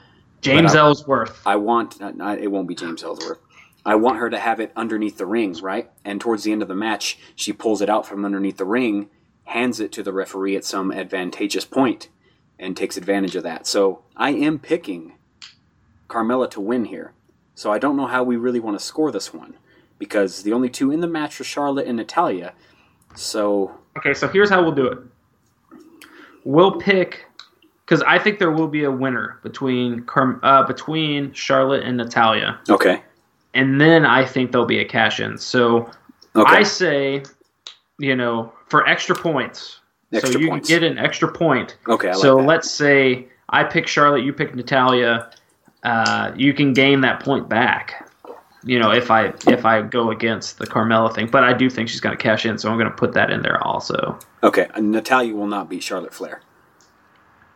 James 0.41 0.75
I- 0.75 0.79
Ellsworth. 0.79 1.41
I 1.47 1.57
want 1.57 2.01
uh, 2.01 2.11
not- 2.13 2.39
it 2.39 2.49
won't 2.49 2.69
be 2.69 2.75
James 2.75 3.03
Ellsworth. 3.03 3.39
I 3.85 3.95
want 3.95 4.19
her 4.19 4.29
to 4.29 4.39
have 4.39 4.61
it 4.61 4.73
underneath 4.77 5.17
the 5.17 5.27
rings, 5.27 5.63
right? 5.63 5.91
And 6.05 6.21
towards 6.21 6.45
the 6.45 6.53
end 6.53 6.61
of 6.63 6.69
the 6.69 6.75
match, 6.75 7.19
she 7.35 7.53
pulls 7.53 7.81
it 7.81 7.89
out 7.89 8.07
from 8.07 8.25
underneath 8.25 8.59
the 8.59 8.67
ring, 8.67 9.09
hands 9.45 9.81
it 9.81 9.91
to 9.93 10.03
the 10.03 10.13
referee 10.13 10.55
at 10.57 10.65
some 10.65 10.93
advantageous 10.93 11.65
point, 11.65 12.09
and 12.59 12.77
takes 12.77 12.99
advantage 12.99 13.37
of 13.37 13.43
that. 13.43 13.67
So 13.67 14.03
I 14.17 14.31
am 14.31 14.59
picking 14.59 15.15
Carmella 16.09 16.51
to 16.51 16.61
win 16.61 16.85
here. 16.87 17.13
So 17.61 17.71
I 17.71 17.79
don't 17.79 17.95
know 17.95 18.07
how 18.07 18.23
we 18.23 18.37
really 18.37 18.59
want 18.59 18.79
to 18.79 18.83
score 18.83 19.13
this 19.13 19.35
one 19.35 19.53
because 19.99 20.45
the 20.45 20.55
only 20.55 20.71
two 20.71 20.93
in 20.93 21.01
the 21.01 21.07
match 21.07 21.39
are 21.43 21.45
Charlotte 21.45 21.87
and 21.87 21.99
Natalya. 21.99 22.55
So 23.15 23.79
Okay, 23.99 24.15
so 24.15 24.29
here's 24.29 24.49
how 24.49 24.63
we'll 24.63 24.73
do 24.73 24.87
it. 24.87 24.99
We'll 26.45 26.81
pick 26.81 27.27
because 27.85 28.01
I 28.05 28.19
think 28.19 28.39
there 28.39 28.51
will 28.51 28.67
be 28.67 28.85
a 28.85 28.91
winner 28.91 29.41
between 29.43 30.07
uh, 30.43 30.63
between 30.63 31.35
Charlotte 31.35 31.83
and 31.83 31.99
Natalya, 31.99 32.59
okay, 32.71 33.03
and 33.53 33.79
then 33.79 34.07
I 34.07 34.25
think 34.25 34.53
there'll 34.53 34.67
be 34.67 34.79
a 34.79 34.85
cash 34.87 35.21
in. 35.21 35.37
So 35.37 35.91
okay, 36.35 36.61
I 36.61 36.63
say, 36.63 37.25
you 37.99 38.17
know, 38.17 38.55
for 38.71 38.89
extra 38.89 39.15
points. 39.15 39.81
Extra 40.15 40.33
so 40.33 40.39
you 40.39 40.49
points. 40.49 40.67
can 40.67 40.81
get 40.81 40.91
an 40.91 40.97
extra 40.97 41.31
point. 41.31 41.77
okay. 41.89 42.09
Like 42.09 42.17
so 42.17 42.37
that. 42.37 42.47
let's 42.47 42.71
say 42.71 43.29
I 43.51 43.65
pick 43.65 43.87
Charlotte, 43.87 44.25
you 44.25 44.33
pick 44.33 44.55
Natalya. 44.55 45.31
Uh, 45.83 46.33
you 46.37 46.53
can 46.53 46.73
gain 46.73 47.01
that 47.03 47.21
point 47.21 47.49
back. 47.49 48.07
You 48.63 48.79
know, 48.79 48.91
if 48.93 49.11
I 49.11 49.33
if 49.47 49.65
I 49.65 49.81
go 49.81 50.11
against 50.11 50.59
the 50.59 50.67
Carmella 50.67 51.15
thing, 51.15 51.29
but 51.29 51.43
I 51.45 51.55
do 51.55 51.71
think 51.71 51.89
she's 51.89 52.01
going 52.01 52.15
to 52.17 52.23
cash 52.23 52.45
in, 52.45 52.59
so 52.59 52.71
I'm 52.71 52.77
going 52.77 52.91
to 52.91 52.97
put 52.97 53.15
that 53.15 53.31
in 53.31 53.41
there 53.41 53.63
also. 53.67 54.19
Okay, 54.43 54.67
Natalya 54.79 55.35
will 55.35 55.47
not 55.47 55.71
beat 55.71 55.83
Charlotte 55.83 56.13
Flair. 56.13 56.43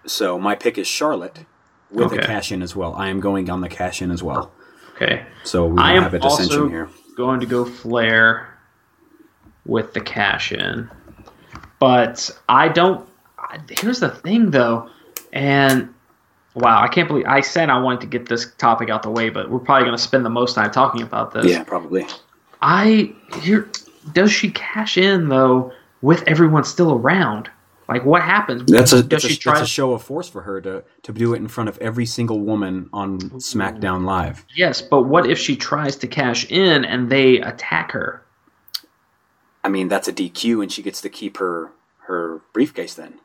So 0.06 0.38
my 0.38 0.54
pick 0.54 0.78
is 0.78 0.86
Charlotte 0.86 1.40
with 1.90 2.12
a 2.12 2.18
cash 2.18 2.52
in 2.52 2.62
as 2.62 2.74
well. 2.74 2.94
I 2.94 3.08
am 3.08 3.20
going 3.20 3.50
on 3.50 3.60
the 3.60 3.68
cash 3.68 4.00
in 4.02 4.10
as 4.10 4.22
well. 4.22 4.50
Okay, 4.96 5.26
So 5.42 5.66
we 5.66 5.78
I 5.82 5.92
am 5.94 6.04
have 6.04 6.14
a 6.14 6.18
dissension 6.20 6.56
also 6.60 6.68
here. 6.68 6.88
going 7.16 7.40
to 7.40 7.46
go 7.46 7.64
Flair 7.64 8.56
with 9.66 9.92
the 9.92 10.00
cash 10.00 10.52
in, 10.52 10.88
but 11.78 12.30
I 12.48 12.68
don't. 12.68 13.06
Here's 13.68 14.00
the 14.00 14.08
thing, 14.10 14.50
though, 14.50 14.88
and 15.32 15.93
wow, 16.54 16.82
I 16.82 16.88
can't 16.88 17.08
believe 17.08 17.26
I 17.26 17.40
said 17.40 17.70
I 17.70 17.78
wanted 17.78 18.00
to 18.02 18.06
get 18.06 18.28
this 18.28 18.52
topic 18.58 18.88
out 18.88 19.02
the 19.02 19.10
way, 19.10 19.28
but 19.28 19.50
we're 19.50 19.58
probably 19.58 19.84
going 19.84 19.96
to 19.96 20.02
spend 20.02 20.24
the 20.24 20.30
most 20.30 20.54
time 20.54 20.70
talking 20.70 21.02
about 21.02 21.32
this. 21.32 21.46
Yeah, 21.46 21.64
probably. 21.64 22.06
I 22.62 23.14
here 23.40 23.70
does 24.12 24.32
she 24.32 24.50
cash 24.50 24.96
in 24.96 25.28
though 25.28 25.72
with 26.02 26.22
everyone 26.26 26.64
still 26.64 26.92
around? 26.92 27.50
Like 27.88 28.04
what 28.04 28.22
happens? 28.22 28.70
That's 28.70 28.92
a, 28.92 29.02
does 29.02 29.22
that's, 29.22 29.34
a, 29.34 29.38
try? 29.38 29.54
that's 29.54 29.66
a 29.66 29.70
show 29.70 29.92
of 29.92 30.02
force 30.02 30.28
for 30.28 30.42
her 30.42 30.60
to, 30.62 30.84
to 31.02 31.12
do 31.12 31.34
it 31.34 31.38
in 31.38 31.48
front 31.48 31.68
of 31.68 31.76
every 31.78 32.06
single 32.06 32.40
woman 32.40 32.88
on 32.92 33.20
SmackDown 33.20 34.04
Live. 34.04 34.46
yes, 34.54 34.80
but 34.80 35.02
what 35.02 35.28
if 35.28 35.38
she 35.38 35.54
tries 35.54 35.96
to 35.96 36.06
cash 36.06 36.50
in 36.50 36.84
and 36.84 37.10
they 37.10 37.40
attack 37.40 37.92
her? 37.92 38.22
I 39.62 39.68
mean, 39.68 39.88
that's 39.88 40.08
a 40.08 40.12
DQ, 40.12 40.62
and 40.62 40.72
she 40.72 40.82
gets 40.82 41.00
to 41.02 41.08
keep 41.08 41.36
her 41.38 41.72
her 42.06 42.40
briefcase. 42.52 42.94
Then 42.94 43.20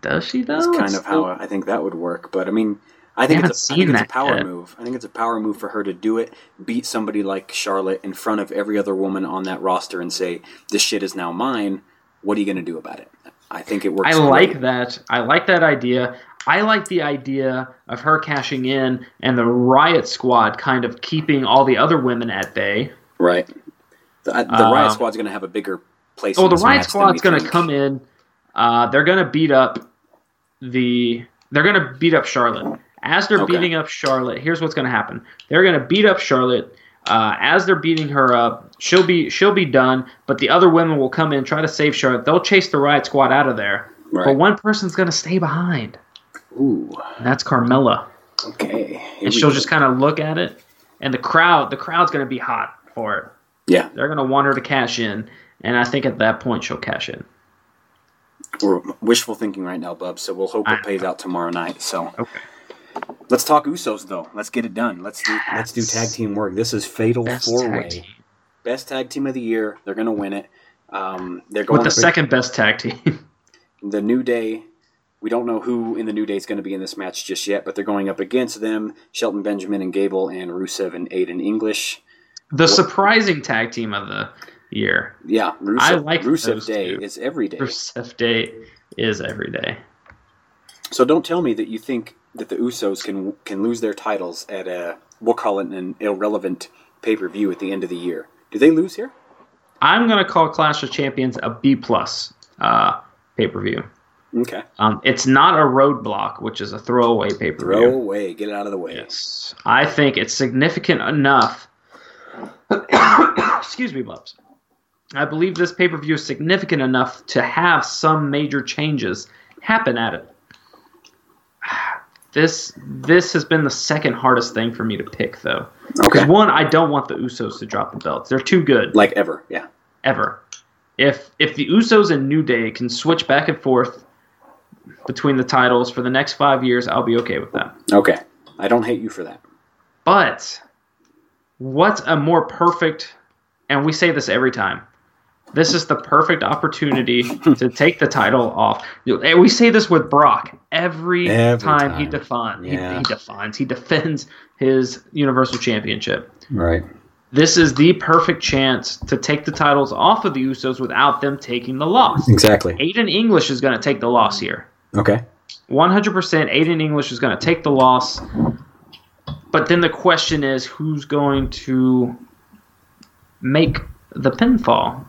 Does 0.00 0.26
she 0.26 0.42
though? 0.42 0.54
that's 0.54 0.66
kind 0.66 0.82
It's 0.84 0.94
of 0.94 1.02
still- 1.04 1.24
how 1.24 1.36
I 1.40 1.46
think 1.46 1.66
that 1.66 1.82
would 1.82 1.94
work. 1.94 2.32
But 2.32 2.48
I 2.48 2.50
mean, 2.50 2.78
I 3.16 3.26
think 3.26 3.44
it's 3.44 3.70
a, 3.70 3.74
I 3.74 3.76
seen 3.76 3.86
think 3.88 4.00
it's 4.00 4.10
a 4.10 4.12
power 4.12 4.36
yet. 4.36 4.46
move. 4.46 4.76
I 4.78 4.84
think 4.84 4.96
it's 4.96 5.04
a 5.04 5.08
power 5.08 5.40
move 5.40 5.56
for 5.58 5.68
her 5.70 5.82
to 5.82 5.92
do 5.92 6.18
it, 6.18 6.32
beat 6.64 6.84
somebody 6.86 7.22
like 7.22 7.52
Charlotte 7.52 8.00
in 8.02 8.12
front 8.14 8.40
of 8.40 8.52
every 8.52 8.78
other 8.78 8.94
woman 8.94 9.24
on 9.24 9.44
that 9.44 9.60
roster, 9.62 10.00
and 10.00 10.12
say, 10.12 10.42
"This 10.70 10.82
shit 10.82 11.02
is 11.02 11.14
now 11.14 11.32
mine. 11.32 11.82
What 12.22 12.36
are 12.36 12.40
you 12.40 12.46
going 12.46 12.56
to 12.56 12.62
do 12.62 12.78
about 12.78 13.00
it?" 13.00 13.10
I 13.50 13.62
think 13.62 13.84
it 13.84 13.90
works. 13.92 14.14
I 14.14 14.18
like 14.18 14.60
that. 14.60 14.98
I 15.08 15.20
like 15.20 15.46
that 15.46 15.62
idea. 15.62 16.18
I 16.48 16.60
like 16.62 16.86
the 16.88 17.02
idea 17.02 17.68
of 17.88 18.00
her 18.00 18.18
cashing 18.18 18.66
in 18.66 19.04
and 19.20 19.36
the 19.38 19.44
Riot 19.46 20.06
Squad 20.08 20.58
kind 20.58 20.84
of 20.84 21.00
keeping 21.00 21.44
all 21.44 21.64
the 21.64 21.76
other 21.76 21.98
women 21.98 22.30
at 22.30 22.54
bay. 22.54 22.92
Right. 23.18 23.48
The, 24.24 24.32
uh, 24.36 24.72
Riot 24.72 24.92
Squad's 24.92 25.16
going 25.16 25.26
to 25.26 25.32
have 25.32 25.42
a 25.44 25.48
bigger 25.48 25.80
place. 26.16 26.38
Oh, 26.38 26.44
in 26.44 26.50
the 26.50 26.56
Riot 26.56 26.84
Squad's 26.84 27.20
going 27.20 27.38
to 27.40 27.48
come 27.48 27.70
in. 27.70 28.00
Uh, 28.56 28.86
they're 28.88 29.04
going 29.04 29.24
to 29.24 29.30
beat 29.30 29.50
up 29.52 29.78
the. 30.60 31.24
They're 31.52 31.62
going 31.62 31.80
to 31.80 31.94
beat 31.98 32.14
up 32.14 32.24
Charlotte. 32.24 32.80
As 33.02 33.28
they're 33.28 33.40
Okay. 33.42 33.52
beating 33.52 33.74
up 33.74 33.86
Charlotte, 33.86 34.38
here's 34.38 34.60
what's 34.60 34.74
going 34.74 34.86
to 34.86 34.90
happen. 34.90 35.22
They're 35.48 35.62
going 35.62 35.78
to 35.78 35.86
beat 35.86 36.04
up 36.06 36.18
Charlotte. 36.18 36.74
Uh, 37.08 37.36
as 37.38 37.66
they're 37.66 37.76
beating 37.76 38.08
her 38.08 38.34
up, 38.34 38.72
she'll 38.80 39.06
be 39.06 39.30
she'll 39.30 39.54
be 39.54 39.64
done. 39.64 40.04
But 40.26 40.38
the 40.38 40.48
other 40.48 40.68
women 40.68 40.98
will 40.98 41.08
come 41.08 41.32
in, 41.32 41.44
try 41.44 41.62
to 41.62 41.68
save 41.68 41.94
Charlotte. 41.94 42.24
They'll 42.24 42.40
chase 42.40 42.70
the 42.70 42.78
Riot 42.78 43.06
Squad 43.06 43.30
out 43.30 43.48
of 43.48 43.56
there. 43.56 43.92
Right. 44.10 44.24
But 44.24 44.36
one 44.36 44.56
person's 44.56 44.96
going 44.96 45.06
to 45.06 45.12
stay 45.12 45.38
behind. 45.38 45.96
Ooh. 46.58 46.90
And 47.18 47.24
that's 47.26 47.44
Carmella. 47.44 48.06
Okay. 48.44 49.00
And 49.22 49.32
she'll 49.32 49.50
go. 49.50 49.54
just 49.54 49.68
kind 49.68 49.84
of 49.84 49.98
look 49.98 50.18
at 50.18 50.36
it, 50.36 50.60
and 51.00 51.14
the 51.14 51.18
crowd, 51.18 51.70
the 51.70 51.76
crowd's 51.76 52.10
going 52.10 52.24
to 52.24 52.28
be 52.28 52.38
hot 52.38 52.74
for 52.94 53.16
it. 53.18 53.24
Yeah. 53.72 53.88
They're 53.94 54.08
going 54.08 54.18
to 54.18 54.24
want 54.24 54.46
her 54.46 54.54
to 54.54 54.60
cash 54.60 54.98
in, 54.98 55.28
and 55.62 55.76
I 55.76 55.84
think 55.84 56.06
at 56.06 56.18
that 56.18 56.40
point 56.40 56.64
she'll 56.64 56.76
cash 56.76 57.08
in. 57.08 57.24
We're 58.62 58.80
wishful 59.00 59.34
thinking 59.34 59.64
right 59.64 59.80
now, 59.80 59.94
Bub. 59.94 60.18
So 60.18 60.32
we'll 60.34 60.48
hope 60.48 60.68
it 60.68 60.82
pays 60.84 61.02
out 61.02 61.18
tomorrow 61.18 61.50
night. 61.50 61.82
So 61.82 62.12
Okay. 62.18 62.40
let's 63.28 63.44
talk 63.44 63.66
Usos 63.66 64.06
though. 64.08 64.28
Let's 64.34 64.50
get 64.50 64.64
it 64.64 64.74
done. 64.74 65.02
Let's 65.02 65.22
do 65.22 65.38
let's 65.54 65.72
do 65.72 65.82
tag 65.82 66.10
team 66.10 66.34
work. 66.34 66.54
This 66.54 66.72
is 66.74 66.84
Fatal 66.86 67.24
Best 67.24 67.46
Four 67.46 67.70
Way. 67.70 67.88
team. 67.88 68.04
Best 68.64 68.88
tag 68.88 69.10
team 69.10 69.26
of 69.26 69.34
the 69.34 69.40
year. 69.40 69.78
They're 69.84 69.94
gonna 69.94 70.12
win 70.12 70.32
it. 70.32 70.46
Um, 70.88 71.42
they're 71.50 71.64
going 71.64 71.78
with 71.78 71.84
the 71.84 71.90
second 71.90 72.30
best 72.30 72.54
tag 72.54 72.78
team. 72.78 73.28
the 73.82 74.00
New 74.02 74.22
Day. 74.22 74.64
We 75.20 75.30
don't 75.30 75.46
know 75.46 75.60
who 75.60 75.96
in 75.96 76.06
the 76.06 76.12
New 76.12 76.26
Day 76.26 76.36
is 76.36 76.46
going 76.46 76.58
to 76.58 76.62
be 76.62 76.74
in 76.74 76.80
this 76.80 76.96
match 76.96 77.24
just 77.24 77.46
yet, 77.46 77.64
but 77.64 77.74
they're 77.74 77.84
going 77.84 78.08
up 78.08 78.20
against 78.20 78.60
them: 78.60 78.94
Shelton 79.10 79.42
Benjamin 79.42 79.80
and 79.82 79.92
Gable, 79.92 80.28
and 80.28 80.50
Rusev 80.52 80.94
and 80.94 81.08
Aiden 81.10 81.42
English. 81.44 82.02
the 82.52 82.68
surprising 82.68 83.42
tag 83.42 83.72
team 83.72 83.92
of 83.94 84.06
the 84.08 84.28
year. 84.70 85.16
Yeah, 85.24 85.52
Rusev, 85.62 85.80
I 85.80 85.94
like 85.94 86.22
Rusev 86.22 86.66
Day 86.66 86.94
two. 86.94 87.02
is 87.02 87.18
every 87.18 87.48
day. 87.48 87.58
Rusev 87.58 88.16
Day 88.16 88.52
is 88.96 89.20
every 89.20 89.50
day. 89.50 89.78
So 90.90 91.04
don't 91.04 91.24
tell 91.24 91.42
me 91.42 91.54
that 91.54 91.68
you 91.68 91.78
think 91.78 92.16
that 92.34 92.48
the 92.48 92.56
Usos 92.56 93.02
can 93.02 93.32
can 93.44 93.62
lose 93.62 93.80
their 93.80 93.94
titles 93.94 94.46
at 94.48 94.68
a 94.68 94.98
we'll 95.20 95.34
call 95.34 95.58
it 95.60 95.68
an 95.68 95.94
irrelevant 96.00 96.68
pay 97.02 97.16
per 97.16 97.28
view 97.28 97.50
at 97.50 97.58
the 97.58 97.72
end 97.72 97.82
of 97.84 97.90
the 97.90 97.96
year. 97.96 98.28
Do 98.50 98.58
they 98.58 98.70
lose 98.70 98.94
here? 98.96 99.10
I'm 99.82 100.06
going 100.08 100.24
to 100.24 100.30
call 100.30 100.48
Clash 100.48 100.82
of 100.82 100.90
Champions 100.90 101.38
a 101.42 101.50
B 101.50 101.76
plus 101.76 102.32
uh, 102.60 103.00
pay 103.36 103.46
per 103.48 103.60
view. 103.60 103.84
Okay. 104.36 104.62
Um, 104.78 105.00
it's 105.04 105.26
not 105.26 105.54
a 105.58 105.62
roadblock, 105.62 106.42
which 106.42 106.60
is 106.60 106.72
a 106.72 106.78
throwaway 106.78 107.30
pay 107.30 107.52
per 107.52 107.72
view. 107.72 107.90
Throwaway, 107.90 108.34
Get 108.34 108.48
it 108.48 108.54
out 108.54 108.66
of 108.66 108.72
the 108.72 108.78
way. 108.78 108.94
Yes, 108.94 109.54
I 109.64 109.86
think 109.86 110.16
it's 110.16 110.34
significant 110.34 111.00
enough. 111.00 111.68
Excuse 112.70 113.94
me, 113.94 114.02
Bubs. 114.02 114.36
I 115.14 115.24
believe 115.24 115.54
this 115.54 115.72
pay 115.72 115.88
per 115.88 115.96
view 115.98 116.14
is 116.14 116.24
significant 116.24 116.82
enough 116.82 117.24
to 117.26 117.42
have 117.42 117.84
some 117.84 118.30
major 118.30 118.60
changes 118.62 119.28
happen 119.60 119.96
at 119.98 120.14
it. 120.14 120.28
This 122.32 122.74
this 122.86 123.32
has 123.32 123.46
been 123.46 123.64
the 123.64 123.70
second 123.70 124.12
hardest 124.12 124.52
thing 124.52 124.70
for 124.74 124.84
me 124.84 124.98
to 124.98 125.04
pick, 125.04 125.40
though. 125.40 125.66
Because 125.94 126.20
Okay. 126.20 126.26
one, 126.26 126.50
I 126.50 126.64
don't 126.64 126.90
want 126.90 127.08
the 127.08 127.14
Usos 127.14 127.58
to 127.60 127.64
drop 127.66 127.92
the 127.92 127.96
belts. 127.96 128.28
They're 128.28 128.38
too 128.38 128.62
good 128.62 128.94
Like 128.94 129.12
ever. 129.12 129.42
Yeah. 129.48 129.68
ever. 130.04 130.42
If 130.98 131.30
if 131.38 131.54
the 131.54 131.66
Usos 131.68 132.10
and 132.10 132.28
New 132.28 132.42
Day 132.42 132.70
can 132.70 132.90
switch 132.90 133.26
back 133.26 133.48
and 133.48 133.58
forth 133.58 134.04
between 135.06 135.38
the 135.38 135.44
titles 135.44 135.90
for 135.90 136.02
the 136.02 136.10
next 136.10 136.34
five 136.34 136.62
years, 136.62 136.86
I'll 136.88 137.02
be 137.04 137.16
okay 137.16 137.38
with 137.38 137.52
that. 137.52 137.74
Okay. 137.90 138.18
I 138.58 138.68
don't 138.68 138.82
hate 138.84 139.00
you 139.00 139.08
for 139.08 139.24
that. 139.24 139.40
But 140.04 140.60
what's 141.56 142.02
a 142.02 142.16
more 142.16 142.44
perfect 142.44 143.14
and 143.70 143.86
we 143.86 143.92
say 143.94 144.10
this 144.10 144.28
every 144.28 144.50
time. 144.50 144.82
This 145.54 145.72
is 145.72 145.86
the 145.86 145.96
perfect 145.96 146.42
opportunity 146.42 147.22
to 147.56 147.68
take 147.68 147.98
the 147.98 148.06
title 148.06 148.50
off. 148.50 148.84
And 149.06 149.40
we 149.40 149.48
say 149.48 149.70
this 149.70 149.88
with 149.88 150.10
Brock 150.10 150.58
every, 150.72 151.28
Every 151.30 151.58
time, 151.60 151.96
he 151.98 152.04
time. 152.04 152.10
defines. 152.10 152.66
Yeah. 152.66 152.92
He, 152.92 152.96
he 152.98 153.02
defines. 153.04 153.56
He 153.56 153.64
defends 153.64 154.26
his 154.58 155.02
Universal 155.12 155.58
Championship. 155.58 156.30
Right. 156.50 156.82
This 157.32 157.56
is 157.56 157.74
the 157.74 157.92
perfect 157.94 158.42
chance 158.42 158.96
to 158.98 159.16
take 159.16 159.44
the 159.44 159.52
titles 159.52 159.92
off 159.92 160.24
of 160.24 160.34
the 160.34 160.44
Usos 160.44 160.80
without 160.80 161.20
them 161.20 161.38
taking 161.38 161.78
the 161.78 161.86
loss. 161.86 162.28
Exactly. 162.28 162.74
Aiden 162.74 163.10
English 163.10 163.50
is 163.50 163.60
going 163.60 163.74
to 163.74 163.82
take 163.82 164.00
the 164.00 164.08
loss 164.08 164.38
here. 164.38 164.68
Okay. 164.96 165.22
100% 165.70 166.12
Aiden 166.12 166.80
English 166.80 167.12
is 167.12 167.18
going 167.18 167.36
to 167.36 167.44
take 167.44 167.62
the 167.62 167.70
loss. 167.70 168.20
But 169.50 169.68
then 169.68 169.80
the 169.80 169.88
question 169.88 170.44
is 170.44 170.64
who's 170.66 171.04
going 171.04 171.50
to 171.50 172.16
make 173.40 173.78
the 174.14 174.30
pinfall? 174.30 175.04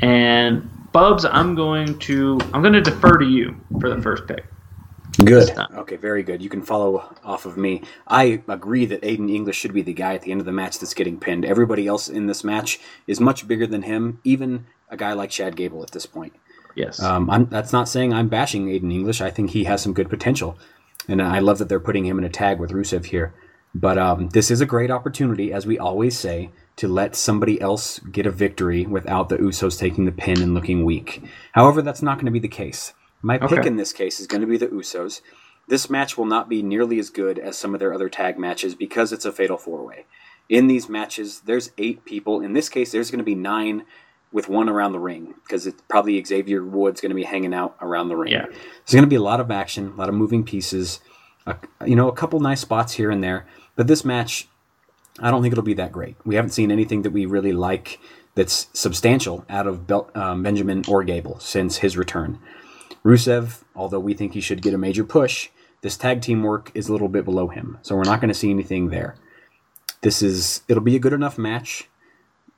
And 0.00 0.68
Bubs, 0.92 1.24
I'm 1.24 1.54
going 1.54 1.98
to 2.00 2.38
I'm 2.52 2.62
going 2.62 2.74
to 2.74 2.80
defer 2.80 3.18
to 3.18 3.26
you 3.26 3.60
for 3.80 3.94
the 3.94 4.00
first 4.00 4.26
pick. 4.26 4.44
Good. 5.24 5.50
Okay, 5.74 5.96
very 5.96 6.22
good. 6.22 6.42
You 6.42 6.48
can 6.48 6.62
follow 6.62 7.14
off 7.22 7.44
of 7.44 7.56
me. 7.56 7.82
I 8.06 8.42
agree 8.48 8.86
that 8.86 9.02
Aiden 9.02 9.30
English 9.30 9.56
should 9.56 9.74
be 9.74 9.82
the 9.82 9.92
guy 9.92 10.14
at 10.14 10.22
the 10.22 10.32
end 10.32 10.40
of 10.40 10.46
the 10.46 10.52
match 10.52 10.78
that's 10.78 10.94
getting 10.94 11.18
pinned. 11.18 11.44
Everybody 11.44 11.86
else 11.86 12.08
in 12.08 12.26
this 12.26 12.42
match 12.42 12.80
is 13.06 13.20
much 13.20 13.46
bigger 13.46 13.66
than 13.66 13.82
him, 13.82 14.20
even 14.24 14.66
a 14.88 14.96
guy 14.96 15.12
like 15.12 15.30
Chad 15.30 15.54
Gable 15.54 15.82
at 15.82 15.90
this 15.90 16.06
point. 16.06 16.32
Yes. 16.74 17.02
Um, 17.02 17.28
I'm, 17.28 17.46
that's 17.46 17.72
not 17.72 17.88
saying 17.88 18.14
I'm 18.14 18.28
bashing 18.28 18.66
Aiden 18.66 18.92
English. 18.92 19.20
I 19.20 19.30
think 19.30 19.50
he 19.50 19.64
has 19.64 19.82
some 19.82 19.92
good 19.92 20.08
potential, 20.08 20.58
and 21.06 21.20
I 21.20 21.40
love 21.40 21.58
that 21.58 21.68
they're 21.68 21.78
putting 21.78 22.06
him 22.06 22.18
in 22.18 22.24
a 22.24 22.30
tag 22.30 22.58
with 22.58 22.70
Rusev 22.70 23.06
here. 23.06 23.34
But 23.74 23.98
um, 23.98 24.30
this 24.30 24.50
is 24.50 24.60
a 24.60 24.66
great 24.66 24.90
opportunity, 24.90 25.52
as 25.52 25.66
we 25.66 25.78
always 25.78 26.18
say, 26.18 26.50
to 26.76 26.88
let 26.88 27.14
somebody 27.14 27.60
else 27.60 27.98
get 27.98 28.26
a 28.26 28.30
victory 28.30 28.86
without 28.86 29.28
the 29.28 29.36
Usos 29.36 29.78
taking 29.78 30.04
the 30.04 30.12
pin 30.12 30.40
and 30.40 30.54
looking 30.54 30.84
weak. 30.84 31.22
However, 31.52 31.82
that's 31.82 32.02
not 32.02 32.16
going 32.16 32.26
to 32.26 32.32
be 32.32 32.38
the 32.38 32.48
case. 32.48 32.94
My 33.20 33.38
pick 33.38 33.52
Okay. 33.52 33.68
in 33.68 33.76
this 33.76 33.92
case 33.92 34.18
is 34.20 34.26
going 34.26 34.40
to 34.40 34.46
be 34.46 34.56
the 34.56 34.68
Usos. 34.68 35.20
This 35.68 35.88
match 35.88 36.18
will 36.18 36.24
not 36.26 36.48
be 36.48 36.62
nearly 36.62 36.98
as 36.98 37.08
good 37.10 37.38
as 37.38 37.56
some 37.56 37.72
of 37.74 37.78
their 37.80 37.94
other 37.94 38.08
tag 38.08 38.38
matches 38.38 38.74
because 38.74 39.12
it's 39.12 39.24
a 39.24 39.32
fatal 39.32 39.56
four 39.58 39.84
way. 39.86 40.06
In 40.48 40.66
these 40.66 40.88
matches, 40.88 41.40
there's 41.46 41.70
eight 41.78 42.04
people. 42.04 42.40
In 42.40 42.52
this 42.52 42.68
case, 42.68 42.90
there's 42.90 43.10
going 43.10 43.18
to 43.20 43.24
be 43.24 43.36
nine 43.36 43.84
with 44.32 44.48
one 44.48 44.68
around 44.68 44.92
the 44.92 44.98
ring 44.98 45.34
because 45.44 45.66
it's 45.66 45.80
probably 45.88 46.22
Xavier 46.24 46.64
Woods 46.64 47.00
going 47.00 47.10
to 47.10 47.14
be 47.16 47.22
hanging 47.22 47.54
out 47.54 47.76
around 47.80 48.08
the 48.08 48.16
ring. 48.16 48.32
Yeah. 48.32 48.46
There's 48.46 48.92
going 48.92 49.04
to 49.04 49.08
be 49.08 49.16
a 49.16 49.22
lot 49.22 49.40
of 49.40 49.50
action, 49.50 49.88
a 49.88 49.94
lot 49.94 50.08
of 50.08 50.14
moving 50.14 50.42
pieces, 50.42 51.00
a, 51.46 51.54
you 51.86 51.94
know, 51.94 52.08
a 52.08 52.12
couple 52.12 52.40
nice 52.40 52.60
spots 52.60 52.94
here 52.94 53.10
and 53.10 53.22
there. 53.22 53.46
But 53.76 53.86
this 53.86 54.04
match, 54.04 54.48
I 55.18 55.30
don't 55.30 55.42
think 55.42 55.52
it'll 55.52 55.64
be 55.64 55.74
that 55.74 55.92
great. 55.92 56.16
We 56.24 56.36
haven't 56.36 56.50
seen 56.50 56.70
anything 56.70 57.02
that 57.02 57.10
we 57.10 57.26
really 57.26 57.52
like 57.52 57.98
that's 58.34 58.68
substantial 58.72 59.44
out 59.48 59.66
of 59.66 59.86
Bel- 59.86 60.10
um, 60.14 60.42
Benjamin 60.42 60.84
or 60.88 61.04
Gable 61.04 61.38
since 61.38 61.78
his 61.78 61.96
return. 61.96 62.38
Rusev, 63.04 63.62
although 63.74 64.00
we 64.00 64.14
think 64.14 64.32
he 64.32 64.40
should 64.40 64.62
get 64.62 64.74
a 64.74 64.78
major 64.78 65.04
push, 65.04 65.50
this 65.82 65.96
tag 65.96 66.22
team 66.22 66.42
work 66.42 66.70
is 66.74 66.88
a 66.88 66.92
little 66.92 67.08
bit 67.08 67.24
below 67.24 67.48
him, 67.48 67.78
so 67.82 67.96
we're 67.96 68.04
not 68.04 68.20
going 68.20 68.28
to 68.28 68.34
see 68.34 68.50
anything 68.50 68.88
there. 68.88 69.16
This 70.00 70.22
is 70.22 70.62
it'll 70.68 70.82
be 70.82 70.96
a 70.96 71.00
good 71.00 71.12
enough 71.12 71.36
match 71.36 71.88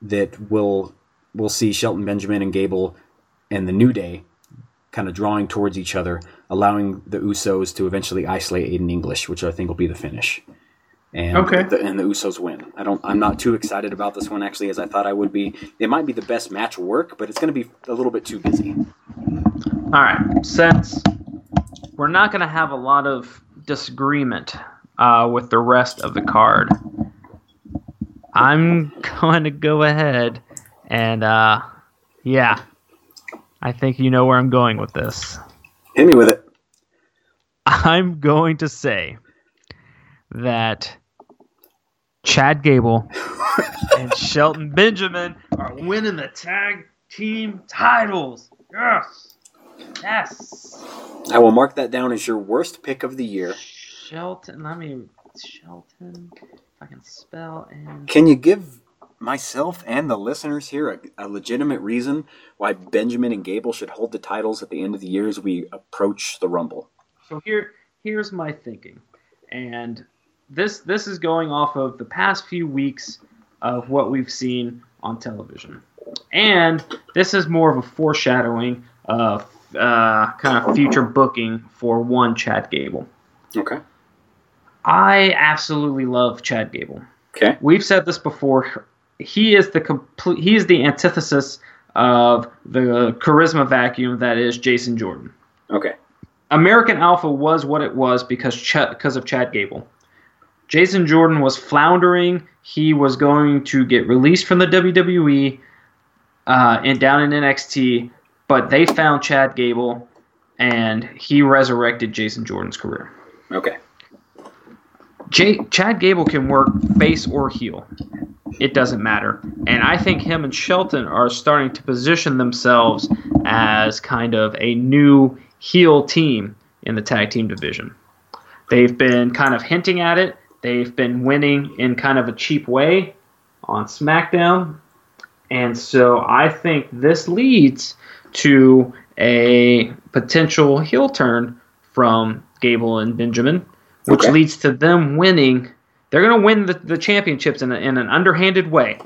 that 0.01 0.51
will 0.51 0.93
we'll 1.33 1.49
see 1.49 1.73
Shelton 1.73 2.05
Benjamin 2.05 2.41
and 2.41 2.53
Gable 2.53 2.95
and 3.51 3.67
the 3.67 3.73
New 3.73 3.91
Day 3.91 4.23
kind 4.91 5.07
of 5.07 5.13
drawing 5.13 5.47
towards 5.47 5.77
each 5.77 5.95
other, 5.95 6.21
allowing 6.49 7.01
the 7.05 7.19
Usos 7.19 7.75
to 7.75 7.85
eventually 7.85 8.25
isolate 8.25 8.71
Aiden 8.71 8.89
English, 8.89 9.27
which 9.27 9.43
I 9.43 9.51
think 9.51 9.67
will 9.67 9.75
be 9.75 9.87
the 9.87 9.95
finish. 9.95 10.41
And 11.15 11.37
Okay. 11.37 11.63
the, 11.63 11.79
and 11.79 11.97
the 11.97 12.03
Usos 12.03 12.39
win. 12.39 12.73
I 12.75 12.83
don't. 12.83 12.99
I'm 13.05 13.19
not 13.19 13.39
too 13.39 13.53
excited 13.55 13.93
about 13.93 14.13
this 14.15 14.29
one 14.29 14.43
actually, 14.43 14.69
as 14.69 14.77
I 14.77 14.85
thought 14.85 15.07
I 15.07 15.13
would 15.13 15.31
be. 15.31 15.55
It 15.79 15.89
might 15.89 16.05
be 16.05 16.11
the 16.11 16.21
best 16.21 16.51
match 16.51 16.77
work, 16.77 17.17
but 17.17 17.29
it's 17.29 17.39
going 17.39 17.53
to 17.53 17.53
be 17.53 17.69
a 17.87 17.93
little 17.93 18.11
bit 18.11 18.25
too 18.25 18.37
busy. 18.37 18.75
All 19.93 20.01
right. 20.01 20.45
Since 20.45 21.01
we're 21.95 22.09
not 22.09 22.31
going 22.31 22.41
to 22.41 22.47
have 22.47 22.71
a 22.71 22.75
lot 22.75 23.07
of 23.07 23.41
disagreement 23.65 24.55
uh, 24.97 25.29
with 25.31 25.49
the 25.49 25.57
rest 25.57 26.01
of 26.01 26.13
the 26.13 26.21
card, 26.21 26.69
I'm 28.33 28.91
going 29.21 29.45
to 29.45 29.51
go 29.51 29.83
ahead 29.83 30.41
and, 30.87 31.23
uh, 31.23 31.61
yeah, 32.23 32.61
I 33.61 33.71
think 33.71 33.99
you 33.99 34.11
know 34.11 34.25
where 34.25 34.37
I'm 34.37 34.49
going 34.49 34.75
with 34.77 34.91
this. 34.91 35.39
Hit 35.95 36.07
me 36.07 36.13
with 36.13 36.27
it. 36.27 36.43
I'm 37.65 38.19
going 38.19 38.57
to 38.57 38.67
say 38.67 39.17
that 40.31 40.95
Chad 42.25 42.61
Gable 42.63 43.09
and 43.97 44.13
Shelton 44.15 44.71
Benjamin 44.71 45.35
are 45.57 45.73
winning 45.75 46.17
the 46.17 46.27
tag 46.27 46.85
team 47.09 47.61
titles. 47.67 48.49
Yes. 48.73 49.37
Yes. 50.01 50.83
I 51.31 51.39
will 51.39 51.51
mark 51.51 51.75
that 51.75 51.91
down 51.91 52.11
as 52.11 52.27
your 52.27 52.37
worst 52.37 52.83
pick 52.83 53.03
of 53.03 53.17
the 53.17 53.25
year. 53.25 53.53
Shelton, 53.53 54.63
let 54.63 54.77
me 54.77 55.03
Shelton. 55.37 56.31
If 56.35 56.59
I 56.81 56.85
can 56.87 57.03
spell 57.03 57.67
and 57.71 58.07
Can 58.07 58.27
you 58.27 58.35
give 58.35 58.81
myself 59.19 59.83
and 59.87 60.09
the 60.09 60.17
listeners 60.17 60.69
here 60.69 60.89
a, 61.17 61.25
a 61.25 61.27
legitimate 61.27 61.79
reason 61.79 62.25
why 62.57 62.73
Benjamin 62.73 63.31
and 63.31 63.43
Gable 63.43 63.73
should 63.73 63.91
hold 63.91 64.11
the 64.11 64.19
titles 64.19 64.61
at 64.61 64.69
the 64.69 64.81
end 64.83 64.93
of 64.93 65.01
the 65.01 65.07
year 65.07 65.27
as 65.27 65.39
we 65.39 65.67
approach 65.71 66.39
the 66.39 66.49
Rumble? 66.49 66.89
so 67.27 67.41
here 67.43 67.71
here's 68.03 68.31
my 68.31 68.51
thinking, 68.51 69.01
and 69.51 70.05
this 70.49 70.79
this 70.79 71.07
is 71.07 71.19
going 71.19 71.51
off 71.51 71.75
of 71.75 71.97
the 71.97 72.05
past 72.05 72.47
few 72.47 72.67
weeks 72.67 73.19
of 73.61 73.89
what 73.89 74.11
we've 74.11 74.31
seen 74.31 74.81
on 75.01 75.19
television, 75.19 75.81
and 76.31 76.83
this 77.13 77.33
is 77.33 77.47
more 77.47 77.71
of 77.71 77.77
a 77.77 77.87
foreshadowing 77.87 78.83
of 79.05 79.47
uh, 79.77 80.31
kind 80.33 80.65
of 80.65 80.75
future 80.75 81.03
booking 81.03 81.59
for 81.69 82.01
one 82.01 82.35
Chad 82.35 82.69
Gable. 82.69 83.07
Okay. 83.55 83.79
I 84.85 85.33
absolutely 85.37 86.05
love 86.05 86.41
Chad 86.43 86.71
Gable. 86.71 87.01
Okay. 87.35 87.57
We've 87.61 87.83
said 87.83 88.05
this 88.05 88.17
before. 88.17 88.85
He 89.19 89.55
is 89.55 89.71
the 89.71 89.81
complete. 89.81 90.43
He 90.43 90.55
is 90.55 90.67
the 90.67 90.83
antithesis 90.83 91.59
of 91.95 92.47
the 92.65 93.13
charisma 93.19 93.67
vacuum 93.67 94.19
that 94.19 94.37
is 94.37 94.57
Jason 94.57 94.97
Jordan. 94.97 95.33
Okay. 95.69 95.93
American 96.51 96.97
Alpha 96.97 97.31
was 97.31 97.65
what 97.65 97.81
it 97.81 97.95
was 97.95 98.23
because 98.23 98.55
Ch- 98.55 98.89
because 98.89 99.15
of 99.15 99.25
Chad 99.25 99.51
Gable. 99.51 99.87
Jason 100.67 101.07
Jordan 101.07 101.41
was 101.41 101.57
floundering. 101.57 102.47
He 102.61 102.93
was 102.93 103.15
going 103.15 103.63
to 103.65 103.85
get 103.85 104.07
released 104.07 104.45
from 104.45 104.59
the 104.59 104.65
WWE 104.65 105.59
uh, 106.47 106.81
and 106.83 106.99
down 106.99 107.21
in 107.21 107.29
NXT, 107.31 108.09
but 108.47 108.69
they 108.69 108.85
found 108.85 109.21
Chad 109.23 109.55
Gable, 109.55 110.07
and 110.57 111.03
he 111.03 111.41
resurrected 111.41 112.13
Jason 112.13 112.45
Jordan's 112.45 112.77
career. 112.77 113.11
Okay. 113.51 113.77
J- 115.29 115.63
Chad 115.71 115.99
Gable 115.99 116.25
can 116.25 116.47
work 116.47 116.67
face 116.97 117.27
or 117.27 117.49
heel. 117.49 117.85
It 118.59 118.73
doesn't 118.73 119.01
matter. 119.01 119.41
And 119.67 119.83
I 119.83 119.97
think 119.97 120.21
him 120.21 120.43
and 120.43 120.53
Shelton 120.53 121.05
are 121.05 121.29
starting 121.29 121.73
to 121.73 121.83
position 121.83 122.37
themselves 122.37 123.09
as 123.45 123.99
kind 123.99 124.33
of 124.33 124.55
a 124.59 124.75
new 124.75 125.37
heel 125.59 126.03
team 126.03 126.55
in 126.83 126.95
the 126.95 127.01
tag 127.01 127.31
team 127.31 127.47
division. 127.47 127.93
They've 128.69 128.97
been 128.97 129.31
kind 129.31 129.53
of 129.53 129.61
hinting 129.61 129.99
at 129.99 130.17
it. 130.17 130.37
They've 130.65 130.95
been 130.95 131.23
winning 131.23 131.75
in 131.77 131.95
kind 131.95 132.17
of 132.17 132.27
a 132.27 132.31
cheap 132.31 132.67
way 132.67 133.13
on 133.65 133.85
SmackDown. 133.85 134.79
And 135.51 135.77
so 135.77 136.25
I 136.27 136.49
think 136.49 136.87
this 136.91 137.27
leads 137.27 137.95
to 138.33 138.91
a 139.19 139.93
potential 140.11 140.79
heel 140.79 141.07
turn 141.07 141.61
from 141.93 142.43
Gable 142.61 142.97
and 142.97 143.15
Benjamin, 143.15 143.63
which 144.05 144.21
Okay. 144.21 144.31
leads 144.31 144.57
to 144.57 144.71
them 144.71 145.17
winning. 145.17 145.69
They're 146.09 146.23
going 146.27 146.41
to 146.41 146.45
win 146.45 146.65
the, 146.65 146.73
the 146.73 146.97
championships 146.97 147.61
in, 147.61 147.71
a, 147.71 147.75
in 147.75 147.99
an 147.99 148.09
underhanded 148.09 148.71
way. 148.71 148.97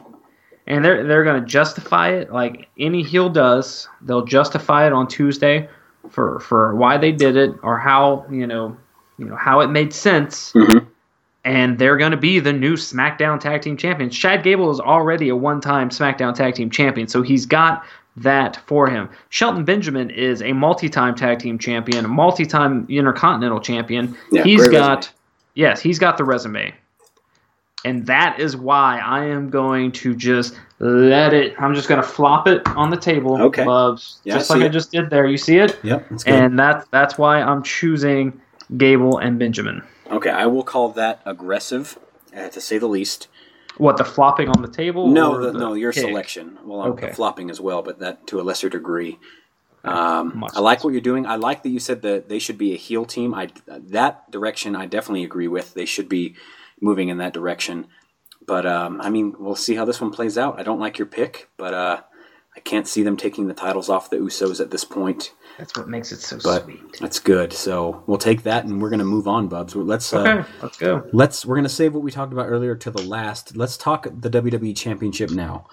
And 0.66 0.86
they're, 0.86 1.06
they're 1.06 1.26
going 1.26 1.42
to 1.42 1.46
justify 1.48 2.12
it 2.12 2.32
like 2.32 2.70
any 2.80 3.04
heel 3.04 3.28
does. 3.28 3.90
They'll 4.02 4.24
justify 4.26 4.88
it 4.88 4.94
on 4.94 5.08
Tuesday 5.10 5.68
for 6.10 6.40
for 6.40 6.74
why 6.76 6.98
they 6.98 7.12
did 7.12 7.36
it 7.36 7.52
or 7.64 7.78
how 7.78 8.26
you 8.32 8.48
know 8.48 8.78
you 9.18 9.26
know 9.26 9.36
how 9.36 9.60
it 9.60 9.68
made 9.68 9.94
sense. 9.94 10.54
Mhm. 10.54 10.88
And 11.46 11.80
they're 11.80 11.98
going 11.98 12.12
to 12.12 12.18
be 12.18 12.40
the 12.40 12.52
new 12.52 12.74
SmackDown 12.76 13.40
Tag 13.40 13.62
Team 13.62 13.78
Champions. 13.78 14.18
Chad 14.18 14.44
Gable 14.44 14.70
is 14.72 14.80
already 14.80 15.30
a 15.30 15.36
one-time 15.36 15.90
SmackDown 15.90 16.36
Tag 16.36 16.56
Team 16.56 16.70
Champion, 16.70 17.08
so 17.08 17.22
he's 17.22 17.46
got 17.46 17.86
that 18.18 18.58
for 18.68 18.90
him. 18.90 19.10
Shelton 19.30 19.64
Benjamin 19.64 20.10
is 20.10 20.42
a 20.42 20.54
multi-time 20.54 21.16
Tag 21.16 21.40
Team 21.40 21.58
Champion, 21.58 22.06
a 22.06 22.10
multi-time 22.10 22.86
Intercontinental 22.90 23.62
Champion. 23.62 24.18
Yeah, 24.32 24.44
he's 24.44 24.68
got 24.68 24.98
resume. 24.98 25.14
yes, 25.56 25.82
he's 25.82 26.00
got 26.00 26.18
the 26.18 26.24
resume. 26.24 26.74
And 27.86 28.06
that 28.08 28.40
is 28.40 28.58
why 28.58 29.00
I 29.00 29.24
am 29.24 29.50
going 29.50 29.94
to 29.94 30.14
just 30.14 30.60
let 30.80 31.34
it. 31.34 31.56
I'm 31.60 31.74
just 31.74 31.88
going 31.88 32.02
to 32.02 32.08
flop 32.08 32.46
it 32.48 32.68
on 32.68 32.90
the 32.90 32.98
table, 32.98 33.42
Okay. 33.42 33.64
Yeah, 33.64 34.36
just 34.36 34.50
see 34.50 34.56
like 34.56 34.64
I 34.64 34.68
just 34.68 34.92
did 34.92 35.10
there. 35.10 35.26
You 35.26 35.38
see 35.38 35.58
it? 35.58 35.80
Yep, 35.84 36.08
that's 36.10 36.24
good. 36.26 36.34
And 36.34 36.60
that's 36.60 36.86
that's 36.90 37.18
why 37.18 37.42
I'm 37.42 37.64
choosing 37.64 38.40
Gable 38.76 39.20
and 39.20 39.40
Benjamin. 39.40 39.82
Okay, 40.12 40.30
I 40.30 40.46
will 40.46 40.64
call 40.64 40.90
that 40.90 41.22
aggressive, 41.26 41.98
uh, 42.36 42.50
to 42.50 42.62
say 42.62 42.78
the 42.78 42.88
least. 42.88 43.28
What 43.78 43.98
the 43.98 44.06
flopping 44.06 44.50
on 44.50 44.62
the 44.62 44.68
table? 44.68 45.08
No, 45.08 45.40
the, 45.40 45.52
the 45.52 45.60
no, 45.60 45.74
your 45.74 45.94
kick? 45.94 46.04
selection. 46.04 46.58
Well, 46.66 46.82
I'm 46.82 47.14
flopping 47.14 47.50
as 47.50 47.62
well, 47.62 47.82
but 47.82 48.00
that 48.00 48.28
to 48.28 48.42
a 48.42 48.44
lesser 48.44 48.70
degree. 48.70 49.18
Um, 49.84 50.46
I 50.54 50.60
like 50.60 50.84
what 50.84 50.92
you're 50.92 51.02
doing. 51.02 51.26
I 51.26 51.36
like 51.36 51.64
that 51.64 51.70
you 51.70 51.80
said 51.80 52.02
that 52.02 52.28
they 52.28 52.40
should 52.40 52.58
be 52.58 52.74
a 52.74 52.78
heel 52.78 53.06
team. 53.06 53.34
I 53.34 53.50
that 53.68 54.30
direction 54.30 54.76
I 54.76 54.86
definitely 54.86 55.24
agree 55.24 55.48
with. 55.48 55.74
They 55.74 55.86
should 55.86 56.10
be 56.10 56.36
moving 56.82 57.08
in 57.10 57.18
that 57.20 57.34
direction. 57.34 57.88
But 58.46 58.66
um, 58.66 59.00
I 59.00 59.10
mean, 59.10 59.36
we'll 59.40 59.56
see 59.56 59.76
how 59.76 59.86
this 59.86 60.02
one 60.02 60.12
plays 60.12 60.38
out. 60.38 60.60
I 60.60 60.64
don't 60.64 60.80
like 60.80 60.98
your 60.98 61.06
pick, 61.06 61.50
but 61.56 61.74
uh, 61.74 62.02
I 62.56 62.60
can't 62.62 62.88
see 62.88 63.04
them 63.04 63.16
taking 63.16 63.48
the 63.48 63.54
titles 63.54 63.90
off 63.90 64.10
the 64.10 64.18
Usos 64.18 64.60
at 64.60 64.72
this 64.72 64.84
point. 64.84 65.34
That's 65.58 65.78
what 65.78 65.88
makes 65.88 66.12
it 66.12 66.20
so 66.20 66.38
But 66.44 66.64
sweet. 66.64 67.00
that's 67.00 67.20
good. 67.20 67.54
So 67.54 68.04
we'll 68.08 68.18
take 68.18 68.44
that, 68.44 68.66
and 68.66 68.82
we're 68.82 68.90
gonna 68.90 69.06
move 69.06 69.28
on, 69.28 69.48
Bubs. 69.48 69.76
Let's 69.76 70.12
uh, 70.14 70.44
let's 70.62 70.78
go. 70.78 71.08
let's 71.14 71.46
we're 71.46 71.56
gonna 71.56 71.70
save 71.70 71.94
what 71.94 72.04
we 72.04 72.12
talked 72.12 72.34
about 72.34 72.48
earlier 72.48 72.76
to 72.76 72.92
the 72.92 73.04
last. 73.04 73.56
Let's 73.56 73.78
talk 73.78 74.04
the 74.12 74.30
WWE 74.30 74.76
Championship 74.76 75.32
now. 75.32 75.68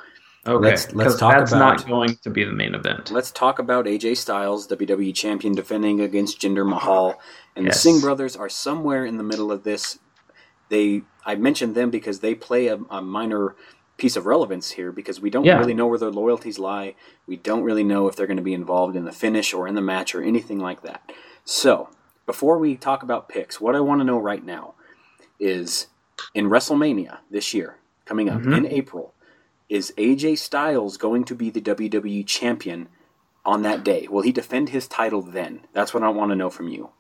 Okay, 0.47 0.65
let's- 0.65 0.93
let's 0.95 1.13
'cause 1.13 1.21
talk 1.21 1.35
that's 1.39 1.51
about- 1.53 1.79
not 1.81 1.89
going 1.89 2.17
to 2.23 2.31
be 2.31 2.45
the 2.45 2.53
main 2.53 2.75
event. 2.75 3.11
Let's 3.11 3.33
talk 3.33 3.59
about 3.59 3.87
AJ 3.89 4.15
Styles, 4.17 4.69
WWE 4.69 5.13
Champion, 5.13 5.55
defending 5.55 6.01
against 6.01 6.41
Jinder 6.41 6.65
Mahal, 6.69 7.21
and 7.57 7.65
Yes. 7.67 7.75
the 7.75 7.81
Singh 7.81 8.01
brothers 8.01 8.37
are 8.37 8.49
somewhere 8.49 9.05
in 9.05 9.17
the 9.17 9.25
middle 9.25 9.51
of 9.51 9.65
this. 9.65 9.99
They, 10.69 11.03
I 11.25 11.35
mentioned 11.37 11.75
them 11.75 11.91
because 11.91 12.21
they 12.21 12.35
play 12.37 12.69
a, 12.69 12.79
a 12.91 13.03
minor 13.03 13.57
piece 13.97 14.17
of 14.17 14.27
relevance 14.27 14.71
here 14.73 14.93
because 14.93 15.21
we 15.21 15.31
don't 15.31 15.45
Yeah. 15.45 15.59
really 15.59 15.75
know 15.75 15.87
where 15.87 15.99
their 15.99 16.11
loyalties 16.11 16.59
lie. 16.59 16.95
We 17.27 17.37
don't 17.37 17.63
really 17.63 17.85
know 17.85 18.09
if 18.09 18.17
they're 18.17 18.27
going 18.27 18.37
to 18.37 18.43
be 18.43 18.53
involved 18.55 18.95
in 18.97 19.05
the 19.05 19.13
finish 19.13 19.55
or 19.55 19.67
in 19.67 19.75
the 19.75 19.81
match 19.81 20.15
or 20.15 20.23
anything 20.23 20.59
like 20.59 20.83
that. 20.83 21.13
So, 21.45 21.89
before 22.27 22.59
we 22.59 22.77
talk 22.77 23.03
about 23.03 23.29
picks, 23.29 23.61
what 23.61 23.75
I 23.77 23.81
want 23.81 24.01
to 24.01 24.05
know 24.05 24.19
right 24.19 24.45
now 24.45 24.75
is 25.41 25.87
in 26.35 26.49
WrestleMania 26.51 27.19
this 27.31 27.55
year, 27.55 27.77
coming 28.05 28.29
up 28.29 28.43
Mhm. 28.43 28.57
in 28.57 28.67
April, 28.67 29.15
is 29.69 29.93
AJ 29.97 30.37
Styles 30.37 30.97
going 30.97 31.25
to 31.25 31.35
be 31.35 31.51
the 31.51 31.61
WWE 31.61 32.23
champion 32.23 32.89
on 33.45 33.63
that 33.63 33.83
day? 33.85 34.07
Will 34.11 34.23
he 34.23 34.33
defend 34.33 34.69
his 34.71 34.87
title 34.89 35.23
then? 35.23 35.67
That's 35.73 35.95
what 35.95 36.03
I 36.03 36.09
want 36.11 36.31
to 36.31 36.37
know 36.37 36.51
from 36.51 36.69
you. 36.69 36.91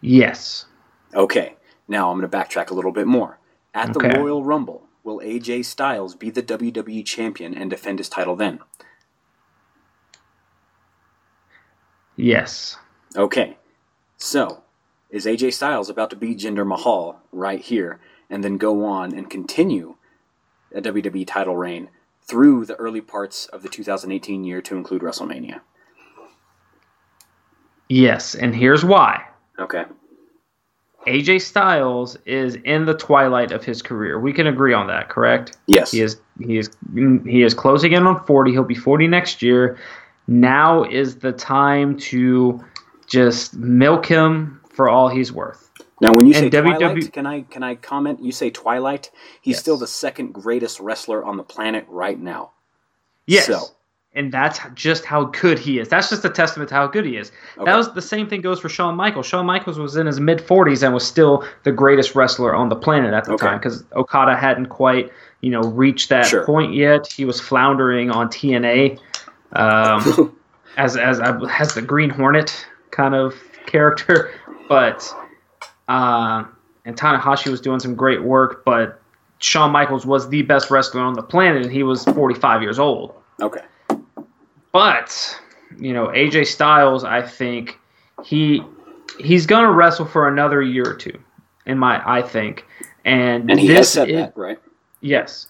Yes. 0.00 0.66
Okay, 1.14 1.56
now 1.88 2.10
I'm 2.10 2.18
going 2.18 2.30
to 2.30 2.36
backtrack 2.36 2.70
a 2.70 2.74
little 2.74 2.92
bit 2.92 3.06
more. 3.06 3.38
At 3.74 3.92
the 3.92 3.98
Okay. 3.98 4.18
Royal 4.18 4.44
Rumble, 4.44 4.86
will 5.02 5.20
AJ 5.20 5.64
Styles 5.64 6.14
be 6.14 6.30
the 6.30 6.42
WWE 6.42 7.04
champion 7.04 7.54
and 7.54 7.68
defend 7.68 7.98
his 7.98 8.08
title 8.08 8.36
then? 8.36 8.60
Yes. 12.16 12.76
Okay, 13.16 13.56
so 14.16 14.62
is 15.10 15.26
AJ 15.26 15.52
Styles 15.52 15.90
about 15.90 16.10
to 16.10 16.16
beat 16.16 16.38
Jinder 16.38 16.66
Mahal 16.66 17.20
right 17.32 17.60
here 17.60 18.00
and 18.30 18.42
then 18.42 18.56
go 18.56 18.84
on 18.84 19.12
and 19.12 19.28
continue 19.28 19.96
a 20.74 20.80
WWE 20.80 21.26
title 21.26 21.56
reign 21.56 21.88
through 22.22 22.64
the 22.64 22.74
early 22.76 23.00
parts 23.00 23.46
of 23.46 23.62
the 23.62 23.68
2018 23.68 24.44
year 24.44 24.62
to 24.62 24.76
include 24.76 25.02
WrestleMania? 25.02 25.60
Yes. 27.88 28.34
And 28.34 28.54
here's 28.54 28.84
why. 28.84 29.24
Okay. 29.58 29.84
AJ 31.06 31.42
Styles 31.42 32.16
is 32.26 32.56
in 32.64 32.84
the 32.86 32.94
twilight 32.94 33.52
of 33.52 33.64
his 33.64 33.82
career. 33.82 34.18
We 34.18 34.32
can 34.32 34.46
agree 34.46 34.72
on 34.72 34.86
that, 34.88 35.08
correct? 35.08 35.56
Yes. 35.66 35.90
He 35.90 36.00
is 36.00 36.20
he 36.40 36.58
is 36.58 36.70
he 37.24 37.42
is 37.42 37.54
closing 37.54 37.92
in 37.92 38.06
on 38.06 38.24
40. 38.26 38.52
He'll 38.52 38.64
be 38.64 38.74
40 38.74 39.06
next 39.08 39.42
year. 39.42 39.78
Now 40.26 40.84
is 40.84 41.16
the 41.16 41.32
time 41.32 41.98
to 41.98 42.64
just 43.06 43.54
milk 43.56 44.06
him 44.06 44.60
for 44.70 44.88
all 44.88 45.08
he's 45.08 45.32
worth. 45.32 45.70
Now, 46.00 46.12
when 46.12 46.26
you 46.26 46.34
And 46.34 46.52
say 46.52 46.58
WWE 46.60 46.78
Twilight, 46.78 47.12
can 47.12 47.26
I 47.26 47.40
can 47.42 47.62
I 47.62 47.74
comment? 47.76 48.22
You 48.22 48.32
say 48.32 48.50
Twilight. 48.50 49.10
He's 49.40 49.54
Yes. 49.54 49.60
still 49.60 49.76
the 49.76 49.86
second 49.86 50.32
greatest 50.32 50.80
wrestler 50.80 51.24
on 51.24 51.36
the 51.36 51.44
planet 51.44 51.86
right 51.88 52.18
now. 52.18 52.50
Yes. 53.26 53.46
So, 53.46 53.60
And 54.16 54.30
that's 54.30 54.60
just 54.74 55.04
how 55.04 55.24
good 55.24 55.58
he 55.58 55.80
is. 55.80 55.88
That's 55.88 56.08
just 56.08 56.24
a 56.24 56.28
testament 56.30 56.68
to 56.68 56.76
how 56.76 56.86
good 56.86 57.04
he 57.04 57.16
is. 57.16 57.32
Okay. 57.58 57.64
That 57.68 57.76
was 57.76 57.92
the 57.94 58.02
same 58.02 58.28
thing 58.28 58.42
goes 58.42 58.60
for 58.60 58.68
Shawn 58.68 58.94
Michaels. 58.94 59.26
Shawn 59.26 59.44
Michaels 59.44 59.76
was 59.76 59.96
in 59.96 60.06
his 60.06 60.20
mid 60.20 60.38
40s 60.38 60.84
and 60.84 60.94
was 60.94 61.04
still 61.04 61.44
the 61.64 61.72
greatest 61.72 62.14
wrestler 62.14 62.54
on 62.54 62.68
the 62.68 62.76
planet 62.76 63.12
at 63.12 63.24
the 63.24 63.32
Okay. 63.32 63.46
time 63.46 63.58
because 63.58 63.82
Okada 63.96 64.36
hadn't 64.36 64.66
quite, 64.66 65.10
you 65.40 65.50
know, 65.50 65.62
reached 65.62 66.10
that 66.10 66.26
Sure. 66.26 66.44
point 66.46 66.74
yet. 66.74 67.08
He 67.10 67.24
was 67.24 67.40
floundering 67.40 68.10
on 68.12 68.28
TNA 68.28 69.00
um, 69.52 70.36
as 70.76 70.96
as 70.96 71.20
as 71.20 71.74
the 71.74 71.82
Green 71.82 72.10
Hornet 72.10 72.66
kind 72.92 73.14
of 73.16 73.34
character, 73.66 74.30
but 74.68 75.12
uh, 75.88 76.44
and 76.84 76.96
Tanahashi 76.96 77.50
was 77.50 77.60
doing 77.60 77.80
some 77.80 77.94
great 77.96 78.22
work, 78.22 78.64
but 78.64 79.00
Shawn 79.40 79.72
Michaels 79.72 80.06
was 80.06 80.28
the 80.28 80.42
best 80.42 80.70
wrestler 80.70 81.00
on 81.00 81.14
the 81.14 81.22
planet, 81.22 81.62
and 81.62 81.72
he 81.72 81.82
was 81.82 82.04
45 82.04 82.62
years 82.62 82.78
old. 82.78 83.14
okay. 83.40 83.60
But 84.74 85.40
you 85.78 85.92
know, 85.94 86.08
AJ 86.08 86.48
Styles, 86.48 87.04
I 87.04 87.22
think 87.22 87.78
he 88.24 88.60
he's 89.20 89.46
gonna 89.46 89.70
wrestle 89.70 90.04
for 90.04 90.26
another 90.28 90.60
year 90.60 90.84
or 90.86 90.94
two, 90.94 91.16
in 91.64 91.78
my 91.78 92.02
I 92.04 92.20
think, 92.22 92.66
and 93.04 93.48
And 93.50 93.58
he 93.60 93.68
this 93.68 93.76
has 93.78 93.88
said 93.90 94.10
is- 94.10 94.16
that, 94.16 94.36
right? 94.36 94.58
Yes. 95.00 95.46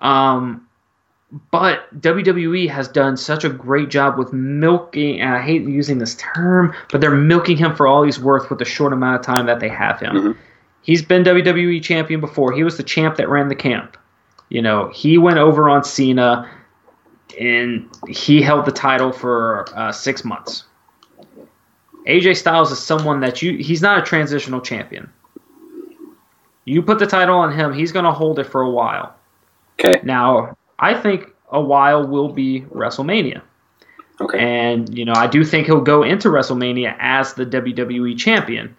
Um, 0.00 0.66
but 1.50 2.00
WWE 2.00 2.66
has 2.70 2.88
done 2.88 3.16
such 3.18 3.44
a 3.44 3.50
great 3.50 3.90
job 3.90 4.16
with 4.16 4.32
milking, 4.32 5.20
and 5.20 5.34
I 5.34 5.42
hate 5.42 5.62
using 5.62 5.98
this 5.98 6.14
term, 6.16 6.72
but 6.90 7.00
they're 7.02 7.10
milking 7.14 7.58
him 7.58 7.76
for 7.76 7.86
all 7.86 8.02
he's 8.02 8.18
worth 8.18 8.48
with 8.48 8.58
the 8.58 8.64
short 8.64 8.92
amount 8.94 9.16
of 9.20 9.26
time 9.26 9.44
that 9.46 9.60
they 9.60 9.68
have 9.68 10.00
him. 10.00 10.16
Mhm. 10.16 10.36
He's 10.82 11.02
been 11.02 11.22
WWE 11.24 11.78
champion 11.80 12.20
before. 12.20 12.52
He 12.52 12.64
was 12.64 12.78
the 12.78 12.82
champ 12.82 13.16
that 13.16 13.28
ran 13.28 13.48
the 13.48 13.54
camp. 13.54 13.98
You 14.48 14.62
know, 14.62 14.88
he 14.94 15.18
went 15.18 15.36
over 15.38 15.68
on 15.68 15.84
Cena, 15.84 16.48
and 17.38 17.88
he 18.08 18.42
held 18.42 18.64
the 18.64 18.72
title 18.72 19.12
for 19.12 19.66
uh, 19.76 19.92
six 19.92 20.24
months. 20.24 20.64
AJ 22.06 22.36
Styles 22.36 22.72
is 22.72 22.78
someone 22.78 23.20
that 23.20 23.42
you, 23.42 23.58
he's 23.58 23.82
not 23.82 23.98
a 23.98 24.02
transitional 24.02 24.60
champion. 24.60 25.12
You 26.64 26.82
put 26.82 26.98
the 26.98 27.06
title 27.06 27.36
on 27.36 27.52
him, 27.52 27.72
he's 27.72 27.92
going 27.92 28.04
to 28.04 28.12
hold 28.12 28.38
it 28.38 28.44
for 28.44 28.62
a 28.62 28.70
while. 28.70 29.14
Okay. 29.78 30.00
Now, 30.02 30.56
I 30.78 30.94
think 30.94 31.30
a 31.50 31.60
while 31.60 32.06
will 32.06 32.32
be 32.32 32.62
WrestleMania. 32.62 33.42
Okay. 34.20 34.38
And, 34.38 34.96
you 34.96 35.04
know, 35.04 35.14
I 35.14 35.26
do 35.26 35.44
think 35.44 35.66
he'll 35.66 35.80
go 35.80 36.02
into 36.02 36.28
WrestleMania 36.28 36.96
as 36.98 37.34
the 37.34 37.46
WWE 37.46 38.18
champion. 38.18 38.76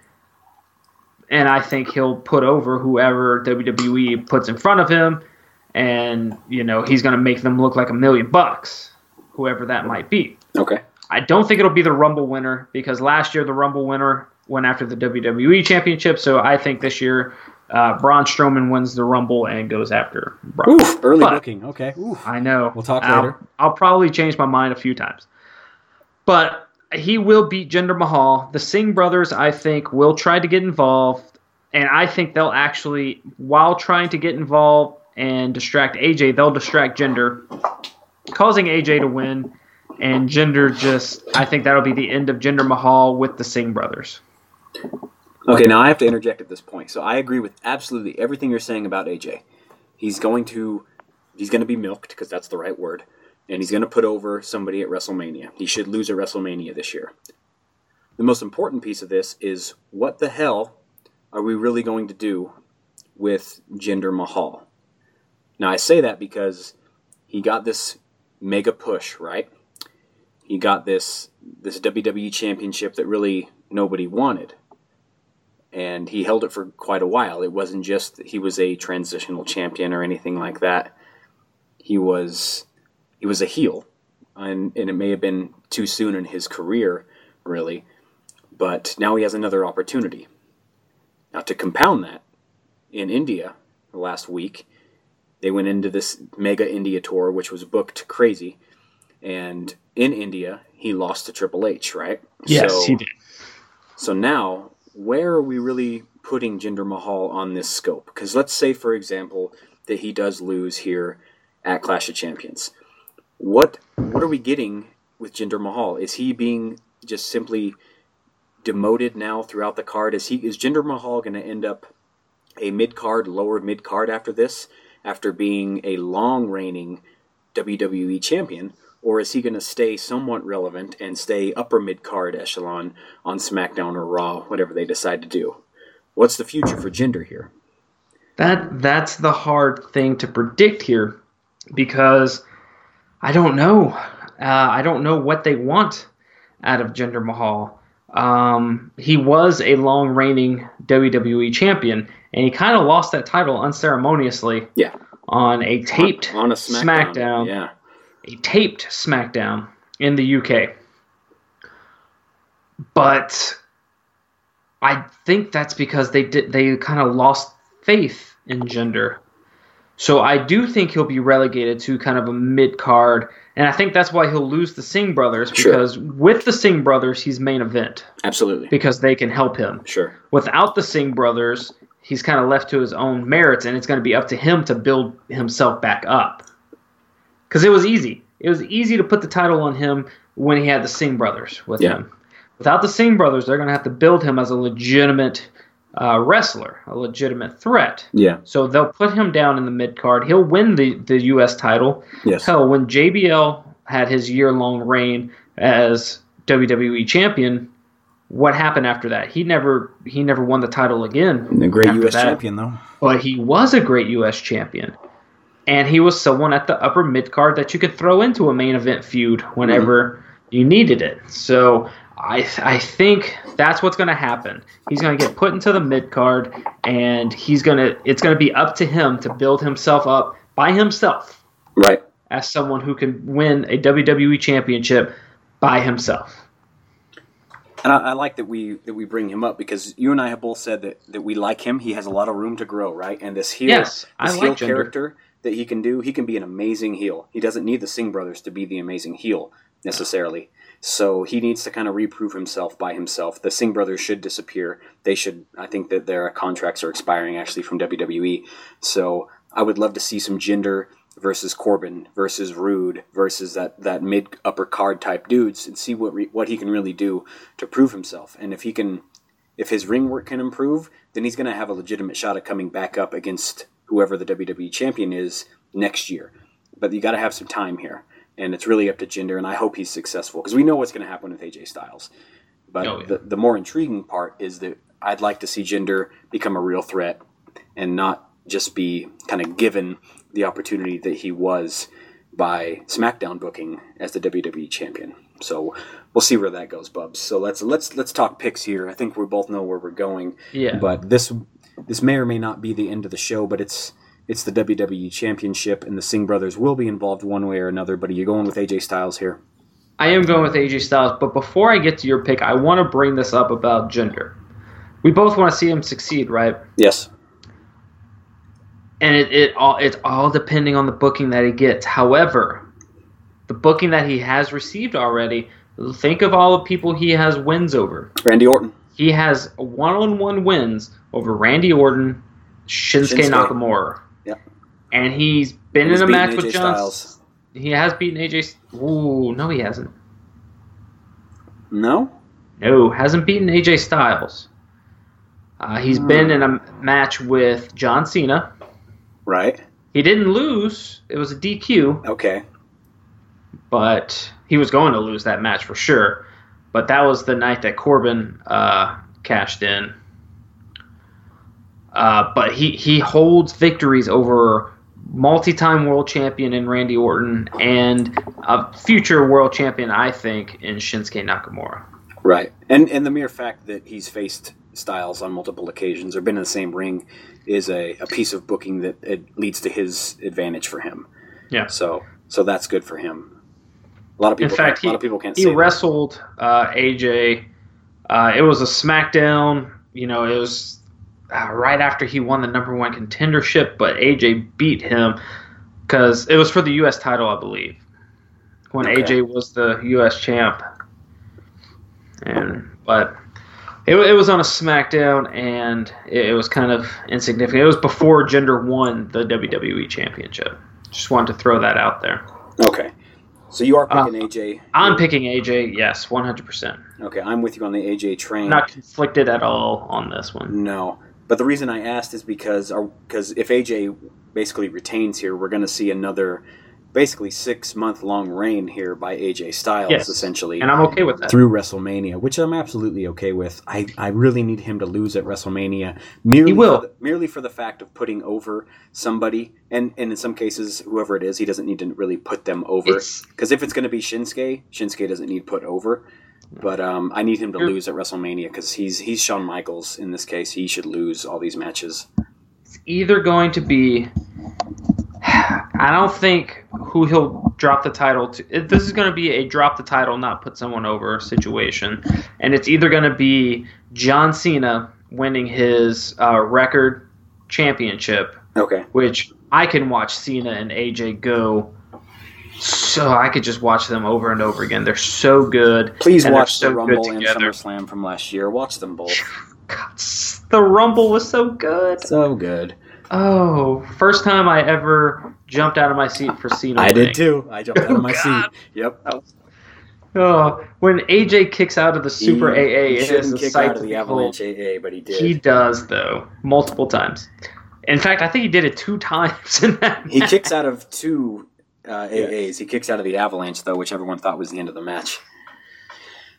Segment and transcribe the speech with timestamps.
[1.29, 5.23] And I think he'll put over whoever WWE puts in front of him.
[5.73, 8.91] And, you know, he's going to make them look like a million bucks,
[9.31, 10.37] whoever that might be.
[10.57, 10.81] Okay.
[11.09, 14.65] I don't think it'll be the Rumble winner because last year the Rumble winner went
[14.65, 16.19] after the WWE Championship.
[16.19, 17.33] So I think this year
[17.69, 20.81] uh, Braun Strowman wins the Rumble and goes after Braun.
[20.81, 20.99] Oof.
[21.03, 21.63] Early But- booking.
[21.65, 21.93] Okay.
[21.97, 22.25] Oof.
[22.27, 22.71] I know.
[22.75, 23.37] We'll talk I'll, later.
[23.59, 25.27] I'll probably change my mind a few times.
[26.25, 28.49] But he will beat Jinder Mahal.
[28.51, 31.39] The Singh brothers, I think, will try to get involved.
[31.73, 36.97] And I think they'll actually, while trying to get involved and distract AJ, they'll distract
[36.97, 37.47] Jinder,
[38.31, 39.53] causing AJ to win.
[39.99, 43.71] And Jinder just, I think that'll be the end of Jinder Mahal with the Singh
[43.71, 44.19] brothers.
[45.47, 46.89] Okay, now I have to interject at this point.
[46.89, 49.41] So I agree with absolutely everything you're saying about AJ.
[49.95, 50.87] He's going to
[51.37, 53.03] he's going to be milked because that's the right word.
[53.51, 55.49] and he's going to put over somebody at WrestleMania.
[55.55, 57.11] He should lose at WrestleMania this year.
[58.17, 60.77] The most important piece of this is what the hell
[61.33, 62.53] are we really going to do
[63.15, 64.67] with Jinder Mahal?
[65.61, 66.73] Now, I say that because
[67.27, 67.99] he got this
[68.41, 69.47] mega push, right?
[70.43, 71.29] He got this
[71.61, 74.55] this WWE championship that really nobody wanted.
[75.71, 77.43] And he held it for quite a while.
[77.43, 80.97] It wasn't just that he was a transitional champion or anything like that.
[81.77, 82.65] He was
[83.19, 83.85] he was a heel.
[84.35, 87.05] And, and it may have been too soon in his career,
[87.43, 87.85] really.
[88.51, 90.27] But now he has another opportunity.
[91.31, 92.23] Now, to compound that,
[92.91, 93.53] in India
[93.93, 94.65] last week,
[95.41, 98.57] they went into this mega India tour, which was booked crazy.
[99.21, 102.21] And in India, he lost to Triple H, right?
[102.45, 103.07] Yes, so, he did.
[103.95, 108.07] So now, where are we really putting Jinder Mahal on this scope?
[108.07, 109.53] Because let's say, for example,
[109.87, 111.17] that he does lose here
[111.63, 112.71] at Clash of Champions.
[113.37, 114.87] What what are we getting
[115.19, 115.97] with Jinder Mahal?
[115.97, 117.73] Is he being just simply
[118.63, 120.13] demoted now throughout the card?
[120.13, 121.93] Is he is Jinder Mahal going to end up
[122.59, 124.67] a mid card, lower mid card after this,
[125.03, 127.01] after being a long reigning
[127.55, 128.73] WWE champion?
[129.01, 132.93] Or is he going to stay somewhat relevant and stay upper mid card echelon
[133.25, 135.57] on SmackDown or Raw, whatever they decide to do?
[136.13, 137.51] What's the future for Jinder here?
[138.37, 141.19] That that's the hard thing to predict here,
[141.73, 142.43] because
[143.21, 143.89] I don't know.
[143.89, 146.07] Uh, I don't know what they want
[146.63, 147.79] out of Jinder Mahal.
[148.13, 153.59] Um, he was a long reigning WWE champion, and he kind of lost that title
[153.61, 154.95] unceremoniously Yeah,
[155.27, 157.13] on a taped on a SmackDown.
[157.13, 157.47] SmackDown.
[157.47, 157.69] Yeah,
[158.25, 159.67] a taped SmackDown
[159.99, 160.75] in the UK.
[162.93, 163.57] But
[164.81, 167.53] I think that's because they did they kind of lost
[167.83, 169.17] faith in Jinder.
[169.97, 173.71] So I do think he'll be relegated to kind of a mid card, and I
[173.71, 175.71] think that's why he'll lose the Singh brothers Sure.
[175.73, 178.67] because with the Singh brothers he's main event absolutely.
[178.69, 179.81] because they can help him.
[179.85, 180.15] Sure.
[180.31, 181.71] Without the Singh brothers,
[182.01, 184.35] he's kind of left to his own merits, and it's going to be up to
[184.35, 186.43] him to build himself back up.
[187.47, 188.23] Because it was easy.
[188.39, 191.65] It was easy to put the title on him when he had the Singh brothers
[191.67, 191.97] with Yeah.
[191.97, 192.11] him.
[192.57, 195.47] Without the Singh brothers, they're going to have to build him as a legitimate
[195.99, 198.05] uh, wrestler, a legitimate threat.
[198.13, 198.37] Yeah.
[198.45, 200.25] So they'll put him down in the mid card.
[200.25, 201.55] He'll win the, the U.S.
[201.55, 202.03] title.
[202.23, 202.45] Yes.
[202.45, 207.69] Hell, when JBL had his year long reign as WWE champion,
[208.31, 209.29] what happened after that?
[209.29, 211.61] He never he never won the title again.
[211.61, 212.13] A great U.S.
[212.13, 212.23] that.
[212.23, 212.73] champion, though.
[213.01, 214.39] But he was a great U.S.
[214.39, 214.95] champion,
[215.67, 218.53] and he was someone at the upper mid card that you could throw into a
[218.53, 220.55] main event feud whenever mm-hmm.
[220.55, 221.19] you needed it.
[221.29, 221.89] So.
[222.23, 224.63] I, I think that's what's going to happen.
[224.89, 226.53] He's going to get put into the mid card,
[226.83, 227.97] and he's going to.
[228.05, 231.43] It's going to be up to him to build himself up by himself
[231.75, 232.03] Right.
[232.29, 235.15] as someone who can win a WWE championship
[235.61, 236.40] by himself.
[237.83, 240.29] And I, I like that we that we bring him up because you and I
[240.29, 241.79] have both said that, that we like him.
[241.79, 243.17] He has a lot of room to grow, right?
[243.21, 244.67] And this heel, Yes, this like heel Jinder.
[244.67, 247.27] character that he can do, he can be an amazing heel.
[247.31, 249.51] He doesn't need the Singh brothers to be the amazing heel
[249.83, 250.49] necessarily.
[250.79, 253.41] So he needs to kind of reprove himself by himself.
[253.41, 254.79] The Singh brothers should disappear.
[255.03, 255.45] They should.
[255.57, 258.43] I think that their contracts are expiring actually from WWE.
[258.79, 260.85] So I would love to see some Jinder
[261.19, 266.13] versus Corbin versus Roode versus that, that mid upper card type dudes and see what
[266.13, 267.25] re, what he can really do
[267.57, 268.37] to prove himself.
[268.39, 269.01] And if he can,
[269.57, 272.45] if his ring work can improve, then he's going to have a legitimate shot at
[272.45, 276.31] coming back up against whoever the WWE champion is next year.
[276.77, 278.05] But you got to have some time here,
[278.37, 279.37] and it's really up to Jinder.
[279.37, 282.09] And I hope he's successful because we know what's going to happen with AJ Styles.
[282.71, 283.05] But Oh, yeah.
[283.07, 286.81] the the more intriguing part is that I'd like to see Jinder become a real
[286.81, 287.21] threat
[287.75, 289.97] and not just be kind of given
[290.33, 291.87] the opportunity that he was
[292.33, 295.15] by SmackDown booking as the WWE champion.
[295.41, 295.75] So
[296.13, 297.19] we'll see where that goes, Bubs.
[297.19, 298.89] So let's let's let's talk picks here.
[298.89, 300.35] I think we both know where we're going.
[300.53, 300.77] Yeah.
[300.77, 301.31] But this
[301.87, 303.93] this may or may not be the end of the show, but it's
[304.27, 307.97] it's the WWE Championship, and the Singh brothers will be involved one way or another.
[307.97, 309.41] But are you going with AJ Styles here?
[309.99, 312.79] I am going with AJ Styles, but before I get to your pick, I want
[312.79, 314.35] to bring this up about Jinder.
[315.03, 316.55] We both want to see him succeed, right?
[316.77, 317.09] Yes.
[319.01, 321.85] And it, it all it's all depending on the booking that he gets.
[321.85, 322.65] However,
[323.47, 325.49] the booking that he has received already,
[325.95, 328.11] think of all the people he has wins over.
[328.23, 328.71] Randy Orton.
[328.95, 332.21] He has one-on-one wins over Randy Orton,
[332.67, 333.47] Shinsuke, Shinsuke.
[333.47, 333.99] Nakamura.
[334.25, 334.39] Yep.
[334.93, 336.75] And he's been He's in a match with John.
[336.75, 337.19] Styles.
[337.53, 338.55] He has beaten AJ.
[338.75, 339.89] Ooh, no, he hasn't.
[341.71, 342.11] No.
[342.59, 344.49] No, hasn't beaten AJ Styles.
[345.59, 346.07] Uh, he's Hmm.
[346.07, 348.51] been in a match with John Cena.
[349.25, 349.61] Right.
[349.93, 351.01] He didn't lose.
[351.09, 352.05] It was a DQ.
[352.07, 352.43] Okay.
[353.69, 356.25] but he was going to lose that match for sure.
[356.73, 359.93] But that was the night that Corbin uh, cashed in.
[361.93, 364.73] Uh, but he, he holds victories over
[365.11, 371.23] multi-time world champion in Randy Orton and a future world champion, I think, in Shinsuke
[371.25, 371.83] Nakamura.
[372.23, 376.37] Right, and and the mere fact that he's faced Styles on multiple occasions or been
[376.37, 377.05] in the same ring
[377.45, 381.07] is a, a piece of booking that it leads to his advantage for him.
[381.49, 381.67] Yeah.
[381.67, 383.41] So so that's good for him.
[384.17, 384.53] A lot of people.
[384.53, 385.37] In fact, a lot he, of people can't.
[385.37, 387.45] he wrestled uh, AJ.
[388.09, 389.73] Uh, it was a SmackDown.
[389.93, 390.79] You know, it was
[391.33, 395.19] uh, right after he won the number one contendership, but AJ beat him
[395.81, 396.97] because it was for the U.S.
[396.99, 397.75] title, I believe,
[398.71, 399.01] when Okay.
[399.01, 400.21] AJ was the U.S.
[400.21, 400.61] champ.
[402.23, 403.15] And but
[403.91, 407.61] it, it was on a SmackDown, and it, it was kind of insignificant.
[407.61, 410.57] It was before Jinder won the WWE Championship.
[410.91, 412.25] Just wanted to throw that out there.
[412.65, 412.91] Okay.
[413.49, 414.61] So you are Uh, picking AJ.
[414.73, 416.81] I'm picking AJ, yes, 100%.
[417.01, 418.49] Okay, I'm with you on the AJ train.
[418.49, 420.63] Not conflicted at all on this one.
[420.63, 422.71] No, but the reason I asked is because
[423.07, 423.93] because if AJ
[424.33, 426.43] basically retains here, we're going to see another
[426.93, 430.09] basically six month long reign here by AJ Styles, Yes.
[430.09, 430.61] essentially.
[430.61, 431.31] And I'm okay with that.
[431.31, 433.61] through WrestleMania, which I'm absolutely okay with.
[433.67, 436.81] I, I really need him to lose at WrestleMania merely He will.
[436.81, 440.79] For the, merely for the fact of putting over somebody, and, and in some cases,
[440.81, 442.93] whoever it is, he doesn't need to really put them over.
[443.29, 446.03] Because if it's going to be Shinsuke, Shinsuke doesn't need put over.
[446.53, 450.11] But um, I need him to lose at WrestleMania because he's he's Shawn Michaels in
[450.11, 450.51] this case.
[450.51, 452.07] He should lose all these matches.
[452.65, 454.09] It's either going to be.
[455.81, 458.45] I don't think who he'll drop the title to.
[458.49, 462.03] it- This is going to be a drop the title, not put someone over situation.
[462.39, 467.09] And it's either going to be John Cena winning his uh, record
[467.49, 468.85] championship, Okay.
[468.91, 471.73] which I can watch Cena and AJ go.
[472.59, 474.83] So I could just watch them over and over again.
[474.83, 475.97] They're so good.
[475.99, 477.23] Please watch so the Rumble and.
[477.25, 478.49] SummerSlam from last year.
[478.51, 479.11] Watch them both.
[479.67, 479.97] God,
[480.49, 482.01] the Rumble was so good.
[482.05, 482.75] So good.
[483.09, 486.81] Oh, first time I ever jumped out of my seat for Cena.
[486.81, 487.05] I winning.
[487.07, 487.47] did too.
[487.51, 488.49] I jumped out of my God.
[488.51, 488.59] seat.
[488.75, 489.01] Yep.
[490.13, 493.37] Oh, when AJ kicks out of the Super He- AA, he it is shouldn't a
[493.37, 493.95] kick sight out of the.
[493.95, 495.21] Avalanche AA, but he did.
[495.21, 497.29] He does though, multiple times.
[497.87, 500.05] In fact, I think he did it two times in that.
[500.09, 500.29] He match.
[500.31, 501.47] kicks out of two
[501.87, 502.27] uh, Yeah.
[502.27, 502.57] AAs.
[502.57, 504.81] He kicks out of the Avalanche, though, which everyone thought was the end of the
[504.81, 505.19] match.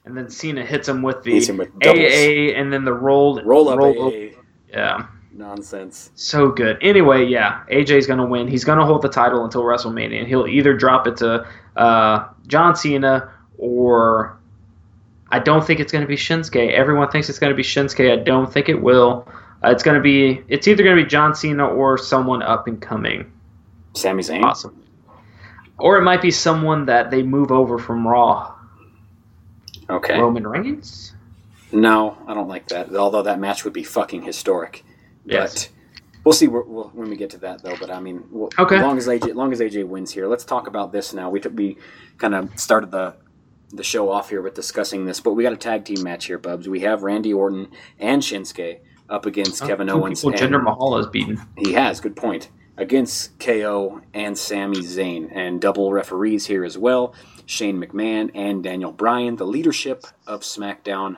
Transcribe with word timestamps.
and 0.05 0.17
then 0.17 0.29
Cena 0.29 0.65
hits 0.67 0.87
him 0.89 1.01
with 1.03 1.23
the 1.23 1.33
Hits 1.33 1.49
him 1.49 1.57
with 1.57 1.77
doubles. 1.79 1.99
AA, 1.99 2.53
and 2.59 2.71
then 2.73 2.85
the 2.85 2.93
roll 2.93 3.43
Roll 3.43 3.69
up 3.71 3.79
roll 3.79 4.09
AA. 4.09 4.37
Yeah, 4.69 5.07
Nonsense. 5.35 6.11
so 6.15 6.51
good. 6.51 6.79
Anyway, 6.83 7.25
yeah, 7.27 7.65
AJ's 7.71 8.07
gonna 8.07 8.27
win. 8.27 8.49
He's 8.49 8.65
gonna 8.65 8.85
hold 8.85 9.03
the 9.03 9.09
title 9.09 9.45
until 9.45 9.63
WrestleMania, 9.63 10.19
and 10.21 10.29
he'll 10.29 10.47
either 10.47 10.75
drop 10.77 11.07
it 11.07 11.17
to 11.19 11.47
uh, 11.77 12.29
John 12.47 12.77
Cena 12.77 13.33
or 13.59 14.37
I 15.31 15.39
don't 15.39 15.67
think 15.67 15.81
it's 15.81 15.93
gonna 15.93 16.07
be 16.07 16.17
Shinsuke. 16.17 16.73
Everyone 16.73 17.09
thinks 17.11 17.29
it's 17.29 17.39
gonna 17.39 17.55
be 17.55 17.63
Shinsuke. 17.63 18.13
I 18.13 18.23
don't 18.23 18.53
think 18.53 18.69
it 18.69 18.83
will. 18.83 19.27
Uh, 19.65 19.71
it's 19.71 19.83
gonna 19.83 20.01
be. 20.01 20.43
It's 20.49 20.69
either 20.69 20.83
gonna 20.83 20.97
be 21.03 21.07
John 21.09 21.35
Cena 21.35 21.67
or 21.67 21.97
someone 21.97 22.43
up 22.43 22.67
and 22.67 22.81
coming, 22.81 23.31
Sami 23.95 24.23
Zayn. 24.23 24.43
awesome. 24.43 24.79
Or 25.79 25.97
it 25.99 26.03
might 26.03 26.21
be 26.23 26.31
someone 26.31 26.87
that 26.87 27.11
they 27.11 27.23
move 27.23 27.51
over 27.51 27.79
from 27.79 28.07
Raw. 28.07 28.55
Okay. 29.91 30.19
Roman 30.19 30.47
Reigns. 30.47 31.15
no, 31.73 32.17
I 32.27 32.35
don't 32.35 32.49
like 32.49 32.69
that. 32.69 32.95
Although 32.95 33.23
that 33.23 33.41
match 33.41 33.65
would 33.65 33.73
be 33.73 33.83
fucking 33.83 34.23
historic. 34.23 34.85
Yes. 35.25 35.67
But 35.67 35.71
we'll 36.25 36.33
see 36.33 36.49
where, 36.49 36.63
we'll, 36.63 36.89
when 36.91 37.11
we 37.11 37.17
get 37.17 37.31
to 37.31 37.39
that, 37.39 37.63
though. 37.63 37.77
But 37.79 37.91
I 37.91 38.01
mean, 38.01 38.25
we'll, 38.31 38.51
Okay. 38.59 38.77
As 38.77 38.83
long 38.83 38.99
as 38.99 39.07
AJ, 39.07 39.31
as 39.31 39.37
long 39.37 39.53
as 39.53 39.61
AJ 39.61 39.87
wins 39.87 40.13
here, 40.13 40.27
let's 40.27 40.45
talk 40.45 40.67
about 40.67 40.93
this 40.93 41.13
now. 41.13 41.31
We 41.31 41.41
took, 41.41 41.55
we 41.55 41.79
kind 42.19 42.35
of 42.35 42.59
started 42.59 42.91
the 42.91 43.17
the 43.75 43.83
show 43.83 44.11
off 44.11 44.29
here 44.29 44.43
with 44.43 44.53
discussing 44.55 45.07
this, 45.07 45.21
but 45.21 45.33
we 45.33 45.43
got 45.43 45.53
a 45.53 45.57
tag 45.57 45.85
team 45.87 46.03
match 46.03 46.27
here, 46.27 46.37
Bubs. 46.37 46.69
We 46.69 46.81
have 46.81 47.03
Randy 47.03 47.33
Orton 47.33 47.69
and 47.99 48.23
Shinsuke 48.23 48.81
up 49.09 49.27
against 49.27 49.63
oh, 49.63 49.67
Kevin 49.67 49.89
Owens. 49.89 50.21
people 50.21 50.39
and- 50.39 50.53
Jinder 50.53 50.63
Mahal 50.63 50.99
has 50.99 51.07
beaten. 51.07 51.41
He 51.57 51.73
has, 51.73 52.01
good 52.01 52.15
point. 52.15 52.51
Against 52.77 53.39
KO 53.39 54.01
and 54.15 54.37
Sami 54.37 54.79
Zayn. 54.79 55.31
And 55.35 55.61
double 55.61 55.93
referees 55.93 56.47
here 56.47 56.65
as 56.65 56.77
well 56.79 57.15
Shane 57.47 57.83
McMahon 57.83 58.31
and 58.35 58.63
Daniel 58.63 58.93
Bryan, 58.93 59.37
the 59.37 59.47
leadership 59.47 60.05
of 60.27 60.41
SmackDown. 60.41 61.17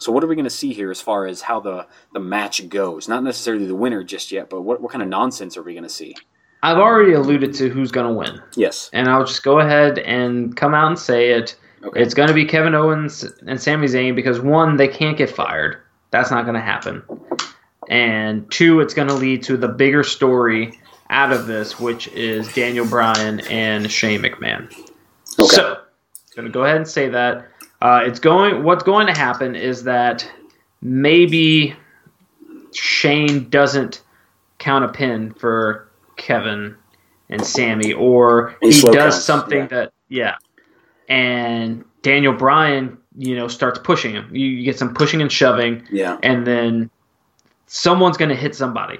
So, 0.00 0.10
what 0.12 0.24
are 0.24 0.26
we 0.26 0.34
going 0.34 0.44
to 0.44 0.50
see 0.50 0.72
here 0.72 0.90
as 0.90 1.00
far 1.00 1.26
as 1.26 1.42
how 1.42 1.60
the, 1.60 1.86
the 2.14 2.20
match 2.20 2.66
goes? 2.70 3.06
Not 3.06 3.22
necessarily 3.22 3.66
the 3.66 3.74
winner 3.74 4.02
just 4.02 4.32
yet, 4.32 4.48
but 4.48 4.62
what, 4.62 4.80
what 4.80 4.90
kind 4.90 5.02
of 5.02 5.08
nonsense 5.08 5.58
are 5.58 5.62
we 5.62 5.74
going 5.74 5.84
to 5.84 5.90
see? 5.90 6.16
I've 6.62 6.78
already 6.78 7.12
alluded 7.12 7.54
to 7.54 7.68
who's 7.68 7.90
gonna 7.90 8.12
win. 8.12 8.40
Yes. 8.56 8.90
and 8.92 9.08
I'll 9.08 9.24
just 9.24 9.42
go 9.42 9.60
ahead 9.60 9.98
and 9.98 10.56
come 10.56 10.74
out 10.74 10.88
and 10.88 10.98
say 10.98 11.30
it. 11.30 11.56
Okay. 11.82 12.02
It's 12.02 12.12
going 12.12 12.28
to 12.28 12.34
be 12.34 12.44
Kevin 12.44 12.74
Owens 12.74 13.24
and 13.46 13.60
Sami 13.60 13.86
Zayn 13.86 14.14
because 14.14 14.40
one, 14.40 14.76
they 14.76 14.88
can't 14.88 15.16
get 15.16 15.30
fired. 15.30 15.78
That's 16.10 16.30
not 16.30 16.44
going 16.44 16.54
to 16.54 16.60
happen. 16.60 17.02
And 17.88 18.50
two, 18.50 18.80
it's 18.80 18.92
going 18.92 19.08
to 19.08 19.14
lead 19.14 19.42
to 19.44 19.56
the 19.56 19.68
bigger 19.68 20.04
story 20.04 20.78
out 21.08 21.32
of 21.32 21.46
this, 21.46 21.80
which 21.80 22.08
is 22.08 22.52
Daniel 22.52 22.86
Bryan 22.86 23.40
and 23.48 23.90
Shane 23.90 24.20
McMahon. 24.20 24.66
Okay. 25.38 25.56
So, 25.56 25.76
I'm 25.76 26.36
going 26.36 26.46
to 26.46 26.52
go 26.52 26.64
ahead 26.64 26.76
and 26.76 26.88
say 26.88 27.08
that. 27.08 27.48
Uh, 27.80 28.02
it's 28.04 28.20
going. 28.20 28.62
What's 28.62 28.82
going 28.82 29.06
to 29.06 29.14
happen 29.14 29.54
is 29.54 29.84
that 29.84 30.30
maybe 30.82 31.74
Shane 32.72 33.48
doesn't 33.48 34.02
count 34.58 34.84
a 34.84 34.88
pin 34.88 35.32
for 35.34 35.90
Kevin 36.16 36.76
and 37.30 37.44
Sami, 37.44 37.92
or 37.92 38.56
He 38.60 38.70
he, 38.72 38.82
does 38.82 38.94
counts, 38.94 39.24
something 39.24 39.60
yeah. 39.60 39.66
that 39.66 39.92
yeah, 40.08 40.36
and 41.08 41.84
Daniel 42.02 42.34
Bryan, 42.34 42.98
you 43.16 43.34
know, 43.34 43.48
starts 43.48 43.78
pushing 43.82 44.12
him. 44.12 44.28
You, 44.34 44.46
you 44.46 44.64
get 44.64 44.78
some 44.78 44.92
pushing 44.94 45.22
and 45.22 45.32
shoving, 45.32 45.86
yeah. 45.90 46.18
and 46.22 46.46
then 46.46 46.90
someone's 47.66 48.16
going 48.16 48.28
to 48.28 48.36
hit 48.36 48.54
somebody, 48.54 48.98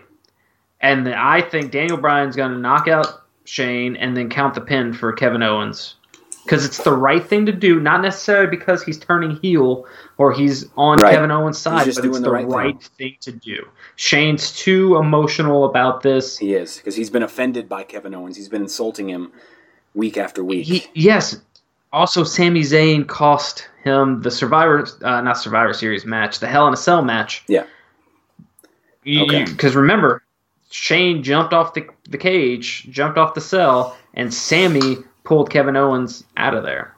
and 0.81 1.07
then 1.07 1.15
I 1.15 1.43
think 1.43 1.71
Daniel 1.71 1.99
Bryan's 1.99 2.37
going 2.37 2.53
to 2.53 2.59
knock 2.59 2.89
out 2.89 3.25
Shane 3.45 3.97
and 3.97 4.17
then 4.17 4.31
count 4.31 4.55
the 4.55 4.61
pin 4.61 4.95
for 4.95 5.13
Kevin 5.13 5.43
Owens. 5.43 5.97
Because 6.45 6.65
it's 6.65 6.83
the 6.83 6.93
right 6.93 7.25
thing 7.25 7.47
to 7.47 7.53
do, 7.53 7.79
not 7.81 8.01
necessarily 8.03 8.49
because 8.49 8.83
he's 8.83 8.99
turning 8.99 9.37
heel 9.37 9.87
or 10.17 10.33
he's 10.33 10.67
on 10.77 10.99
Right. 10.99 11.15
Kevin 11.15 11.31
Owens' 11.31 11.59
side, 11.59 11.81
but 11.81 11.89
it's 11.89 12.01
the, 12.01 12.09
the 12.09 12.31
right 12.31 12.47
right, 12.47 12.83
thing. 12.83 12.91
thing. 12.99 13.17
to 13.21 13.33
do. 13.33 13.69
Shane's 13.97 14.53
too 14.53 14.97
emotional 14.97 15.65
about 15.65 16.03
this. 16.03 16.39
He 16.39 16.55
is, 16.55 16.79
because 16.79 16.97
he's 16.97 17.11
been 17.11 17.23
offended 17.23 17.69
by 17.69 17.85
Kevin 17.85 18.15
Owens. 18.15 18.37
He's 18.37 18.49
been 18.49 18.63
insulting 18.63 19.09
him 19.09 19.33
week 19.95 20.17
after 20.17 20.43
week. 20.43 20.67
He, 20.67 20.87
yes. 20.95 21.41
Also, 21.93 22.25
Sami 22.25 22.63
Zayn 22.63 23.07
cost 23.07 23.69
him 23.85 24.23
the 24.23 24.31
Survivor, 24.31 24.87
uh, 25.03 25.21
not 25.21 25.39
Survivor 25.39 25.73
Series 25.73 26.05
match, 26.05 26.39
the 26.39 26.47
Hell 26.47 26.67
in 26.69 26.75
a 26.75 26.77
Cell 26.77 27.03
match. 27.03 27.45
Yeah. 27.49 27.65
Okay. 29.07 29.45
Because 29.45 29.75
remember, 29.75 30.23
Shane 30.71 31.23
jumped 31.23 31.53
off 31.53 31.75
the, 31.75 31.87
the 32.09 32.19
cage, 32.19 32.87
jumped 32.91 33.19
off 33.19 33.35
the 33.35 33.41
cell, 33.41 33.97
and 34.15 34.33
Sami 34.33 34.99
pulled 35.25 35.51
Kevin 35.51 35.77
Owens 35.77 36.25
out 36.37 36.55
of 36.55 36.63
there. 36.63 36.95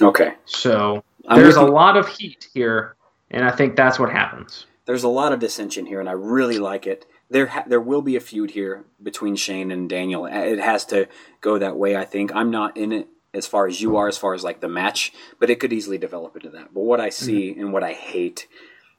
Okay. 0.00 0.34
So 0.44 1.04
I'm 1.28 1.40
there's 1.40 1.56
a 1.56 1.62
lot 1.62 1.96
of 1.96 2.08
heat 2.08 2.48
here, 2.52 2.96
and 3.30 3.44
I 3.44 3.50
think 3.50 3.76
that's 3.76 3.98
what 3.98 4.10
happens. 4.10 4.66
There's 4.86 5.04
a 5.04 5.08
lot 5.08 5.32
of 5.32 5.40
dissension 5.40 5.86
here, 5.86 6.00
and 6.00 6.08
I 6.08 6.12
really 6.12 6.58
like 6.58 6.86
it. 6.86 7.06
There, 7.30 7.46
ha- 7.46 7.64
there 7.66 7.80
will 7.80 8.02
be 8.02 8.16
a 8.16 8.20
feud 8.20 8.50
here 8.50 8.84
between 9.02 9.34
Shane 9.34 9.70
and 9.70 9.88
Daniel. 9.88 10.24
Uh, 10.24 10.28
it 10.28 10.58
has 10.58 10.84
to 10.86 11.08
go 11.40 11.58
that 11.58 11.76
way. 11.76 11.96
I 11.96 12.04
think 12.04 12.34
I'm 12.34 12.50
not 12.50 12.76
in 12.76 12.92
it 12.92 13.08
as 13.32 13.46
far 13.46 13.66
as 13.66 13.80
you 13.80 13.96
are, 13.96 14.08
as 14.08 14.18
far 14.18 14.34
as 14.34 14.44
like 14.44 14.60
the 14.60 14.68
match, 14.68 15.12
but 15.40 15.50
it 15.50 15.58
could 15.58 15.72
easily 15.72 15.98
develop 15.98 16.36
into 16.36 16.50
that. 16.50 16.74
But 16.74 16.82
what 16.82 17.00
I 17.00 17.08
mm-hmm. 17.08 17.24
see 17.24 17.50
and 17.58 17.72
what 17.72 17.82
I 17.82 17.92
hate 17.92 18.46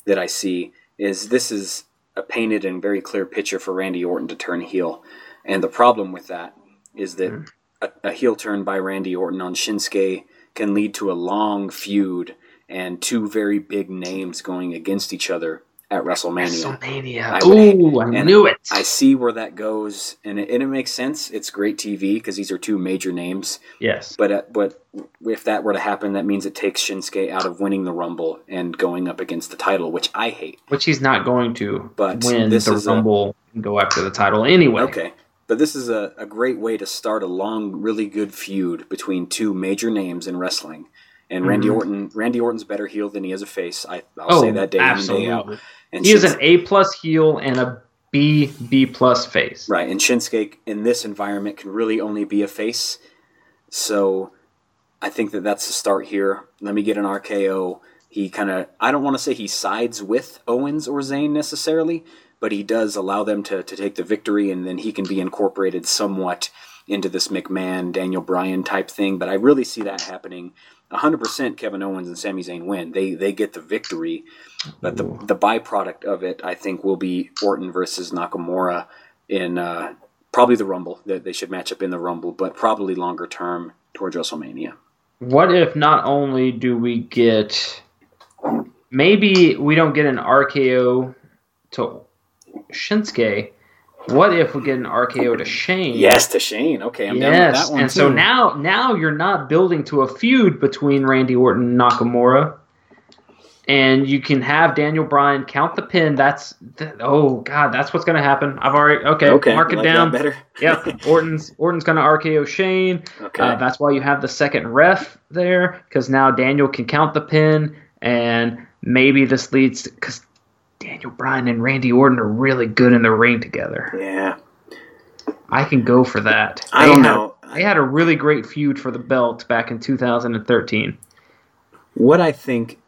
that 0.06 0.20
I 0.20 0.26
see 0.26 0.74
is 0.98 1.30
this 1.30 1.52
is 1.52 1.86
a 2.16 2.22
painted 2.22 2.66
and 2.66 2.82
very 2.82 3.02
clear 3.02 3.26
picture 3.26 3.60
for 3.60 3.74
Randy 3.74 4.04
Orton 4.04 4.28
to 4.30 4.36
turn 4.36 4.62
heel, 4.62 5.04
and 5.46 5.64
the 5.64 5.68
problem 5.68 6.12
with 6.12 6.28
that 6.28 6.58
is 6.96 7.16
that 7.16 7.32
mm. 7.32 7.48
A, 7.82 7.90
a 8.06 8.12
heel 8.12 8.36
turn 8.36 8.64
by 8.64 8.78
Randy 8.80 9.16
Orton 9.16 9.42
on 9.42 9.56
Shinsuke 9.56 10.24
can 10.54 10.74
lead 10.74 10.94
to 10.96 11.12
a 11.12 11.14
long 11.14 11.70
feud 11.70 12.36
and 12.70 13.02
two 13.02 13.28
very 13.30 13.60
big 13.60 13.90
names 13.90 14.42
going 14.42 14.74
against 14.74 15.14
each 15.14 15.30
other 15.30 15.62
at 15.92 16.04
WrestleMania. 16.04 16.80
WrestleMania. 16.80 17.46
Ooh, 17.46 18.02
I 18.02 18.24
knew 18.24 18.48
it. 18.48 18.58
I 18.72 18.82
see 18.82 19.14
where 19.14 19.34
that 19.34 19.56
goes, 19.56 20.18
and 20.24 20.40
it, 20.40 20.50
and 20.50 20.64
it 20.64 20.68
makes 20.68 20.92
sense. 20.92 21.30
It's 21.30 21.52
great 21.52 21.78
TV 21.78 22.16
because 22.16 22.36
these 22.38 22.52
are 22.52 22.58
two 22.58 22.80
major 22.80 23.12
names. 23.12 23.60
yes. 23.80 24.16
But 24.18 24.32
uh, 24.32 24.42
but 24.52 24.84
if 25.22 25.44
that 25.44 25.64
were 25.64 25.74
to 25.74 25.80
happen, 25.80 26.14
that 26.14 26.26
means 26.26 26.48
it 26.48 26.56
takes 26.56 26.82
Shinsuke 26.82 27.30
out 27.30 27.46
of 27.46 27.60
winning 27.60 27.84
the 27.84 27.92
Rumble 27.92 28.40
and 28.48 28.76
going 28.76 29.08
up 29.08 29.20
against 29.20 29.52
the 29.52 29.58
title, 29.58 29.92
which 29.92 30.10
I 30.16 30.30
hate. 30.32 30.60
Which 30.70 30.86
he's 30.86 31.02
not 31.02 31.24
going 31.24 31.54
to 31.56 31.92
But 31.96 32.24
win 32.24 32.50
this 32.50 32.66
the 32.66 32.74
is 32.74 32.88
a- 32.88 32.92
Rumble 32.92 33.36
and 33.54 33.62
go 33.64 33.80
after 33.80 34.02
the 34.02 34.10
title 34.12 34.44
anyway. 34.44 34.82
Okay. 34.84 35.14
But 35.48 35.60
this 35.60 35.76
is 35.76 35.90
a, 35.90 36.14
a 36.18 36.26
great 36.26 36.58
way 36.60 36.76
to 36.78 36.86
start 36.86 37.22
a 37.24 37.28
long, 37.28 37.82
really 37.82 38.08
good 38.08 38.34
feud 38.34 38.90
between 38.90 39.28
two 39.28 39.54
major 39.54 39.92
names 39.92 40.26
in 40.28 40.38
wrestling. 40.38 40.88
And 41.30 41.46
Randy 41.48 41.68
Mhm. 41.68 41.76
Orton, 41.76 42.12
Randy 42.14 42.40
Orton's 42.40 42.64
better 42.64 42.88
heel 42.88 43.10
than 43.10 43.24
he 43.24 43.32
is 43.32 43.42
a 43.42 43.46
face. 43.48 43.86
I, 43.88 44.04
I'll 44.20 44.38
Oh, 44.40 44.42
say 44.42 44.52
that 44.52 44.72
day 44.72 44.78
in 44.80 44.84
and 44.84 45.08
day 45.08 45.30
out. 45.30 45.50
And 45.94 46.06
He 46.06 46.12
is 46.14 46.22
Shins- 46.22 46.34
an 46.34 46.40
A 46.42 46.58
plus 46.60 46.94
heel 47.00 47.38
and 47.38 47.58
a 47.58 47.82
B 48.12 48.54
B 48.70 48.86
plus 48.86 49.26
face. 49.26 49.68
Right, 49.70 49.90
and 49.90 50.00
Shinsuke 50.00 50.56
in 50.66 50.84
this 50.84 51.04
environment 51.04 51.58
can 51.58 51.72
really 51.72 52.00
only 52.00 52.24
be 52.26 52.42
a 52.44 52.48
face. 52.48 52.98
So 53.70 54.32
I 55.02 55.10
think 55.10 55.32
that 55.32 55.44
that's 55.44 55.68
the 55.68 55.74
start 55.74 56.08
here. 56.08 56.46
Let 56.62 56.74
me 56.76 56.82
get 56.84 56.98
an 56.98 57.06
RKO. 57.06 57.82
He 58.10 58.30
kind 58.30 58.50
of, 58.50 58.68
I 58.80 58.92
don't 58.92 59.04
want 59.04 59.16
to 59.16 59.22
say 59.22 59.34
he 59.34 59.48
sides 59.48 60.02
with 60.02 60.40
Owens 60.48 60.88
or 60.88 61.00
Zayn 61.02 61.32
necessarily, 61.32 62.06
but 62.40 62.52
he 62.52 62.64
does 62.64 62.96
allow 62.96 63.24
them 63.24 63.44
to, 63.44 63.64
to 63.64 63.76
take 63.76 63.96
the 63.96 64.04
victory, 64.04 64.52
and 64.52 64.66
then 64.66 64.80
he 64.80 64.92
can 64.92 65.06
be 65.06 65.20
incorporated 65.20 65.86
somewhat 65.86 66.50
into 66.88 67.10
this 67.10 67.30
McMahon, 67.30 67.92
Daniel 67.92 68.22
Bryan 68.22 68.64
type 68.64 68.90
thing. 68.90 69.18
But 69.18 69.30
I 69.30 69.34
really 69.34 69.64
see 69.64 69.82
that 69.84 70.02
happening. 70.02 70.54
100% 70.92 71.58
Kevin 71.58 71.82
Owens 71.82 72.08
and 72.08 72.18
Sami 72.18 72.44
Zayn 72.44 72.66
win. 72.66 72.92
They 72.92 73.16
they 73.16 73.34
get 73.34 73.54
the 73.54 73.62
victory, 73.62 74.24
but 74.82 74.98
the 74.98 75.04
the 75.04 75.36
byproduct 75.36 76.04
of 76.06 76.24
it, 76.24 76.42
I 76.44 76.54
think, 76.54 76.84
will 76.84 76.96
be 76.96 77.32
Orton 77.42 77.72
versus 77.72 78.12
Nakamura 78.12 78.88
in 79.28 79.58
uh, 79.58 79.96
probably 80.32 80.56
the 80.56 80.66
Rumble. 80.66 81.02
That 81.06 81.24
they 81.24 81.34
should 81.34 81.50
match 81.50 81.72
up 81.72 81.82
in 81.82 81.90
the 81.90 82.00
Rumble, 82.00 82.32
but 82.32 82.56
probably 82.56 82.94
longer 82.94 83.26
term 83.26 83.74
towards 83.94 84.16
WrestleMania. 84.16 84.74
What 85.20 85.54
if 85.54 85.76
not 85.76 86.06
only 86.06 86.52
do 86.52 86.78
we 86.78 87.00
get 87.00 87.82
maybe 88.92 89.56
we 89.56 89.76
don't 89.76 89.94
get 89.94 90.06
an 90.06 90.18
RKO 90.18 91.16
to 91.72 92.02
Shinsuke, 92.72 93.52
what 94.08 94.34
if 94.34 94.54
we 94.54 94.62
get 94.64 94.78
an 94.78 94.84
RKO 94.84 95.38
to 95.38 95.46
Shane? 95.46 95.98
Yes, 95.98 96.28
to 96.30 96.40
Shane. 96.40 96.84
Okay, 96.84 97.10
I'm 97.10 97.20
down 97.20 97.32
with 97.32 97.40
yes, 97.40 97.68
that 97.68 97.74
one 97.74 97.82
and 97.82 97.90
too. 97.90 98.00
so 98.00 98.10
now 98.10 98.54
now 98.54 98.94
you're 98.94 99.12
not 99.16 99.50
building 99.50 99.84
to 99.86 100.02
a 100.02 100.08
feud 100.08 100.60
between 100.60 101.06
Randy 101.06 101.36
Orton 101.36 101.70
and 101.70 101.80
Nakamura. 101.80 102.58
And 103.68 104.08
you 104.08 104.22
can 104.22 104.44
have 104.44 104.76
Daniel 104.76 105.06
Bryan 105.06 105.44
count 105.44 105.76
the 105.76 105.82
pin. 105.82 106.14
That's 106.14 106.54
th- 106.78 106.92
oh 107.00 107.38
god, 107.42 107.74
that's 107.74 107.94
what's 107.94 108.06
gonna 108.06 108.22
happen. 108.22 108.60
I've 108.60 108.76
already 108.76 109.04
okay, 109.06 109.30
okay, 109.32 109.56
mark 109.56 109.74
it 109.74 109.78
like 109.78 109.86
down. 109.86 110.12
better. 110.12 110.38
Yep, 110.62 111.08
Orton's 111.08 111.52
Orton's 111.58 111.84
gonna 111.84 112.02
RKO 112.02 112.48
Shane. 112.48 113.04
Okay. 113.20 113.42
Uh, 113.42 113.56
that's 113.56 113.80
why 113.80 113.90
you 113.90 114.02
have 114.02 114.22
the 114.22 114.28
second 114.28 114.68
ref 114.68 115.18
there, 115.32 115.84
because 115.90 116.12
now 116.12 116.30
Daniel 116.30 116.68
can 116.68 116.86
count 116.86 117.16
the 117.16 117.22
pin, 117.22 117.76
and 118.04 118.68
maybe 118.84 119.26
this 119.26 119.52
leads 119.52 119.88
because 119.88 120.22
Daniel 120.80 121.12
Bryan 121.12 121.48
and 121.48 121.62
Randy 121.64 121.92
Orton 121.92 122.20
are 122.20 122.28
really 122.28 122.68
good 122.68 122.94
in 122.94 123.02
the 123.02 123.12
ring 123.12 123.40
together. 123.42 123.94
yeah. 124.00 124.38
I 125.50 125.64
can 125.64 125.84
go 125.84 126.04
for 126.04 126.20
that. 126.22 126.68
I 126.74 126.86
They 126.86 126.92
don't 126.94 127.04
had- 127.04 127.14
know. 127.14 127.36
They 127.54 127.62
had 127.62 127.78
a 127.78 127.82
really 127.82 128.16
great 128.16 128.46
feud 128.46 128.80
for 128.80 128.90
the 128.92 129.00
belt 129.00 129.48
back 129.48 129.70
in 129.72 129.80
2013. 129.80 130.98
What 131.94 132.20
I 132.20 132.32
think, 132.32 132.80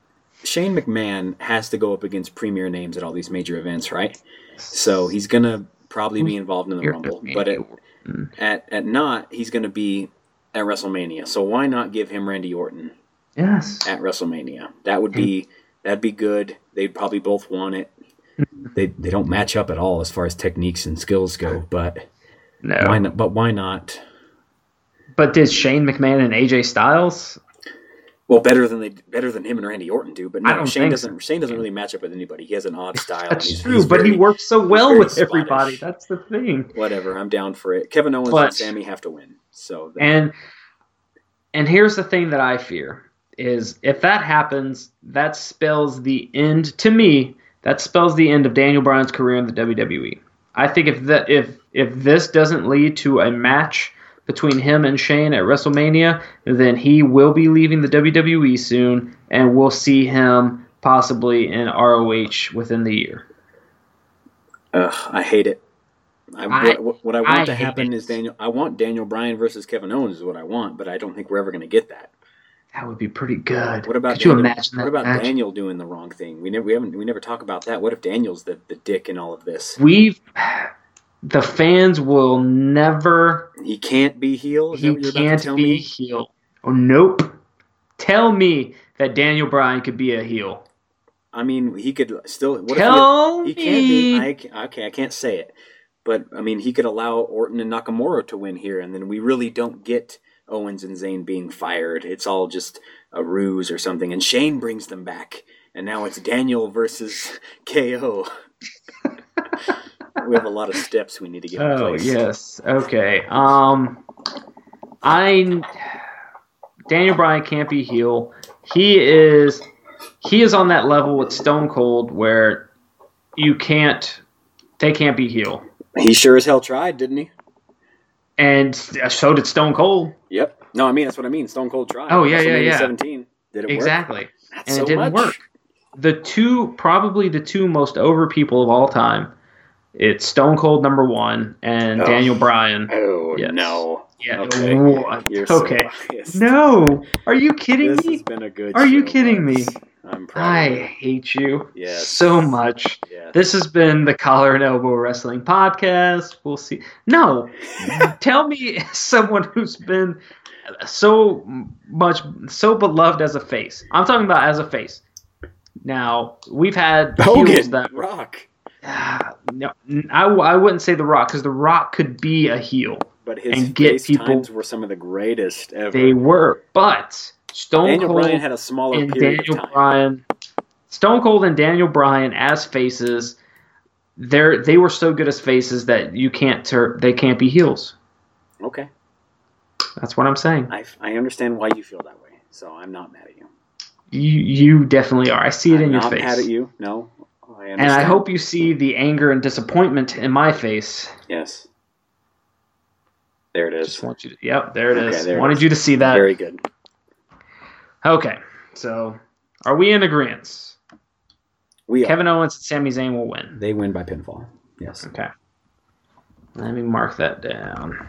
Shane 0.44 0.76
McMahon 0.76 1.40
has 1.40 1.70
to 1.70 1.78
go 1.78 1.94
up 1.94 2.04
against 2.04 2.36
premier 2.36 2.68
names 2.70 2.98
at 2.98 3.04
all 3.04 3.12
these 3.14 3.30
major 3.30 3.58
events, 3.58 3.92
right? 3.92 4.20
So 4.58 5.08
he's 5.08 5.28
gonna 5.28 5.66
probably 5.90 6.24
be 6.24 6.36
involved 6.36 6.70
in 6.72 6.78
the 6.78 6.84
You're 6.84 6.94
Rumble, 6.94 7.24
but 7.34 7.48
at, 7.48 7.60
mm. 8.06 8.30
at 8.40 8.68
at 8.72 8.86
not, 8.86 9.32
he's 9.32 9.50
gonna 9.52 9.70
be 9.70 10.10
at 10.54 10.66
WrestleMania. 10.66 11.28
So 11.28 11.44
why 11.44 11.68
not 11.68 11.92
give 11.92 12.10
him 12.10 12.28
Randy 12.28 12.54
Orton 12.54 12.92
yes, 13.36 13.88
at 13.88 14.00
WrestleMania? 14.00 14.72
That 14.84 15.02
would 15.02 15.12
be 15.14 15.48
that'd 15.88 16.02
be 16.02 16.12
good. 16.12 16.58
They'd 16.74 16.94
probably 16.94 17.20
both 17.20 17.50
want 17.50 17.76
it. 17.76 17.92
Mm-hmm. 18.40 18.68
They 18.76 18.88
they 18.88 19.10
don't 19.10 19.28
match 19.28 19.56
up 19.56 19.70
at 19.70 19.78
all 19.78 20.02
as 20.02 20.12
far 20.12 20.26
as 20.26 20.36
techniques 20.36 20.86
and 20.86 21.00
skills 21.00 21.38
go, 21.38 21.66
but 21.70 22.08
no. 22.62 22.76
why 22.86 23.00
not? 23.00 23.18
But 23.18 23.32
why 23.32 23.52
not? 23.52 24.00
But 25.16 25.34
did 25.34 25.52
Shane 25.52 25.84
McMahon 25.86 26.24
and 26.24 26.34
AJ 26.34 26.66
Styles? 26.66 27.40
Well, 28.28 28.42
better 28.42 28.68
than 28.68 28.82
they 28.82 28.90
better 28.90 29.32
than 29.32 29.46
him 29.46 29.58
and 29.58 29.66
Randy 29.66 29.90
Orton 29.90 30.14
do. 30.14 30.30
But 30.30 30.44
no, 30.44 30.66
Shane 30.66 30.92
doesn't. 30.92 31.20
Shane 31.20 31.40
doesn't 31.40 31.56
really 31.56 31.70
match 31.72 31.96
up 31.96 32.02
with 32.02 32.12
anybody. 32.12 32.46
He 32.46 32.54
has 32.56 32.66
an 32.66 32.76
odd 32.76 33.00
style. 33.00 33.28
That's 33.30 33.48
he's- 33.48 33.62
true, 33.64 33.74
he's 33.76 33.86
but 33.86 34.00
very- 34.02 34.12
he 34.12 34.18
works 34.18 34.48
so 34.48 34.64
well 34.68 35.00
with 35.00 35.12
spottish. 35.14 35.30
everybody. 35.30 35.76
That's 35.78 36.06
the 36.08 36.18
thing. 36.18 36.70
Whatever, 36.76 37.18
I'm 37.18 37.30
down 37.30 37.54
for 37.54 37.74
it. 37.74 37.90
Kevin 37.90 38.14
Owens 38.14 38.30
But- 38.30 38.46
and 38.48 38.54
Sami 38.54 38.84
have 38.84 39.00
to 39.02 39.10
win. 39.10 39.36
So 39.52 39.94
that- 39.96 40.04
And 40.04 40.34
and 41.54 41.68
here's 41.70 41.96
the 41.96 42.04
thing 42.04 42.30
that 42.32 42.42
I 42.42 42.58
fear 42.58 43.07
is 43.38 43.78
if 43.84 44.02
that 44.02 44.24
happens, 44.24 44.92
that 45.04 45.36
spells 45.36 46.02
the 46.02 46.30
end 46.34 46.78
to 46.80 46.92
me. 46.92 47.36
That 47.64 47.82
spells 47.82 48.16
the 48.16 48.30
end 48.30 48.46
of 48.46 48.54
Daniel 48.54 48.82
Bryan's 48.82 49.12
career 49.12 49.38
in 49.38 49.46
the 49.48 49.54
WWE. 49.54 50.20
I 50.56 50.68
think 50.68 50.88
if 50.88 51.02
that 51.04 51.30
if 51.30 51.58
if 51.74 51.94
this 51.96 52.28
doesn't 52.28 52.68
lead 52.68 52.98
to 52.98 53.20
a 53.20 53.32
match 53.32 53.94
between 54.26 54.60
him 54.60 54.84
and 54.86 55.00
Shane 55.00 55.34
at 55.34 55.44
WrestleMania, 55.44 56.22
then 56.46 56.76
he 56.76 57.02
will 57.04 57.34
be 57.34 57.48
leaving 57.48 57.82
the 57.82 57.88
WWE 57.88 58.60
soon, 58.60 59.16
and 59.32 59.56
we'll 59.56 59.72
see 59.72 60.06
him 60.06 60.66
possibly 60.82 61.52
in 61.52 61.68
ROH 61.68 62.54
within 62.54 62.84
the 62.84 62.94
year. 62.96 63.28
Ugh, 64.74 64.94
I 65.12 65.24
hate 65.24 65.48
it. 65.48 65.62
I, 66.36 66.46
I- 66.46 66.80
what, 66.80 67.04
what 67.06 67.16
I 67.16 67.22
want 67.22 67.40
I 67.40 67.46
to 67.46 67.56
happen 67.56 67.94
it. 67.94 67.96
is 67.96 68.06
Daniel. 68.06 68.36
I 68.40 68.50
want 68.50 68.78
Daniel 68.78 69.06
Bryan 69.06 69.38
versus 69.38 69.66
Kevin 69.66 69.92
Owens 69.92 70.18
is 70.18 70.24
what 70.24 70.36
I 70.36 70.44
want, 70.44 70.78
but 70.78 70.88
I 70.88 70.98
don't 70.98 71.16
think 71.16 71.30
we're 71.30 71.38
ever 71.38 71.52
going 71.52 71.62
to 71.62 71.68
get 71.68 71.90
that. 71.90 72.12
That 72.78 72.88
would 72.88 73.00
be 73.00 73.08
pretty 73.08 73.38
good. 73.38 73.88
What 73.88 73.96
about 73.96 74.14
Could 74.14 74.26
you 74.26 74.32
imagine 74.34 74.78
that 74.78 74.84
What 74.84 74.90
about 74.90 75.06
match? 75.06 75.24
Daniel 75.24 75.52
doing 75.52 75.80
the 75.80 75.86
wrong 75.86 76.12
thing? 76.12 76.44
We 76.44 76.52
never 76.52 76.64
we 76.64 76.74
haven't 76.74 76.96
we 76.96 77.06
never 77.06 77.20
talk 77.20 77.42
about 77.42 77.66
that. 77.66 77.82
What 77.82 77.92
if 77.92 78.02
Daniel's 78.02 78.44
the, 78.44 78.60
the 78.68 78.76
dick 78.76 79.10
in 79.10 79.18
all 79.18 79.34
of 79.34 79.46
this? 79.46 79.80
We've 79.80 80.22
the 81.24 81.42
fans 81.42 82.00
will 82.00 82.40
never 82.40 83.52
He 83.66 83.80
can't 83.80 84.20
be 84.20 84.36
healed. 84.36 84.78
He 84.78 84.92
what 84.92 85.02
you're 85.02 85.10
about 85.10 85.42
can't 85.42 85.56
be 85.56 85.64
me? 85.64 85.78
heel. 85.78 86.32
Oh 86.64 86.72
nope. 86.72 87.24
Tell 87.98 88.32
me 88.32 88.76
that 89.00 89.16
Daniel 89.16 89.48
Bryan 89.48 89.82
could 89.82 89.98
be 89.98 90.14
a 90.14 90.24
heel. 90.24 90.64
I 91.34 91.42
mean, 91.42 91.78
he 91.78 91.94
could 91.94 92.22
still. 92.26 92.62
What 92.62 92.78
Tell 92.78 93.42
if 93.42 93.58
he, 93.58 93.66
he 93.66 93.70
me. 93.72 94.20
can't 94.20 94.40
be? 94.40 94.50
I, 94.52 94.66
okay, 94.66 94.86
I 94.86 94.92
can't 94.92 95.14
say 95.14 95.40
it, 95.40 95.52
but 96.04 96.26
I 96.32 96.42
mean, 96.42 96.60
he 96.60 96.74
could 96.74 96.86
allow 96.86 97.18
Orton 97.18 97.60
and 97.60 97.72
Nakamura 97.72 98.28
to 98.28 98.38
win 98.38 98.56
here, 98.56 98.80
and 98.80 98.94
then 98.94 99.08
we 99.08 99.18
really 99.18 99.50
don't 99.50 99.84
get 99.84 100.20
Owens 100.48 100.84
and 100.84 100.96
Zayn 100.96 101.26
being 101.26 101.50
fired. 101.50 102.06
It's 102.06 102.28
all 102.28 102.48
just 102.48 102.80
a 103.12 103.24
ruse 103.24 103.70
or 103.72 103.78
something, 103.78 104.12
and 104.14 104.24
Shane 104.24 104.60
brings 104.60 104.88
them 104.88 105.04
back, 105.04 105.44
and 105.76 105.86
now 105.86 106.06
it's 106.06 106.18
Daniel 106.20 106.70
versus 106.70 107.40
KO. 107.66 108.26
we 110.28 110.36
have 110.36 110.46
a 110.46 110.50
lot 110.50 110.70
of 110.70 110.76
steps 110.76 111.22
we 111.22 111.30
need 111.30 111.44
to 111.44 111.48
get 111.48 111.62
in 111.62 111.72
Oh 111.72 111.90
place. 111.90 112.06
yes. 112.06 112.62
Okay. 112.66 113.24
Um, 113.30 114.04
I 115.02 115.62
Daniel 116.90 117.16
Bryan 117.16 117.44
can't 117.44 117.70
be 117.70 117.84
heel. 117.84 118.34
He 118.74 119.00
is 119.00 119.62
he 120.20 120.42
is 120.42 120.54
on 120.54 120.70
that 120.70 120.86
level 120.86 121.18
with 121.18 121.32
Stone 121.32 121.70
Cold 121.70 122.12
where 122.12 122.70
you 123.36 123.56
can't 123.56 124.22
they 124.80 124.92
can't 124.92 125.16
be 125.18 125.28
heel. 125.28 125.64
He 125.98 126.14
sure 126.14 126.38
as 126.38 126.46
hell 126.46 126.62
tried, 126.62 126.98
didn't 126.98 127.18
he? 127.18 127.32
And 128.38 128.76
so 128.76 129.34
did 129.34 129.48
Stone 129.48 129.74
Cold. 129.74 130.14
Yep. 130.30 130.64
No, 130.74 130.88
I 130.88 130.92
mean 130.92 131.06
that's 131.06 131.18
what 131.18 131.26
I 131.26 131.30
mean. 131.30 131.48
Stone 131.48 131.70
Cold 131.70 131.90
tried. 131.90 132.12
Oh, 132.12 132.24
yeah, 132.24 132.42
yeah, 132.42 132.58
yeah. 132.58 132.78
17. 132.78 133.26
Did 133.54 133.64
it 133.64 133.68
work? 133.68 133.72
Exactly. 133.76 134.28
That's 134.56 134.68
And 134.70 134.76
so 134.78 134.84
it 134.84 134.86
didn't 134.88 135.14
much. 135.14 135.26
work. 135.26 135.36
The 135.98 136.14
two 136.22 136.74
probably 136.78 137.30
the 137.30 137.40
two 137.40 137.68
most 137.68 137.98
over 137.98 138.28
people 138.28 138.62
of 138.62 138.70
all 138.70 138.88
time. 138.88 139.32
It's 139.94 140.26
Stone 140.26 140.58
Cold 140.58 140.84
number 140.84 141.06
one 141.06 141.56
and 141.64 142.02
Oh. 142.02 142.06
Daniel 142.06 142.36
Bryan. 142.36 142.90
Oh 142.92 143.36
Yes. 143.38 143.52
no. 143.54 144.06
Yeah. 144.20 144.42
Okay. 144.42 144.76
What? 144.76 145.30
You're 145.30 145.46
so 145.48 145.64
okay. 145.64 145.88
biased. 146.10 146.36
No. 146.36 147.04
Are 147.28 147.36
you 147.36 147.54
kidding 147.54 147.96
This 147.96 148.06
me? 148.06 148.14
has 148.14 148.24
been 148.24 148.44
a 148.44 148.50
good. 148.50 148.76
Are 148.76 148.86
you 148.86 149.02
show, 149.06 149.12
kidding 149.12 149.46
me? 149.46 149.66
I'm 150.04 150.26
proud. 150.26 150.46
I 150.72 150.76
hate 150.86 151.36
you 151.36 151.70
Yes. 151.76 152.08
so 152.08 152.42
much. 152.42 153.00
Yes. 153.12 153.32
This 153.34 153.52
has 153.52 153.68
been 153.68 154.06
the 154.06 154.14
Collar 154.16 154.56
and 154.56 154.64
Elbow 154.64 154.94
Wrestling 154.94 155.42
Podcast. 155.42 156.38
We'll 156.44 156.58
see. 156.58 156.82
No, 157.06 157.50
tell 158.20 158.48
me 158.48 158.80
someone 158.94 159.44
who's 159.44 159.76
been 159.76 160.20
so 160.86 161.44
much 161.88 162.22
so 162.48 162.76
beloved 162.76 163.22
as 163.22 163.36
a 163.36 163.40
face. 163.40 163.84
I'm 163.92 164.06
talking 164.06 164.26
about 164.26 164.44
as 164.48 164.60
a 164.60 164.70
face. 164.70 165.02
Now 165.84 166.38
we've 166.52 166.76
had 166.76 167.16
Hogan. 167.20 167.70
that 167.72 167.94
Rock. 167.94 168.38
Ah, 168.84 169.34
no, 169.54 169.72
I, 170.10 170.24
I 170.26 170.56
wouldn't 170.56 170.82
say 170.82 170.96
The 170.96 171.06
Rock 171.06 171.28
because 171.28 171.44
The 171.44 171.52
Rock 171.52 171.92
could 171.94 172.20
be 172.20 172.48
a 172.48 172.58
heel. 172.58 172.98
But 173.28 173.40
his 173.40 173.58
And 173.62 173.76
get 173.76 173.92
face 173.92 174.08
people- 174.08 174.26
times 174.26 174.50
were 174.50 174.64
some 174.64 174.84
of 174.84 174.90
the 174.90 174.96
greatest 174.96 175.74
ever. 175.74 175.92
They 175.92 176.14
were, 176.14 176.64
but 176.72 177.34
Stone 177.52 177.88
Daniel 177.90 178.08
Cold 178.08 178.22
Bryan 178.22 178.40
had 178.40 178.52
a 178.54 178.58
smaller 178.58 178.98
and 179.00 179.12
period 179.12 179.40
Daniel 179.46 179.56
of 179.58 179.62
time. 179.64 179.74
Bryan, 179.74 180.26
Stone 180.88 181.22
Cold 181.22 181.44
and 181.44 181.58
Daniel 181.58 181.90
Bryan 181.90 182.32
as 182.32 182.64
faces, 182.66 183.36
they're 184.16 184.64
they 184.64 184.78
were 184.78 184.88
so 184.90 185.14
good 185.14 185.28
as 185.28 185.42
faces 185.42 185.86
that 185.88 186.16
you 186.16 186.30
can't 186.30 186.64
tur- 186.66 186.98
they 187.02 187.12
can't 187.12 187.38
be 187.38 187.50
heels. 187.50 187.96
Okay, 188.64 188.88
That's 189.98 190.16
what 190.16 190.26
I'm 190.26 190.38
saying. 190.38 190.70
I, 190.72 190.86
I 191.02 191.18
understand 191.18 191.58
why 191.58 191.68
you 191.76 191.84
feel 191.84 192.00
that 192.06 192.18
way, 192.24 192.30
so 192.50 192.72
I'm 192.74 192.94
not 192.94 193.12
mad 193.12 193.24
at 193.26 193.36
you. 193.38 193.48
You 194.10 194.40
you 194.40 194.86
definitely 194.86 195.32
are. 195.32 195.46
I 195.46 195.50
see 195.50 195.74
it 195.74 195.80
I'm 195.80 195.84
in 195.84 195.92
your 195.92 196.02
face. 196.04 196.12
not 196.12 196.30
mad 196.30 196.40
at 196.40 196.46
you. 196.46 196.72
No, 196.80 197.12
I. 197.60 197.66
And 197.68 197.82
I 197.82 198.04
hope 198.04 198.30
you 198.30 198.38
see 198.38 198.72
the 198.72 198.96
anger 198.96 199.32
and 199.34 199.42
disappointment 199.44 200.18
in 200.18 200.32
my 200.32 200.54
face. 200.54 201.12
Yes. 201.28 201.68
There 203.58 203.68
it 203.68 203.74
is. 203.74 203.88
Just 203.88 204.04
want 204.04 204.24
you 204.24 204.30
to. 204.30 204.38
Yep, 204.40 204.76
there 204.76 204.92
it 204.92 205.04
is. 205.04 205.16
Okay, 205.16 205.24
there 205.26 205.40
Wanted 205.40 205.58
is. 205.58 205.64
you 205.64 205.70
to 205.70 205.76
see 205.76 205.96
that. 205.96 206.14
Very 206.14 206.36
good. 206.36 206.62
Okay, 208.06 208.38
so 208.76 209.18
are 209.66 209.76
we 209.76 209.92
in 209.92 210.04
agreement? 210.04 210.76
We 211.88 212.04
are. 212.04 212.08
Kevin 212.08 212.28
Owens 212.28 212.54
and 212.54 212.64
Sami 212.64 212.92
Zayn 212.92 213.14
will 213.14 213.28
win. 213.28 213.58
They 213.58 213.74
win 213.74 213.94
by 213.94 214.04
pinfall. 214.04 214.46
Yes. 214.80 215.08
Okay. 215.08 215.26
Let 216.54 216.76
me 216.76 216.84
mark 216.84 217.18
that 217.18 217.42
down. 217.42 218.08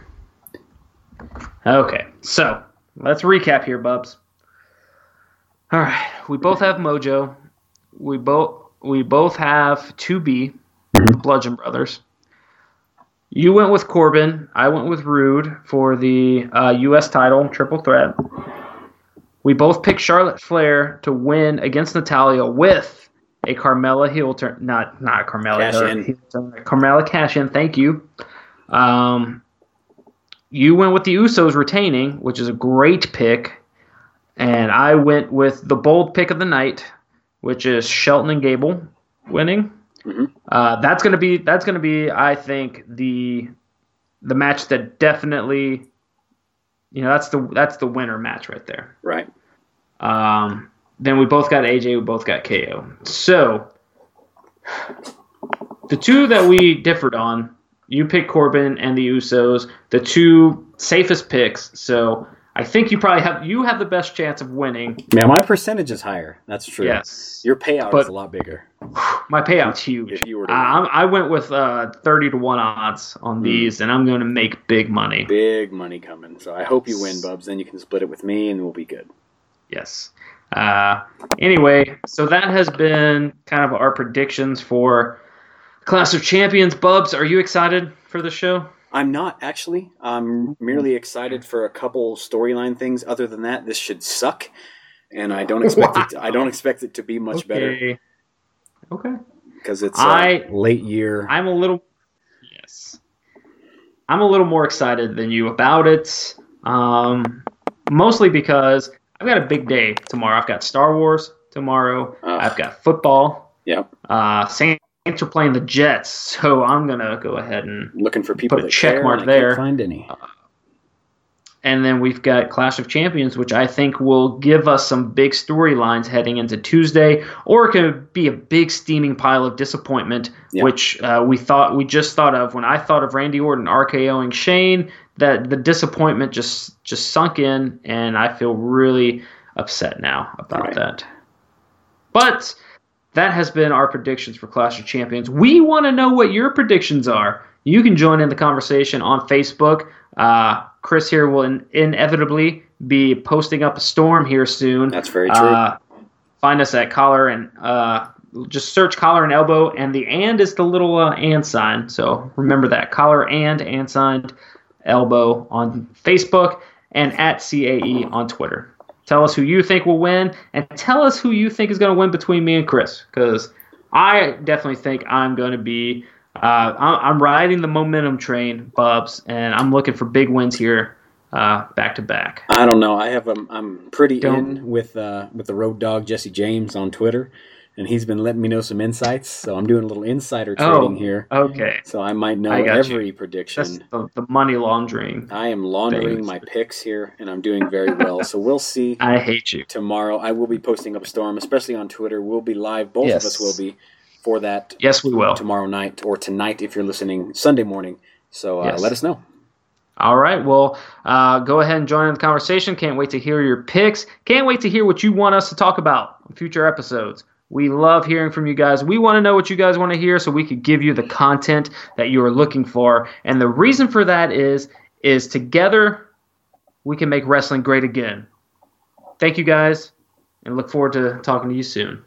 Okay, 1.65 2.09
so 2.21 2.63
let's 2.97 3.23
recap 3.23 3.65
here, 3.65 3.79
Bubs. 3.79 4.19
All 5.73 5.81
right, 5.81 6.11
we 6.29 6.37
both 6.37 6.61
have 6.61 6.77
Mojo. 6.77 7.35
We 7.99 8.19
both 8.19 8.67
we 8.83 9.03
both 9.03 9.35
have 9.37 9.97
2B, 9.97 10.53
the 10.93 11.17
Bludgeon 11.17 11.55
Brothers. 11.55 12.01
You 13.31 13.53
went 13.53 13.71
with 13.71 13.89
Corbin. 13.89 14.49
I 14.55 14.69
went 14.69 14.89
with 14.89 15.03
Roode 15.03 15.55
for 15.65 15.97
the 15.97 16.47
uh, 16.53 16.71
U.S. 16.71 17.09
title, 17.09 17.49
triple 17.49 17.79
threat. 17.81 18.15
We 19.43 19.53
both 19.55 19.83
picked 19.83 20.01
Charlotte 20.01 20.41
Flair 20.41 20.99
to 21.03 21.13
win 21.13 21.59
against 21.59 21.95
Natalya 21.95 22.47
with 22.47 23.09
a 23.47 23.55
Carmella 23.55 24.13
heel 24.13 24.35
turn. 24.35 24.59
Not 24.61 25.01
not 25.03 25.27
Carmella. 25.27 25.59
Cash 25.59 25.75
her 25.75 25.89
in. 25.89 26.05
Carmella 26.65 27.07
cash 27.07 27.37
in. 27.37 27.49
Thank 27.49 27.77
you. 27.77 28.09
Um, 28.69 29.43
you 30.51 30.75
went 30.75 30.93
with 30.93 31.05
the 31.05 31.15
Usos 31.15 31.55
retaining, 31.55 32.21
which 32.21 32.39
is 32.39 32.49
a 32.49 32.53
great 32.53 33.13
pick, 33.13 33.63
and 34.37 34.71
I 34.71 34.95
went 34.95 35.33
with 35.33 35.67
the 35.67 35.77
bold 35.77 36.15
pick 36.15 36.31
of 36.31 36.39
the 36.39 36.45
night, 36.45 36.85
which 37.41 37.67
is 37.67 37.87
Shelton 37.87 38.31
and 38.31 38.43
Gable 38.43 38.83
winning. 39.29 39.71
Mhm. 40.05 40.33
Uh, 40.51 40.81
that's 40.81 41.03
gonna 41.03 41.17
be 41.19 41.39
that's 41.39 41.65
gonna 41.65 41.79
be 41.79 42.11
I 42.11 42.35
think 42.35 42.85
the 42.89 43.49
the 44.23 44.35
match 44.35 44.69
that 44.69 44.99
definitely 44.99 45.87
you 46.93 47.03
know 47.03 47.11
that's 47.11 47.29
the 47.29 47.49
that's 47.53 47.77
the 47.77 47.87
winner 47.87 48.19
match 48.19 48.49
right 48.49 48.67
there. 48.67 48.97
Right. 49.03 49.29
Um, 50.01 50.71
then 51.01 51.19
we 51.19 51.27
both 51.27 51.51
got 51.51 51.65
AJ, 51.65 51.97
we 51.97 52.01
both 52.01 52.25
got 52.25 52.45
KO. 52.45 52.87
So 53.05 53.69
the 55.89 55.97
two 55.97 56.27
that 56.27 56.47
we 56.49 56.75
differed 56.75 57.15
on, 57.15 57.55
you 57.89 58.05
picked 58.05 58.29
Corbin 58.29 58.79
and 58.79 58.97
the 58.97 59.09
Usos, 59.09 59.71
the 59.91 60.01
two 60.01 60.67
safest 60.77 61.29
picks. 61.29 61.79
So 61.79 62.27
I 62.59 62.65
think 62.65 62.91
you 62.91 62.99
probably 62.99 63.23
have 63.23 63.47
you 63.47 63.63
have 63.63 63.79
the 63.79 63.85
best 63.85 64.17
chance 64.17 64.41
of 64.41 64.51
winning. 64.51 64.99
Yeah, 65.15 65.27
my 65.27 65.43
percentage 65.43 65.93
is 65.93 66.03
higher. 66.03 66.39
That's 66.47 66.67
true. 66.67 66.87
Yes, 66.87 67.41
Your 67.45 67.55
payout 67.55 67.93
But- 67.93 68.03
is 68.03 68.09
a 68.09 68.13
lot 68.13 68.33
bigger. 68.33 68.65
my 69.31 69.41
payout's 69.43 69.81
huge. 69.81 70.11
If 70.11 70.27
you 70.27 70.39
were 70.39 70.47
to 70.49 70.53
Uh, 70.53 70.57
I'm, 70.57 70.89
I 70.91 71.05
went 71.05 71.31
with 71.31 71.53
uh, 71.53 71.93
thirty 72.03 72.29
to 72.31 72.37
one 72.37 72.59
odds 72.59 73.17
on 73.23 73.43
these, 73.43 73.81
and 73.81 73.93
I'm 73.93 74.05
going 74.07 74.19
to 74.21 74.27
make 74.27 74.67
big 74.67 74.91
money. 74.91 75.25
Big 75.25 75.71
money 75.73 76.01
coming. 76.01 76.41
So 76.41 76.53
I 76.53 76.65
hope 76.65 76.89
you 76.89 77.01
win, 77.01 77.21
Bubs. 77.23 77.47
Then 77.47 77.61
you 77.61 77.65
can 77.65 77.79
split 77.79 78.03
it 78.03 78.09
with 78.09 78.25
me, 78.25 78.51
and 78.51 78.61
we'll 78.61 78.73
be 78.73 78.85
good. 78.85 79.09
Yes. 79.71 80.11
Uh, 80.53 81.03
anyway, 81.39 81.97
so 82.07 82.27
that 82.27 82.45
has 82.45 82.69
been 82.71 83.33
kind 83.47 83.63
of 83.65 83.73
our 83.73 83.93
predictions 83.93 84.61
for 84.61 85.21
Clash 85.85 86.13
of 86.15 86.23
Champions. 86.25 86.75
Bubs, 86.75 87.15
are 87.15 87.25
you 87.25 87.39
excited 87.39 87.93
for 88.09 88.21
the 88.21 88.31
show? 88.31 88.67
I'm 88.93 89.13
not 89.13 89.39
actually. 89.43 89.91
I'm 90.01 90.57
merely 90.61 90.95
excited 90.95 91.45
for 91.45 91.65
a 91.65 91.71
couple 91.71 92.17
storyline 92.17 92.79
things. 92.79 93.05
Other 93.07 93.27
than 93.27 93.43
that, 93.43 93.67
this 93.67 93.77
should 93.77 94.03
suck, 94.03 94.51
and 95.13 95.33
I 95.33 95.45
don't 95.45 95.65
expect 95.65 95.97
it. 95.97 96.09
To, 96.11 96.23
I 96.23 96.31
don't 96.31 96.49
expect 96.49 96.83
it 96.83 96.95
to 96.95 97.03
be 97.03 97.19
much 97.19 97.47
better 97.47 97.71
okay. 97.71 97.99
Okay. 98.91 99.15
because 99.55 99.83
it's 99.83 99.99
uh, 99.99 100.03
I- 100.03 100.47
late 100.51 100.83
year. 100.83 101.27
I'm 101.29 101.47
a 101.47 101.55
little. 101.55 101.83
Yes. 102.59 102.99
I'm 104.09 104.23
a 104.23 104.27
little 104.27 104.47
more 104.47 104.65
excited 104.65 105.17
than 105.17 105.31
you 105.31 105.49
about 105.49 105.87
it. 105.87 106.35
Um, 106.65 107.45
mostly 107.91 108.31
because 108.31 108.91
I've 109.21 109.27
got 109.27 109.39
a 109.39 109.47
big 109.47 109.69
day 109.69 109.95
tomorrow. 110.09 110.39
I've 110.39 110.47
got 110.47 110.63
Star 110.63 110.97
Wars 110.97 111.33
tomorrow. 111.51 112.17
Ugh. 112.23 112.41
I've 112.41 112.57
got 112.57 112.83
football. 112.83 113.55
Yep. 113.67 113.95
Uh, 114.09 114.47
Saints 115.09 115.23
are 115.23 115.27
playing 115.27 115.53
the 115.55 115.61
Jets, 115.61 116.11
so 116.11 116.63
I'm 116.65 116.87
gonna 116.87 117.19
go 117.23 117.37
ahead 117.37 117.65
and 117.65 117.91
Looking 117.95 118.23
for 118.23 118.35
people 118.35 118.57
Put 118.59 118.65
a 118.65 118.67
that 118.67 118.73
check 118.73 119.03
mark 119.03 119.21
and 119.21 119.31
I 119.31 119.35
can't 119.35 119.43
there. 119.49 119.57
Find 119.57 119.81
any? 119.81 120.09
And 121.65 121.85
then 121.85 121.99
we've 121.99 122.23
got 122.23 122.51
Clash 122.51 122.79
of 122.79 122.87
Champions, 122.87 123.37
which 123.37 123.53
I 123.53 123.67
think 123.67 123.99
will 123.99 124.39
give 124.39 124.69
us 124.69 124.87
some 124.87 125.11
big 125.11 125.33
storylines 125.33 126.07
heading 126.07 126.37
into 126.37 126.57
Tuesday, 126.57 127.25
or 127.47 127.69
it 127.69 127.73
could 127.73 128.13
be 128.13 128.29
a 128.29 128.33
big 128.33 128.71
steaming 128.71 129.17
pile 129.17 129.45
of 129.45 129.57
disappointment, 129.57 130.31
Yeah. 130.53 130.63
which 130.63 131.01
uh, 131.03 131.25
we 131.27 131.37
thought 131.37 131.77
we 131.77 131.85
just 131.85 132.15
thought 132.15 132.35
of 132.37 132.55
when 132.55 132.65
I 132.65 132.79
thought 132.79 133.03
of 133.03 133.13
Randy 133.13 133.41
Orton 133.41 133.65
RKOing 133.67 134.33
Shane. 134.33 134.91
That 135.17 135.51
the 135.51 135.57
disappointment 135.57 136.31
just 136.31 136.83
just 136.85 137.11
sunk 137.11 137.41
in, 137.41 137.81
and 137.85 138.17
I 138.17 138.33
feel 138.33 138.55
really 138.55 139.25
upset 139.57 140.01
now 140.01 140.29
about 140.39 140.61
Right. 140.63 140.75
that. 140.77 141.05
But 142.13 142.55
that 143.15 143.33
has 143.33 143.51
been 143.51 143.73
our 143.73 143.89
predictions 143.89 144.37
for 144.37 144.47
Clash 144.47 144.79
of 144.79 144.87
Champions. 144.87 145.29
We 145.31 145.61
want 145.61 145.87
to 145.87 145.93
know 145.93 146.11
what 146.11 146.33
your 146.33 146.51
predictions 146.51 147.09
are. 147.09 147.45
You 147.65 147.83
can 147.83 147.97
join 147.97 148.21
in 148.21 148.29
the 148.29 148.35
conversation 148.35 149.03
on 149.03 149.27
Facebook. 149.29 149.91
Uh, 150.17 150.65
Chris 150.83 151.11
here 151.11 151.29
will 151.29 151.43
in- 151.43 151.67
inevitably 151.73 152.63
be 152.87 153.15
posting 153.15 153.63
up 153.63 153.77
a 153.77 153.81
storm 153.81 154.25
here 154.25 154.47
soon. 154.47 154.89
That's 154.91 155.09
very 155.09 155.29
true. 155.31 155.37
Uh, 155.37 155.79
find 156.41 156.61
us 156.61 156.75
at 156.75 156.91
collar 156.91 157.29
and 157.29 157.51
uh, 157.61 158.07
just 158.49 158.73
search 158.73 158.97
collar 158.97 159.25
and 159.25 159.33
elbow, 159.33 159.71
and 159.73 159.95
the 159.95 160.07
and 160.07 160.41
is 160.41 160.55
the 160.55 160.63
little 160.65 160.99
uh, 160.99 161.13
and 161.13 161.45
sign. 161.45 161.89
So 161.89 162.31
remember 162.37 162.69
that 162.69 162.91
collar 162.91 163.29
and 163.29 163.61
and 163.61 163.91
signed 163.91 164.33
elbow 164.85 165.47
on 165.51 165.89
Facebook 166.03 166.61
and 166.93 167.13
at 167.19 167.39
CAE 167.39 168.09
on 168.13 168.29
Twitter. 168.29 168.73
Tell 169.09 169.25
us 169.25 169.35
who 169.35 169.41
you 169.41 169.63
think 169.63 169.87
will 169.87 169.99
win, 169.99 170.35
and 170.53 170.69
tell 170.77 171.03
us 171.03 171.19
who 171.19 171.31
you 171.31 171.49
think 171.49 171.71
is 171.71 171.79
going 171.79 171.95
to 171.95 171.99
win 171.99 172.11
between 172.11 172.45
me 172.45 172.57
and 172.57 172.69
Chris, 172.69 173.05
because 173.11 173.51
I 173.91 174.33
definitely 174.45 174.77
think 174.77 175.03
I'm 175.09 175.35
going 175.35 175.53
to 175.53 175.59
be. 175.59 176.05
Uh, 176.37 176.75
I'm, 176.79 177.21
riding 177.21 177.63
the 177.63 177.69
momentum 177.69 178.19
train, 178.19 178.71
Bubs, 178.77 179.23
and 179.25 179.55
I'm 179.55 179.73
looking 179.73 179.95
for 179.95 180.05
big 180.05 180.29
wins 180.29 180.57
here, 180.57 180.99
uh, 181.33 181.65
back 181.75 181.95
to 181.95 182.03
back. 182.03 182.43
I 182.51 182.67
don't 182.67 182.81
know. 182.81 182.99
I 182.99 183.09
have 183.09 183.27
um, 183.29 183.49
I'm 183.51 183.91
pretty 183.93 184.21
Don't- 184.21 184.59
in 184.59 184.67
with 184.67 184.95
uh, 184.95 185.29
with 185.33 185.47
the 185.47 185.55
Road 185.55 185.79
Dogg 185.79 186.05
Jesse 186.05 186.29
James 186.31 186.77
on 186.77 186.91
Twitter, 186.91 187.31
and 187.79 187.89
he's 187.89 188.05
been 188.05 188.19
letting 188.19 188.41
me 188.43 188.49
know 188.49 188.61
some 188.61 188.81
insights. 188.81 189.31
So 189.31 189.57
I'm 189.57 189.67
doing 189.67 189.85
a 189.85 189.87
little 189.87 190.03
insider 190.03 190.55
trading 190.55 190.97
here. 190.97 191.27
Okay. 191.33 191.79
So 191.85 192.03
I 192.03 192.13
might 192.13 192.39
know 192.39 192.51
Oh. 192.51 192.55
I 192.55 192.63
got 192.63 192.77
every 192.79 193.07
you. 193.07 193.13
prediction. 193.15 193.63
That's 193.63 193.79
the, 193.91 194.09
the 194.15 194.27
money 194.29 194.57
laundering. 194.57 195.29
I 195.31 195.49
am 195.49 195.65
laundering 195.65 196.17
Thanks. 196.17 196.27
my 196.27 196.39
picks 196.41 196.81
here, 196.83 197.15
and 197.19 197.31
I'm 197.31 197.41
doing 197.41 197.71
very 197.71 197.95
well. 197.95 198.23
so 198.25 198.39
we'll 198.39 198.59
see 198.59 198.97
I 199.01 199.19
hate 199.19 199.53
you. 199.55 199.65
tomorrow. 199.65 200.19
I 200.19 200.33
will 200.33 200.47
be 200.49 200.59
posting 200.59 200.95
up 200.97 201.05
a 201.05 201.07
storm, 201.09 201.39
especially 201.39 201.77
on 201.77 201.89
Twitter. 201.89 202.21
We'll 202.21 202.41
be 202.43 202.55
live. 202.55 202.93
Both 202.93 203.07
Yes. 203.09 203.23
of 203.25 203.29
us 203.29 203.41
will 203.41 203.57
be 203.57 203.77
for 204.23 204.41
that 204.41 204.75
Yes, 204.81 205.03
we 205.05 205.15
will. 205.15 205.35
tomorrow 205.35 205.67
night 205.67 206.05
or 206.05 206.17
tonight 206.19 206.61
if 206.61 206.75
you're 206.75 206.85
listening 206.85 207.33
Sunday 207.33 207.63
morning. 207.63 207.99
So 208.31 208.61
uh, 208.61 208.65
Yes. 208.73 208.83
let 208.83 208.93
us 208.93 209.03
know. 209.03 209.23
All 209.97 210.17
right. 210.17 210.45
Well, 210.45 210.79
uh, 211.05 211.41
go 211.41 211.61
ahead 211.61 211.77
and 211.77 211.89
join 211.89 212.09
in 212.09 212.15
the 212.15 212.21
conversation. 212.21 212.77
Can't 212.77 212.97
wait 212.97 213.11
to 213.11 213.19
hear 213.19 213.41
your 213.43 213.63
picks. 213.63 214.07
Can't 214.27 214.47
wait 214.47 214.61
to 214.61 214.69
hear 214.69 214.85
what 214.85 215.03
you 215.03 215.13
want 215.13 215.35
us 215.35 215.49
to 215.49 215.57
talk 215.57 215.79
about 215.79 216.17
in 216.29 216.37
future 216.37 216.67
episodes. 216.67 217.25
We 217.51 217.69
love 217.71 218.05
hearing 218.05 218.31
from 218.31 218.47
you 218.47 218.55
guys. 218.55 218.85
We 218.85 218.99
want 218.99 219.17
to 219.17 219.21
know 219.21 219.35
what 219.35 219.49
you 219.49 219.57
guys 219.57 219.79
want 219.79 219.93
to 219.93 219.99
hear 219.99 220.19
so 220.19 220.31
we 220.31 220.45
could 220.45 220.63
give 220.63 220.83
you 220.83 220.93
the 220.93 221.03
content 221.03 221.71
that 221.97 222.11
you 222.11 222.23
are 222.23 222.31
looking 222.31 222.65
for. 222.65 223.09
And 223.25 223.41
the 223.41 223.49
reason 223.49 223.89
for 223.89 224.05
that 224.05 224.33
is 224.33 224.69
is 225.03 225.29
together 225.29 226.09
we 226.85 226.97
can 226.97 227.09
make 227.09 227.27
wrestling 227.27 227.63
great 227.63 227.85
again. 227.85 228.27
Thank 229.19 229.39
you 229.39 229.45
guys, 229.45 229.93
and 230.45 230.57
look 230.57 230.71
forward 230.71 230.93
to 230.93 231.21
talking 231.23 231.49
to 231.49 231.55
you 231.55 231.63
soon. 231.63 232.05